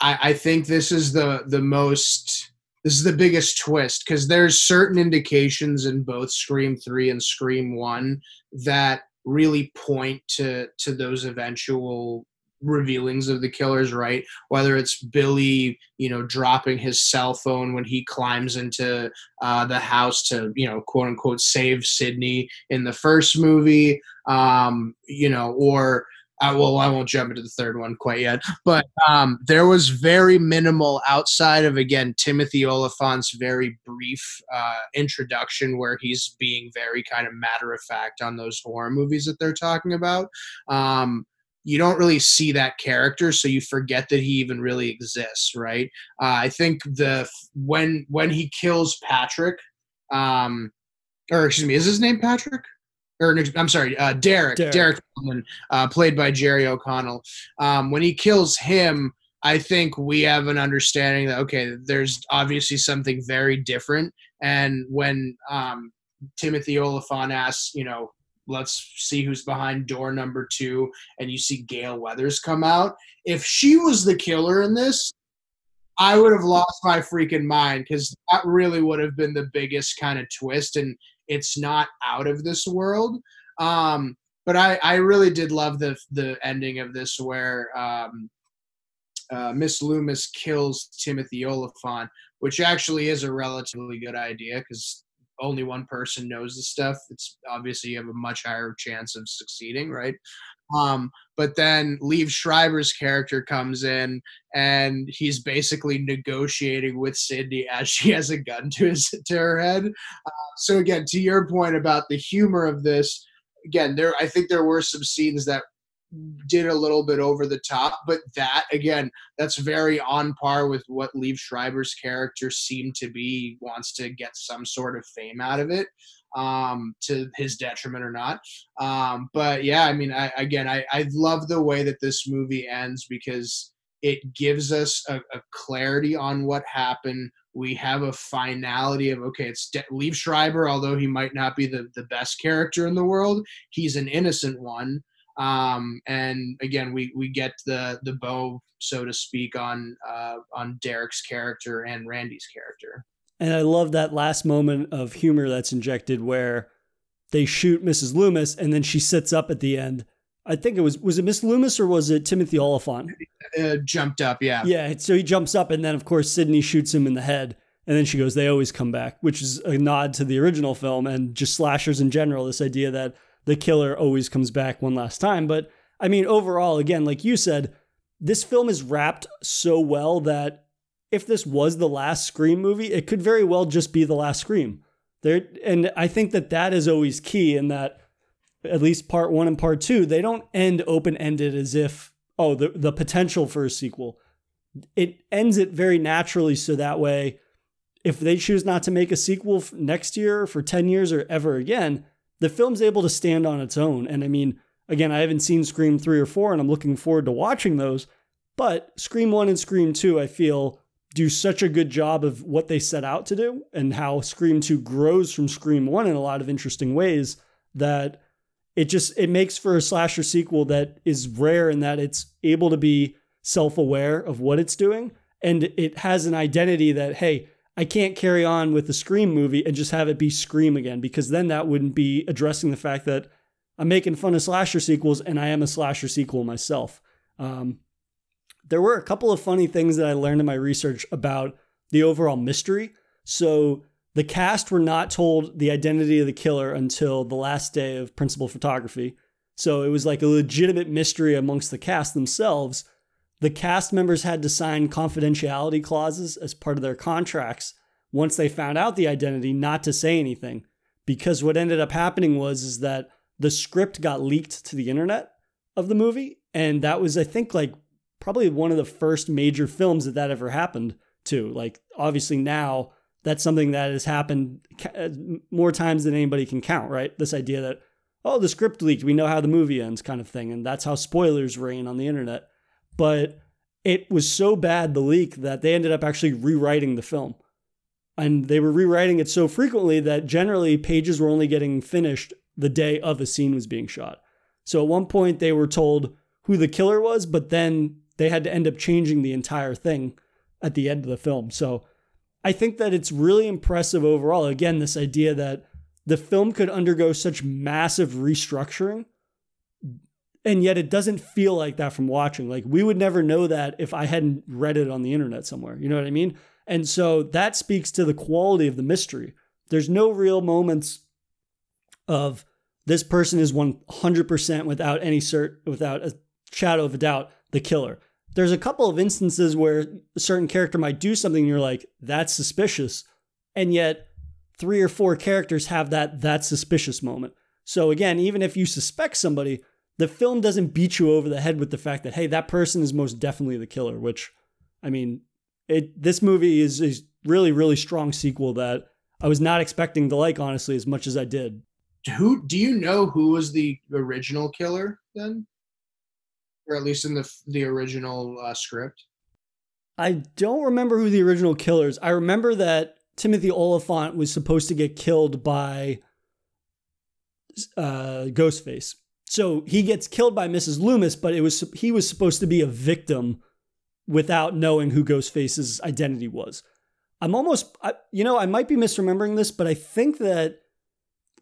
I, 0.00 0.18
I 0.22 0.32
think 0.32 0.66
this 0.66 0.92
is 0.92 1.12
the 1.12 1.42
the 1.46 1.60
most 1.60 2.52
this 2.84 2.94
is 2.94 3.04
the 3.04 3.12
biggest 3.12 3.58
twist 3.58 4.04
because 4.06 4.28
there's 4.28 4.62
certain 4.62 4.98
indications 4.98 5.86
in 5.86 6.02
both 6.02 6.30
Scream 6.30 6.76
3 6.76 7.10
and 7.10 7.22
Scream 7.22 7.76
1 7.76 8.20
that 8.64 9.02
really 9.24 9.72
point 9.74 10.22
to 10.28 10.68
to 10.78 10.94
those 10.94 11.24
eventual 11.24 12.24
revealings 12.60 13.28
of 13.28 13.40
the 13.40 13.48
killers 13.48 13.92
right 13.92 14.24
whether 14.48 14.76
it's 14.76 15.02
billy 15.02 15.78
you 15.96 16.08
know 16.08 16.22
dropping 16.22 16.78
his 16.78 17.02
cell 17.02 17.34
phone 17.34 17.72
when 17.72 17.84
he 17.84 18.04
climbs 18.04 18.56
into 18.56 19.10
uh, 19.42 19.64
the 19.64 19.78
house 19.78 20.22
to 20.22 20.52
you 20.56 20.66
know 20.66 20.80
quote 20.80 21.08
unquote 21.08 21.40
save 21.40 21.84
sidney 21.84 22.48
in 22.70 22.84
the 22.84 22.92
first 22.92 23.38
movie 23.38 24.00
um, 24.26 24.94
you 25.06 25.28
know 25.28 25.52
or 25.52 26.06
I 26.40 26.54
well, 26.54 26.78
I 26.78 26.88
won't 26.88 27.08
jump 27.08 27.30
into 27.30 27.42
the 27.42 27.48
third 27.48 27.78
one 27.78 27.96
quite 27.96 28.20
yet, 28.20 28.42
but 28.64 28.86
um, 29.08 29.38
there 29.44 29.66
was 29.66 29.88
very 29.88 30.38
minimal 30.38 31.02
outside 31.08 31.64
of 31.64 31.76
again 31.76 32.14
Timothy 32.16 32.64
Olyphant's 32.64 33.32
very 33.32 33.78
brief 33.84 34.40
uh, 34.52 34.78
introduction, 34.94 35.78
where 35.78 35.98
he's 36.00 36.36
being 36.38 36.70
very 36.74 37.02
kind 37.02 37.26
of 37.26 37.34
matter 37.34 37.72
of 37.72 37.80
fact 37.82 38.22
on 38.22 38.36
those 38.36 38.60
horror 38.64 38.90
movies 38.90 39.24
that 39.24 39.38
they're 39.38 39.52
talking 39.52 39.92
about. 39.92 40.28
Um, 40.68 41.26
you 41.68 41.76
don't 41.76 41.98
really 41.98 42.18
see 42.18 42.50
that 42.52 42.78
character, 42.78 43.30
so 43.30 43.46
you 43.46 43.60
forget 43.60 44.08
that 44.08 44.20
he 44.20 44.30
even 44.40 44.58
really 44.58 44.88
exists, 44.88 45.54
right? 45.54 45.90
Uh, 46.20 46.40
I 46.44 46.48
think 46.48 46.82
the 46.84 47.28
when 47.54 48.06
when 48.08 48.30
he 48.30 48.50
kills 48.58 48.96
Patrick, 49.06 49.58
um, 50.10 50.72
or 51.30 51.44
excuse 51.44 51.68
me, 51.68 51.74
is 51.74 51.84
his 51.84 52.00
name 52.00 52.20
Patrick? 52.20 52.64
or 53.20 53.36
I'm 53.56 53.68
sorry, 53.68 53.98
uh, 53.98 54.14
Derek, 54.14 54.56
Derek, 54.56 54.72
Derek 54.72 55.00
uh, 55.70 55.88
played 55.88 56.16
by 56.16 56.30
Jerry 56.30 56.66
O'Connell. 56.66 57.22
Um, 57.58 57.90
when 57.90 58.00
he 58.00 58.14
kills 58.14 58.56
him, 58.56 59.12
I 59.42 59.58
think 59.58 59.98
we 59.98 60.22
have 60.22 60.46
an 60.46 60.56
understanding 60.56 61.26
that 61.26 61.38
okay, 61.40 61.74
there's 61.84 62.18
obviously 62.30 62.78
something 62.78 63.20
very 63.26 63.58
different. 63.58 64.14
And 64.40 64.86
when 64.88 65.36
um, 65.50 65.92
Timothy 66.38 66.78
Olyphant 66.78 67.30
asks, 67.30 67.72
you 67.74 67.84
know, 67.84 68.10
let's 68.48 68.92
see 68.96 69.22
who's 69.22 69.44
behind 69.44 69.86
door 69.86 70.12
number 70.12 70.48
two, 70.50 70.90
and 71.20 71.30
you 71.30 71.38
see 71.38 71.62
Gale 71.62 71.98
Weathers 71.98 72.40
come 72.40 72.64
out. 72.64 72.96
If 73.24 73.44
she 73.44 73.76
was 73.76 74.04
the 74.04 74.16
killer 74.16 74.62
in 74.62 74.74
this, 74.74 75.12
I 75.98 76.18
would 76.18 76.32
have 76.32 76.44
lost 76.44 76.78
my 76.84 77.00
freaking 77.00 77.44
mind 77.44 77.84
because 77.88 78.14
that 78.32 78.44
really 78.44 78.82
would 78.82 79.00
have 79.00 79.16
been 79.16 79.34
the 79.34 79.50
biggest 79.52 79.98
kind 79.98 80.18
of 80.18 80.26
twist. 80.36 80.76
And 80.76 80.96
it's 81.26 81.58
not 81.58 81.88
out 82.04 82.26
of 82.26 82.44
this 82.44 82.66
world. 82.66 83.20
Um, 83.60 84.16
but 84.46 84.56
I, 84.56 84.78
I 84.82 84.94
really 84.94 85.30
did 85.30 85.52
love 85.52 85.78
the 85.78 85.94
the 86.10 86.38
ending 86.42 86.78
of 86.78 86.94
this 86.94 87.20
where 87.20 87.76
um, 87.78 88.30
uh, 89.30 89.52
Miss 89.52 89.82
Loomis 89.82 90.28
kills 90.28 90.88
Timothy 90.98 91.44
Olyphant, 91.44 92.08
which 92.38 92.60
actually 92.60 93.10
is 93.10 93.24
a 93.24 93.32
relatively 93.32 93.98
good 93.98 94.14
idea 94.14 94.60
because 94.60 95.04
only 95.40 95.62
one 95.62 95.86
person 95.86 96.28
knows 96.28 96.56
the 96.56 96.62
stuff. 96.62 96.96
It's 97.10 97.38
obviously 97.48 97.90
you 97.90 97.98
have 97.98 98.08
a 98.08 98.14
much 98.14 98.44
higher 98.44 98.74
chance 98.78 99.16
of 99.16 99.28
succeeding, 99.28 99.90
right? 99.90 100.14
Um, 100.74 101.10
but 101.36 101.56
then 101.56 101.98
Liev 102.02 102.28
Schreiber's 102.28 102.92
character 102.92 103.42
comes 103.42 103.84
in 103.84 104.20
and 104.54 105.08
he's 105.10 105.42
basically 105.42 105.98
negotiating 105.98 106.98
with 106.98 107.16
Sidney 107.16 107.66
as 107.70 107.88
she 107.88 108.10
has 108.12 108.30
a 108.30 108.38
gun 108.38 108.70
to 108.70 108.88
his 108.90 109.08
to 109.26 109.36
her 109.36 109.60
head. 109.60 109.86
Uh, 109.86 110.30
so 110.56 110.78
again, 110.78 111.04
to 111.08 111.20
your 111.20 111.48
point 111.48 111.76
about 111.76 112.04
the 112.08 112.16
humor 112.16 112.66
of 112.66 112.82
this, 112.82 113.26
again, 113.64 113.96
there 113.96 114.14
I 114.20 114.26
think 114.26 114.48
there 114.48 114.64
were 114.64 114.82
some 114.82 115.04
scenes 115.04 115.44
that 115.46 115.64
did 116.46 116.66
a 116.66 116.74
little 116.74 117.04
bit 117.04 117.18
over 117.18 117.46
the 117.46 117.60
top, 117.60 118.00
but 118.06 118.20
that 118.34 118.64
again, 118.72 119.10
that's 119.36 119.56
very 119.56 120.00
on 120.00 120.34
par 120.34 120.68
with 120.68 120.82
what 120.86 121.14
Liev 121.14 121.38
Schreiber's 121.38 121.94
character 121.94 122.50
seemed 122.50 122.94
to 122.96 123.10
be. 123.10 123.58
Wants 123.60 123.92
to 123.94 124.10
get 124.10 124.36
some 124.36 124.64
sort 124.64 124.96
of 124.96 125.04
fame 125.14 125.40
out 125.40 125.60
of 125.60 125.70
it 125.70 125.88
um, 126.36 126.94
to 127.02 127.28
his 127.36 127.56
detriment 127.56 128.04
or 128.04 128.12
not. 128.12 128.40
Um, 128.80 129.28
but 129.32 129.64
yeah, 129.64 129.84
I 129.84 129.92
mean, 129.92 130.12
I, 130.12 130.32
again, 130.36 130.68
I, 130.68 130.84
I 130.92 131.06
love 131.12 131.48
the 131.48 131.62
way 131.62 131.82
that 131.82 132.00
this 132.00 132.28
movie 132.28 132.66
ends 132.68 133.06
because 133.08 133.72
it 134.02 134.32
gives 134.34 134.72
us 134.72 135.04
a, 135.08 135.16
a 135.16 135.42
clarity 135.52 136.14
on 136.14 136.44
what 136.44 136.64
happened. 136.72 137.30
We 137.54 137.74
have 137.74 138.02
a 138.02 138.12
finality 138.12 139.10
of 139.10 139.20
okay, 139.20 139.48
it's 139.48 139.70
De- 139.70 140.12
Schreiber, 140.12 140.68
although 140.68 140.96
he 140.96 141.06
might 141.06 141.34
not 141.34 141.56
be 141.56 141.66
the, 141.66 141.88
the 141.96 142.04
best 142.04 142.40
character 142.40 142.86
in 142.86 142.94
the 142.94 143.04
world, 143.04 143.46
he's 143.70 143.96
an 143.96 144.08
innocent 144.08 144.60
one. 144.60 145.02
Um, 145.38 146.00
and 146.06 146.58
again, 146.60 146.92
we 146.92 147.12
we 147.16 147.28
get 147.28 147.52
the 147.64 148.00
the 148.02 148.14
bow, 148.14 148.60
so 148.78 149.04
to 149.04 149.12
speak, 149.12 149.56
on 149.56 149.96
uh, 150.06 150.36
on 150.54 150.78
Derek's 150.82 151.22
character 151.22 151.82
and 151.82 152.06
Randy's 152.06 152.46
character. 152.52 153.04
And 153.40 153.54
I 153.54 153.62
love 153.62 153.92
that 153.92 154.12
last 154.12 154.44
moment 154.44 154.92
of 154.92 155.12
humor 155.12 155.48
that's 155.48 155.72
injected 155.72 156.20
where 156.20 156.68
they 157.30 157.44
shoot 157.44 157.84
Mrs. 157.84 158.14
Loomis 158.14 158.54
and 158.56 158.72
then 158.72 158.82
she 158.82 158.98
sits 158.98 159.32
up 159.32 159.50
at 159.50 159.60
the 159.60 159.78
end. 159.78 160.04
I 160.44 160.56
think 160.56 160.76
it 160.76 160.80
was 160.80 160.98
was 160.98 161.18
it 161.18 161.24
Miss 161.24 161.44
Loomis 161.44 161.78
or 161.78 161.86
was 161.86 162.10
it 162.10 162.24
Timothy 162.24 162.58
Olyphant? 162.58 163.10
Uh, 163.58 163.76
jumped 163.84 164.20
up, 164.20 164.42
yeah. 164.42 164.62
Yeah, 164.64 164.94
so 164.98 165.14
he 165.14 165.22
jumps 165.22 165.54
up 165.54 165.70
and 165.70 165.84
then 165.84 165.94
of 165.94 166.04
course 166.04 166.32
Sidney 166.32 166.60
shoots 166.60 166.92
him 166.92 167.06
in 167.06 167.14
the 167.14 167.22
head 167.22 167.56
and 167.86 167.96
then 167.96 168.04
she 168.04 168.18
goes 168.18 168.34
they 168.34 168.48
always 168.48 168.72
come 168.72 168.90
back, 168.90 169.18
which 169.20 169.40
is 169.40 169.60
a 169.60 169.78
nod 169.78 170.14
to 170.14 170.24
the 170.24 170.38
original 170.38 170.74
film 170.74 171.06
and 171.06 171.34
just 171.34 171.54
slashers 171.54 172.00
in 172.00 172.10
general 172.10 172.46
this 172.46 172.60
idea 172.60 172.90
that 172.90 173.14
the 173.48 173.56
killer 173.56 173.98
always 173.98 174.28
comes 174.28 174.50
back 174.50 174.80
one 174.80 174.94
last 174.94 175.18
time, 175.18 175.46
but 175.46 175.70
I 175.98 176.06
mean 176.08 176.26
overall 176.26 176.78
again 176.78 177.04
like 177.04 177.24
you 177.24 177.36
said 177.36 177.74
this 178.20 178.44
film 178.44 178.68
is 178.68 178.82
wrapped 178.82 179.26
so 179.42 179.80
well 179.80 180.20
that 180.20 180.66
if 181.10 181.26
this 181.26 181.46
was 181.46 181.78
the 181.78 181.88
last 181.88 182.26
Scream 182.26 182.60
movie, 182.60 182.92
it 182.92 183.06
could 183.06 183.22
very 183.22 183.44
well 183.44 183.64
just 183.64 183.92
be 183.92 184.04
the 184.04 184.14
last 184.14 184.40
Scream. 184.40 184.82
There, 185.22 185.46
and 185.64 185.90
I 185.96 186.06
think 186.06 186.32
that 186.32 186.50
that 186.50 186.74
is 186.74 186.86
always 186.86 187.20
key 187.20 187.56
in 187.56 187.68
that 187.68 188.00
at 188.64 188.82
least 188.82 189.08
part 189.08 189.30
one 189.30 189.46
and 189.46 189.58
part 189.58 189.80
two, 189.80 190.04
they 190.04 190.20
don't 190.20 190.44
end 190.52 190.82
open 190.86 191.16
ended 191.16 191.54
as 191.54 191.74
if, 191.74 192.12
oh, 192.38 192.54
the, 192.54 192.72
the 192.74 192.92
potential 192.92 193.46
for 193.46 193.64
a 193.64 193.70
sequel. 193.70 194.18
It 194.94 195.20
ends 195.32 195.56
it 195.56 195.70
very 195.70 195.98
naturally 195.98 196.54
so 196.54 196.76
that 196.76 197.00
way, 197.00 197.40
if 198.04 198.20
they 198.20 198.36
choose 198.36 198.64
not 198.64 198.82
to 198.84 198.90
make 198.90 199.10
a 199.10 199.16
sequel 199.16 199.64
next 199.72 200.16
year, 200.16 200.46
for 200.46 200.62
10 200.62 200.88
years, 200.88 201.12
or 201.12 201.26
ever 201.28 201.56
again, 201.56 202.04
the 202.40 202.48
film's 202.48 202.82
able 202.82 203.02
to 203.02 203.08
stand 203.08 203.46
on 203.46 203.60
its 203.60 203.76
own. 203.76 204.06
And 204.06 204.22
I 204.22 204.28
mean, 204.28 204.60
again, 204.88 205.12
I 205.12 205.18
haven't 205.18 205.40
seen 205.40 205.64
Scream 205.64 205.98
3 205.98 206.20
or 206.20 206.26
4, 206.26 206.52
and 206.52 206.60
I'm 206.60 206.68
looking 206.68 206.96
forward 206.96 207.24
to 207.26 207.32
watching 207.32 207.76
those. 207.76 208.06
But 208.56 208.92
Scream 208.96 209.30
1 209.30 209.48
and 209.48 209.58
Scream 209.58 209.92
2, 209.92 210.20
I 210.20 210.26
feel, 210.26 210.80
do 211.14 211.28
such 211.28 211.62
a 211.62 211.68
good 211.68 211.90
job 211.90 212.24
of 212.24 212.42
what 212.42 212.68
they 212.68 212.78
set 212.78 213.04
out 213.04 213.26
to 213.26 213.36
do 213.36 213.62
and 213.72 213.94
how 213.94 214.20
Scream 214.20 214.60
2 214.60 214.80
grows 214.80 215.32
from 215.32 215.48
Scream 215.48 215.86
1 215.86 216.06
in 216.06 216.14
a 216.14 216.20
lot 216.20 216.40
of 216.40 216.48
interesting 216.48 216.94
ways 216.94 217.36
that 217.74 218.20
it 218.76 218.86
just 218.86 219.18
it 219.18 219.28
makes 219.28 219.58
for 219.58 219.76
a 219.76 219.82
slasher 219.82 220.22
sequel 220.22 220.64
that 220.66 220.98
is 221.04 221.26
rare 221.26 221.70
in 221.70 221.80
that 221.80 221.98
it's 221.98 222.26
able 222.44 222.70
to 222.70 222.76
be 222.76 223.16
self-aware 223.42 224.18
of 224.18 224.40
what 224.40 224.58
it's 224.58 224.76
doing 224.76 225.10
and 225.42 225.64
it 225.76 225.98
has 225.98 226.26
an 226.26 226.34
identity 226.34 226.92
that 226.92 227.16
hey, 227.16 227.48
I 227.78 227.84
can't 227.84 228.16
carry 228.16 228.44
on 228.44 228.72
with 228.72 228.88
the 228.88 228.92
Scream 228.92 229.32
movie 229.32 229.64
and 229.64 229.72
just 229.72 229.92
have 229.92 230.08
it 230.08 230.18
be 230.18 230.30
Scream 230.30 230.76
again 230.76 231.00
because 231.00 231.28
then 231.28 231.46
that 231.46 231.68
wouldn't 231.68 231.94
be 231.94 232.24
addressing 232.26 232.72
the 232.72 232.76
fact 232.76 233.04
that 233.04 233.28
I'm 233.78 233.86
making 233.86 234.16
fun 234.16 234.34
of 234.34 234.42
slasher 234.42 234.80
sequels 234.80 235.20
and 235.20 235.38
I 235.38 235.46
am 235.46 235.62
a 235.62 235.68
slasher 235.68 236.08
sequel 236.08 236.42
myself. 236.42 237.00
Um, 237.38 237.78
there 238.68 238.82
were 238.82 238.96
a 238.96 239.04
couple 239.04 239.30
of 239.30 239.40
funny 239.40 239.68
things 239.68 239.96
that 239.96 240.08
I 240.08 240.12
learned 240.14 240.40
in 240.40 240.46
my 240.46 240.54
research 240.54 241.06
about 241.12 241.56
the 241.92 242.02
overall 242.02 242.36
mystery. 242.36 242.94
So 243.22 243.84
the 244.16 244.24
cast 244.24 244.72
were 244.72 244.80
not 244.80 245.12
told 245.12 245.60
the 245.60 245.70
identity 245.70 246.18
of 246.18 246.26
the 246.26 246.32
killer 246.32 246.72
until 246.72 247.22
the 247.22 247.36
last 247.36 247.72
day 247.74 247.96
of 247.96 248.16
principal 248.16 248.48
photography. 248.48 249.16
So 249.56 249.82
it 249.82 249.90
was 249.90 250.04
like 250.04 250.22
a 250.22 250.26
legitimate 250.26 250.88
mystery 250.88 251.36
amongst 251.36 251.70
the 251.70 251.78
cast 251.78 252.12
themselves. 252.12 252.82
The 253.40 253.50
cast 253.50 253.92
members 253.92 254.22
had 254.22 254.42
to 254.42 254.48
sign 254.48 254.88
confidentiality 254.88 255.82
clauses 255.82 256.36
as 256.36 256.54
part 256.54 256.76
of 256.76 256.82
their 256.82 256.94
contracts 256.94 257.74
once 258.12 258.36
they 258.36 258.48
found 258.48 258.78
out 258.78 258.96
the 258.96 259.08
identity 259.08 259.52
not 259.52 259.82
to 259.82 259.92
say 259.92 260.18
anything 260.18 260.64
because 261.06 261.42
what 261.42 261.56
ended 261.56 261.80
up 261.80 261.92
happening 261.92 262.38
was 262.38 262.62
is 262.62 262.80
that 262.80 263.08
the 263.38 263.50
script 263.50 264.00
got 264.00 264.20
leaked 264.20 264.64
to 264.64 264.76
the 264.76 264.90
internet 264.90 265.32
of 265.76 265.88
the 265.88 265.94
movie 265.94 266.38
and 266.52 266.82
that 266.82 267.00
was 267.00 267.16
i 267.16 267.24
think 267.24 267.54
like 267.54 267.72
probably 268.20 268.48
one 268.50 268.70
of 268.70 268.76
the 268.76 268.84
first 268.84 269.28
major 269.28 269.66
films 269.66 270.04
that 270.04 270.14
that 270.14 270.30
ever 270.30 270.50
happened 270.50 270.94
to. 271.24 271.48
Like 271.48 271.80
obviously 271.96 272.36
now 272.36 272.90
that's 273.22 273.42
something 273.42 273.72
that 273.72 273.90
has 273.90 274.04
happened 274.04 274.60
uh, 274.94 275.08
more 275.50 275.72
times 275.72 276.04
than 276.04 276.14
anybody 276.14 276.46
can 276.46 276.60
count 276.60 276.90
right? 276.90 277.16
This 277.18 277.34
idea 277.34 277.60
that 277.60 277.80
oh 278.24 278.38
the 278.38 278.48
script 278.48 278.82
leaked 278.82 279.04
we 279.04 279.14
know 279.14 279.26
how 279.26 279.40
the 279.40 279.48
movie 279.48 279.80
ends 279.80 280.02
kind 280.02 280.20
of 280.20 280.28
thing 280.28 280.52
and 280.52 280.64
that's 280.66 280.84
how 280.84 280.94
spoilers 280.94 281.56
reign 281.58 281.86
on 281.86 281.96
the 281.96 282.06
internet 282.06 282.47
but 282.98 283.40
it 283.84 284.10
was 284.10 284.30
so 284.30 284.54
bad 284.54 284.92
the 284.92 285.00
leak 285.00 285.36
that 285.36 285.62
they 285.62 285.74
ended 285.74 285.90
up 285.90 286.04
actually 286.04 286.34
rewriting 286.34 286.96
the 286.96 287.02
film 287.02 287.34
and 288.18 288.48
they 288.48 288.58
were 288.58 288.72
rewriting 288.72 289.20
it 289.20 289.28
so 289.28 289.46
frequently 289.46 290.00
that 290.00 290.26
generally 290.26 290.76
pages 290.76 291.20
were 291.20 291.28
only 291.28 291.46
getting 291.46 291.80
finished 291.80 292.34
the 292.56 292.68
day 292.68 293.00
of 293.00 293.20
a 293.20 293.26
scene 293.26 293.54
was 293.54 293.68
being 293.68 293.86
shot. 293.86 294.20
So 294.64 294.82
at 294.82 294.88
one 294.88 295.06
point 295.06 295.38
they 295.38 295.52
were 295.52 295.68
told 295.68 296.16
who 296.42 296.56
the 296.56 296.66
killer 296.66 297.00
was, 297.00 297.24
but 297.24 297.50
then 297.50 298.00
they 298.16 298.28
had 298.28 298.42
to 298.44 298.52
end 298.52 298.66
up 298.66 298.76
changing 298.76 299.22
the 299.22 299.32
entire 299.32 299.74
thing 299.74 300.18
at 300.60 300.74
the 300.74 300.90
end 300.90 301.04
of 301.04 301.10
the 301.10 301.16
film. 301.16 301.52
So 301.52 301.84
I 302.42 302.50
think 302.50 302.78
that 302.78 302.92
it's 302.92 303.12
really 303.12 303.46
impressive 303.46 304.04
overall. 304.04 304.46
Again, 304.46 304.80
this 304.80 304.96
idea 304.96 305.32
that 305.34 305.66
the 306.04 306.16
film 306.16 306.52
could 306.52 306.68
undergo 306.68 307.12
such 307.12 307.44
massive 307.44 308.10
restructuring 308.10 309.04
and 310.48 310.64
yet 310.64 310.78
it 310.78 310.88
doesn't 310.88 311.20
feel 311.20 311.54
like 311.54 311.76
that 311.76 311.92
from 311.92 312.08
watching. 312.08 312.48
Like 312.48 312.64
we 312.66 312.82
would 312.82 312.96
never 312.96 313.22
know 313.22 313.46
that 313.46 313.76
if 313.78 313.92
I 313.92 314.06
hadn't 314.06 314.44
read 314.48 314.78
it 314.78 314.90
on 314.90 315.02
the 315.02 315.12
internet 315.12 315.46
somewhere. 315.46 315.76
You 315.76 315.90
know 315.90 315.96
what 315.96 316.06
I 316.06 316.10
mean? 316.10 316.38
And 316.66 316.88
so 316.88 317.22
that 317.22 317.54
speaks 317.54 317.90
to 317.92 318.04
the 318.06 318.14
quality 318.14 318.66
of 318.66 318.76
the 318.76 318.82
mystery. 318.82 319.34
There's 319.68 319.90
no 319.90 320.10
real 320.10 320.40
moments 320.40 321.00
of 322.08 322.46
this 322.86 323.02
person 323.02 323.38
is 323.38 323.52
100% 323.52 324.64
without 324.64 325.02
any 325.02 325.20
cert, 325.20 325.56
without 325.66 326.02
a 326.02 326.16
shadow 326.50 326.86
of 326.86 326.94
a 326.94 326.98
doubt, 326.98 327.30
the 327.50 327.60
killer. 327.60 327.98
There's 328.34 328.52
a 328.52 328.56
couple 328.56 328.88
of 328.88 328.98
instances 328.98 329.54
where 329.54 329.86
a 330.16 330.20
certain 330.20 330.48
character 330.48 330.78
might 330.78 330.98
do 330.98 331.14
something 331.14 331.42
and 331.42 331.48
you're 331.48 331.60
like, 331.60 331.84
that's 332.00 332.32
suspicious. 332.32 333.04
And 333.54 333.74
yet, 333.74 334.06
three 334.58 334.80
or 334.80 334.88
four 334.88 335.14
characters 335.14 335.66
have 335.66 335.90
that 335.90 336.22
that's 336.22 336.48
suspicious 336.48 337.02
moment. 337.02 337.34
So 337.64 337.90
again, 337.90 338.18
even 338.18 338.40
if 338.40 338.56
you 338.56 338.64
suspect 338.64 339.18
somebody, 339.18 339.62
the 339.98 340.08
film 340.08 340.40
doesn't 340.40 340.68
beat 340.68 340.98
you 340.98 341.12
over 341.12 341.28
the 341.28 341.40
head 341.40 341.58
with 341.58 341.70
the 341.70 341.78
fact 341.78 342.04
that 342.04 342.14
hey, 342.14 342.26
that 342.28 342.48
person 342.48 342.82
is 342.82 342.94
most 342.94 343.18
definitely 343.18 343.56
the 343.56 343.66
killer, 343.66 343.98
which 343.98 344.30
I 344.82 344.90
mean, 344.90 345.22
it 345.66 346.00
this 346.00 346.22
movie 346.22 346.60
is 346.60 346.80
a 346.80 346.92
really 347.24 347.52
really 347.52 347.76
strong 347.76 348.12
sequel 348.12 348.54
that 348.54 348.84
I 349.20 349.28
was 349.28 349.40
not 349.40 349.60
expecting 349.60 350.08
to 350.08 350.16
like 350.16 350.38
honestly 350.38 350.76
as 350.76 350.86
much 350.86 351.06
as 351.06 351.16
I 351.16 351.24
did. 351.24 351.62
Who 352.16 352.46
do 352.46 352.56
you 352.56 352.76
know 352.76 353.06
who 353.06 353.30
was 353.32 353.52
the 353.52 353.78
original 353.92 354.48
killer 354.50 355.00
then, 355.14 355.46
or 356.68 356.76
at 356.76 356.84
least 356.84 357.04
in 357.04 357.14
the 357.14 357.28
the 357.48 357.64
original 357.64 358.38
uh, 358.40 358.54
script? 358.54 359.04
I 359.98 360.22
don't 360.36 360.64
remember 360.64 360.98
who 360.98 361.10
the 361.10 361.22
original 361.22 361.56
killers. 361.56 361.98
I 362.00 362.10
remember 362.10 362.54
that 362.54 362.94
Timothy 363.16 363.50
Olyphant 363.50 364.14
was 364.14 364.32
supposed 364.32 364.68
to 364.68 364.74
get 364.74 364.94
killed 364.94 365.42
by 365.42 365.98
uh, 367.76 368.26
Ghostface. 368.28 368.94
So 369.30 369.62
he 369.66 369.82
gets 369.82 370.08
killed 370.08 370.34
by 370.34 370.48
Mrs. 370.48 370.80
Loomis, 370.80 371.14
but 371.14 371.34
it 371.34 371.42
was 371.42 371.62
he 371.74 371.92
was 371.92 372.08
supposed 372.08 372.40
to 372.40 372.46
be 372.46 372.62
a 372.62 372.66
victim 372.66 373.42
without 374.06 374.56
knowing 374.56 374.92
who 374.92 375.04
Ghostface's 375.04 375.82
identity 375.82 376.28
was. 376.28 376.62
I'm 377.20 377.34
almost, 377.34 377.76
you 378.10 378.24
know, 378.24 378.38
I 378.38 378.46
might 378.46 378.68
be 378.68 378.76
misremembering 378.76 379.36
this, 379.36 379.50
but 379.50 379.66
I 379.66 379.74
think 379.74 380.16
that 380.18 380.60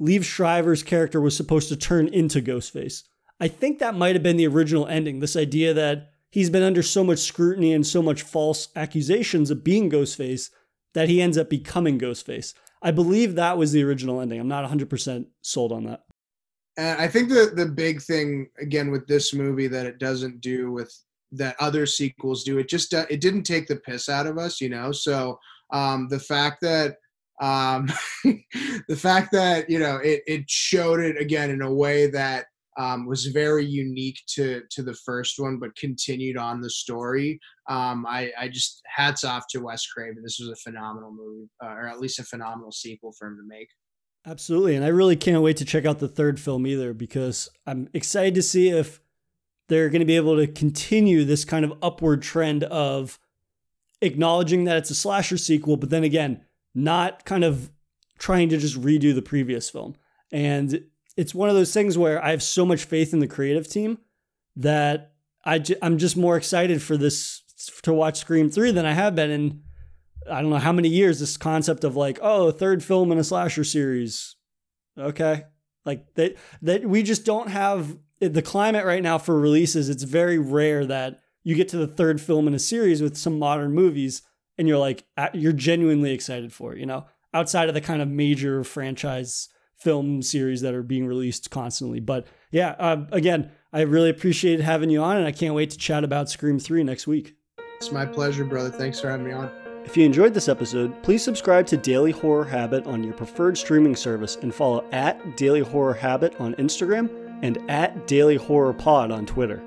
Liev 0.00 0.24
Schreiber's 0.24 0.82
character 0.82 1.20
was 1.20 1.36
supposed 1.36 1.68
to 1.68 1.76
turn 1.76 2.08
into 2.08 2.42
Ghostface. 2.42 3.04
I 3.38 3.46
think 3.46 3.78
that 3.78 3.94
might 3.94 4.16
have 4.16 4.22
been 4.22 4.36
the 4.36 4.48
original 4.48 4.88
ending. 4.88 5.20
This 5.20 5.36
idea 5.36 5.72
that 5.74 6.10
he's 6.28 6.50
been 6.50 6.64
under 6.64 6.82
so 6.82 7.04
much 7.04 7.20
scrutiny 7.20 7.72
and 7.72 7.86
so 7.86 8.02
much 8.02 8.22
false 8.22 8.68
accusations 8.74 9.50
of 9.50 9.62
being 9.62 9.90
Ghostface 9.90 10.50
that 10.94 11.08
he 11.08 11.22
ends 11.22 11.38
up 11.38 11.48
becoming 11.48 12.00
Ghostface. 12.00 12.52
I 12.82 12.90
believe 12.90 13.36
that 13.36 13.58
was 13.58 13.70
the 13.70 13.84
original 13.84 14.20
ending. 14.20 14.40
I'm 14.40 14.48
not 14.48 14.68
100% 14.68 15.26
sold 15.42 15.70
on 15.70 15.84
that. 15.84 16.05
And 16.78 17.00
I 17.00 17.08
think 17.08 17.28
the 17.28 17.52
the 17.54 17.66
big 17.66 18.02
thing 18.02 18.48
again 18.60 18.90
with 18.90 19.06
this 19.06 19.32
movie 19.32 19.66
that 19.68 19.86
it 19.86 19.98
doesn't 19.98 20.40
do 20.40 20.70
with 20.72 20.92
that 21.32 21.56
other 21.60 21.86
sequels 21.86 22.44
do. 22.44 22.58
It 22.58 22.68
just 22.68 22.94
uh, 22.94 23.06
it 23.10 23.20
didn't 23.20 23.44
take 23.44 23.66
the 23.66 23.76
piss 23.76 24.08
out 24.08 24.26
of 24.26 24.38
us, 24.38 24.60
you 24.60 24.68
know. 24.68 24.92
So 24.92 25.38
um, 25.72 26.08
the 26.08 26.20
fact 26.20 26.60
that 26.62 26.96
um, 27.40 27.88
the 28.24 28.96
fact 28.96 29.32
that 29.32 29.68
you 29.70 29.78
know 29.78 29.96
it 29.96 30.22
it 30.26 30.50
showed 30.50 31.00
it 31.00 31.20
again 31.20 31.50
in 31.50 31.62
a 31.62 31.72
way 31.72 32.08
that 32.10 32.46
um, 32.78 33.06
was 33.06 33.26
very 33.26 33.64
unique 33.64 34.20
to 34.28 34.62
to 34.70 34.82
the 34.82 34.94
first 34.94 35.38
one, 35.38 35.58
but 35.58 35.76
continued 35.76 36.36
on 36.36 36.60
the 36.60 36.70
story. 36.70 37.40
Um, 37.68 38.06
I, 38.06 38.30
I 38.38 38.48
just 38.48 38.82
hats 38.86 39.24
off 39.24 39.44
to 39.50 39.60
Wes 39.60 39.86
Craven. 39.86 40.22
This 40.22 40.38
was 40.38 40.50
a 40.50 40.56
phenomenal 40.56 41.12
movie, 41.12 41.48
uh, 41.64 41.68
or 41.68 41.88
at 41.88 42.00
least 42.00 42.20
a 42.20 42.24
phenomenal 42.24 42.72
sequel 42.72 43.12
for 43.18 43.28
him 43.28 43.36
to 43.36 43.46
make. 43.46 43.68
Absolutely, 44.26 44.74
and 44.74 44.84
I 44.84 44.88
really 44.88 45.14
can't 45.14 45.42
wait 45.42 45.56
to 45.58 45.64
check 45.64 45.84
out 45.84 46.00
the 46.00 46.08
third 46.08 46.40
film 46.40 46.66
either 46.66 46.92
because 46.92 47.48
I'm 47.64 47.88
excited 47.94 48.34
to 48.34 48.42
see 48.42 48.70
if 48.70 49.00
they're 49.68 49.88
going 49.88 50.00
to 50.00 50.06
be 50.06 50.16
able 50.16 50.36
to 50.36 50.48
continue 50.48 51.24
this 51.24 51.44
kind 51.44 51.64
of 51.64 51.72
upward 51.80 52.22
trend 52.22 52.64
of 52.64 53.20
acknowledging 54.00 54.64
that 54.64 54.78
it's 54.78 54.90
a 54.90 54.96
slasher 54.96 55.38
sequel, 55.38 55.76
but 55.76 55.90
then 55.90 56.02
again, 56.02 56.44
not 56.74 57.24
kind 57.24 57.44
of 57.44 57.70
trying 58.18 58.48
to 58.48 58.56
just 58.58 58.80
redo 58.80 59.14
the 59.14 59.22
previous 59.22 59.70
film. 59.70 59.94
And 60.32 60.84
it's 61.16 61.34
one 61.34 61.48
of 61.48 61.54
those 61.54 61.72
things 61.72 61.96
where 61.96 62.22
I 62.22 62.30
have 62.30 62.42
so 62.42 62.66
much 62.66 62.84
faith 62.84 63.12
in 63.12 63.20
the 63.20 63.28
creative 63.28 63.68
team 63.68 63.98
that 64.56 65.12
I 65.44 65.60
j- 65.60 65.76
I'm 65.80 65.98
just 65.98 66.16
more 66.16 66.36
excited 66.36 66.82
for 66.82 66.96
this 66.96 67.42
to 67.82 67.92
watch 67.92 68.18
Scream 68.18 68.50
3 68.50 68.72
than 68.72 68.86
I 68.86 68.92
have 68.92 69.14
been 69.14 69.30
I 70.30 70.40
don't 70.40 70.50
know 70.50 70.58
how 70.58 70.72
many 70.72 70.88
years 70.88 71.20
this 71.20 71.36
concept 71.36 71.84
of 71.84 71.96
like, 71.96 72.18
oh, 72.22 72.50
third 72.50 72.82
film 72.82 73.12
in 73.12 73.18
a 73.18 73.24
slasher 73.24 73.64
series. 73.64 74.36
Okay. 74.98 75.44
Like 75.84 76.14
that 76.14 76.36
that 76.62 76.84
we 76.84 77.02
just 77.02 77.24
don't 77.24 77.48
have 77.48 77.96
the 78.20 78.42
climate 78.42 78.84
right 78.84 79.02
now 79.02 79.18
for 79.18 79.38
releases, 79.38 79.88
it's 79.88 80.02
very 80.02 80.38
rare 80.38 80.86
that 80.86 81.20
you 81.44 81.54
get 81.54 81.68
to 81.68 81.76
the 81.76 81.86
third 81.86 82.20
film 82.20 82.48
in 82.48 82.54
a 82.54 82.58
series 82.58 83.02
with 83.02 83.16
some 83.16 83.38
modern 83.38 83.72
movies 83.72 84.22
and 84.58 84.66
you're 84.66 84.78
like, 84.78 85.04
you're 85.34 85.52
genuinely 85.52 86.12
excited 86.12 86.52
for 86.52 86.72
it, 86.72 86.78
you 86.78 86.86
know, 86.86 87.06
outside 87.34 87.68
of 87.68 87.74
the 87.74 87.80
kind 87.80 88.00
of 88.00 88.08
major 88.08 88.64
franchise 88.64 89.48
film 89.76 90.22
series 90.22 90.62
that 90.62 90.74
are 90.74 90.82
being 90.82 91.06
released 91.06 91.50
constantly. 91.50 92.00
But 92.00 92.26
yeah, 92.50 92.74
uh, 92.78 93.04
again, 93.12 93.52
I 93.72 93.82
really 93.82 94.10
appreciated 94.10 94.64
having 94.64 94.90
you 94.90 95.02
on 95.02 95.18
and 95.18 95.26
I 95.26 95.32
can't 95.32 95.54
wait 95.54 95.70
to 95.70 95.78
chat 95.78 96.02
about 96.02 96.30
Scream 96.30 96.58
3 96.58 96.82
next 96.82 97.06
week. 97.06 97.36
It's 97.76 97.92
my 97.92 98.06
pleasure, 98.06 98.44
brother. 98.44 98.70
Thanks 98.70 98.98
for 98.98 99.10
having 99.10 99.26
me 99.26 99.32
on. 99.32 99.65
If 99.86 99.96
you 99.96 100.04
enjoyed 100.04 100.34
this 100.34 100.48
episode, 100.48 101.00
please 101.04 101.22
subscribe 101.22 101.64
to 101.68 101.76
Daily 101.76 102.10
Horror 102.10 102.44
Habit 102.44 102.88
on 102.88 103.04
your 103.04 103.14
preferred 103.14 103.56
streaming 103.56 103.94
service 103.94 104.36
and 104.42 104.52
follow 104.52 104.84
at 104.90 105.36
Daily 105.36 105.60
Horror 105.60 105.94
Habit 105.94 106.34
on 106.40 106.56
Instagram 106.56 107.38
and 107.42 107.58
at 107.70 108.08
Daily 108.08 108.34
Horror 108.34 108.72
Pod 108.72 109.12
on 109.12 109.24
Twitter. 109.26 109.62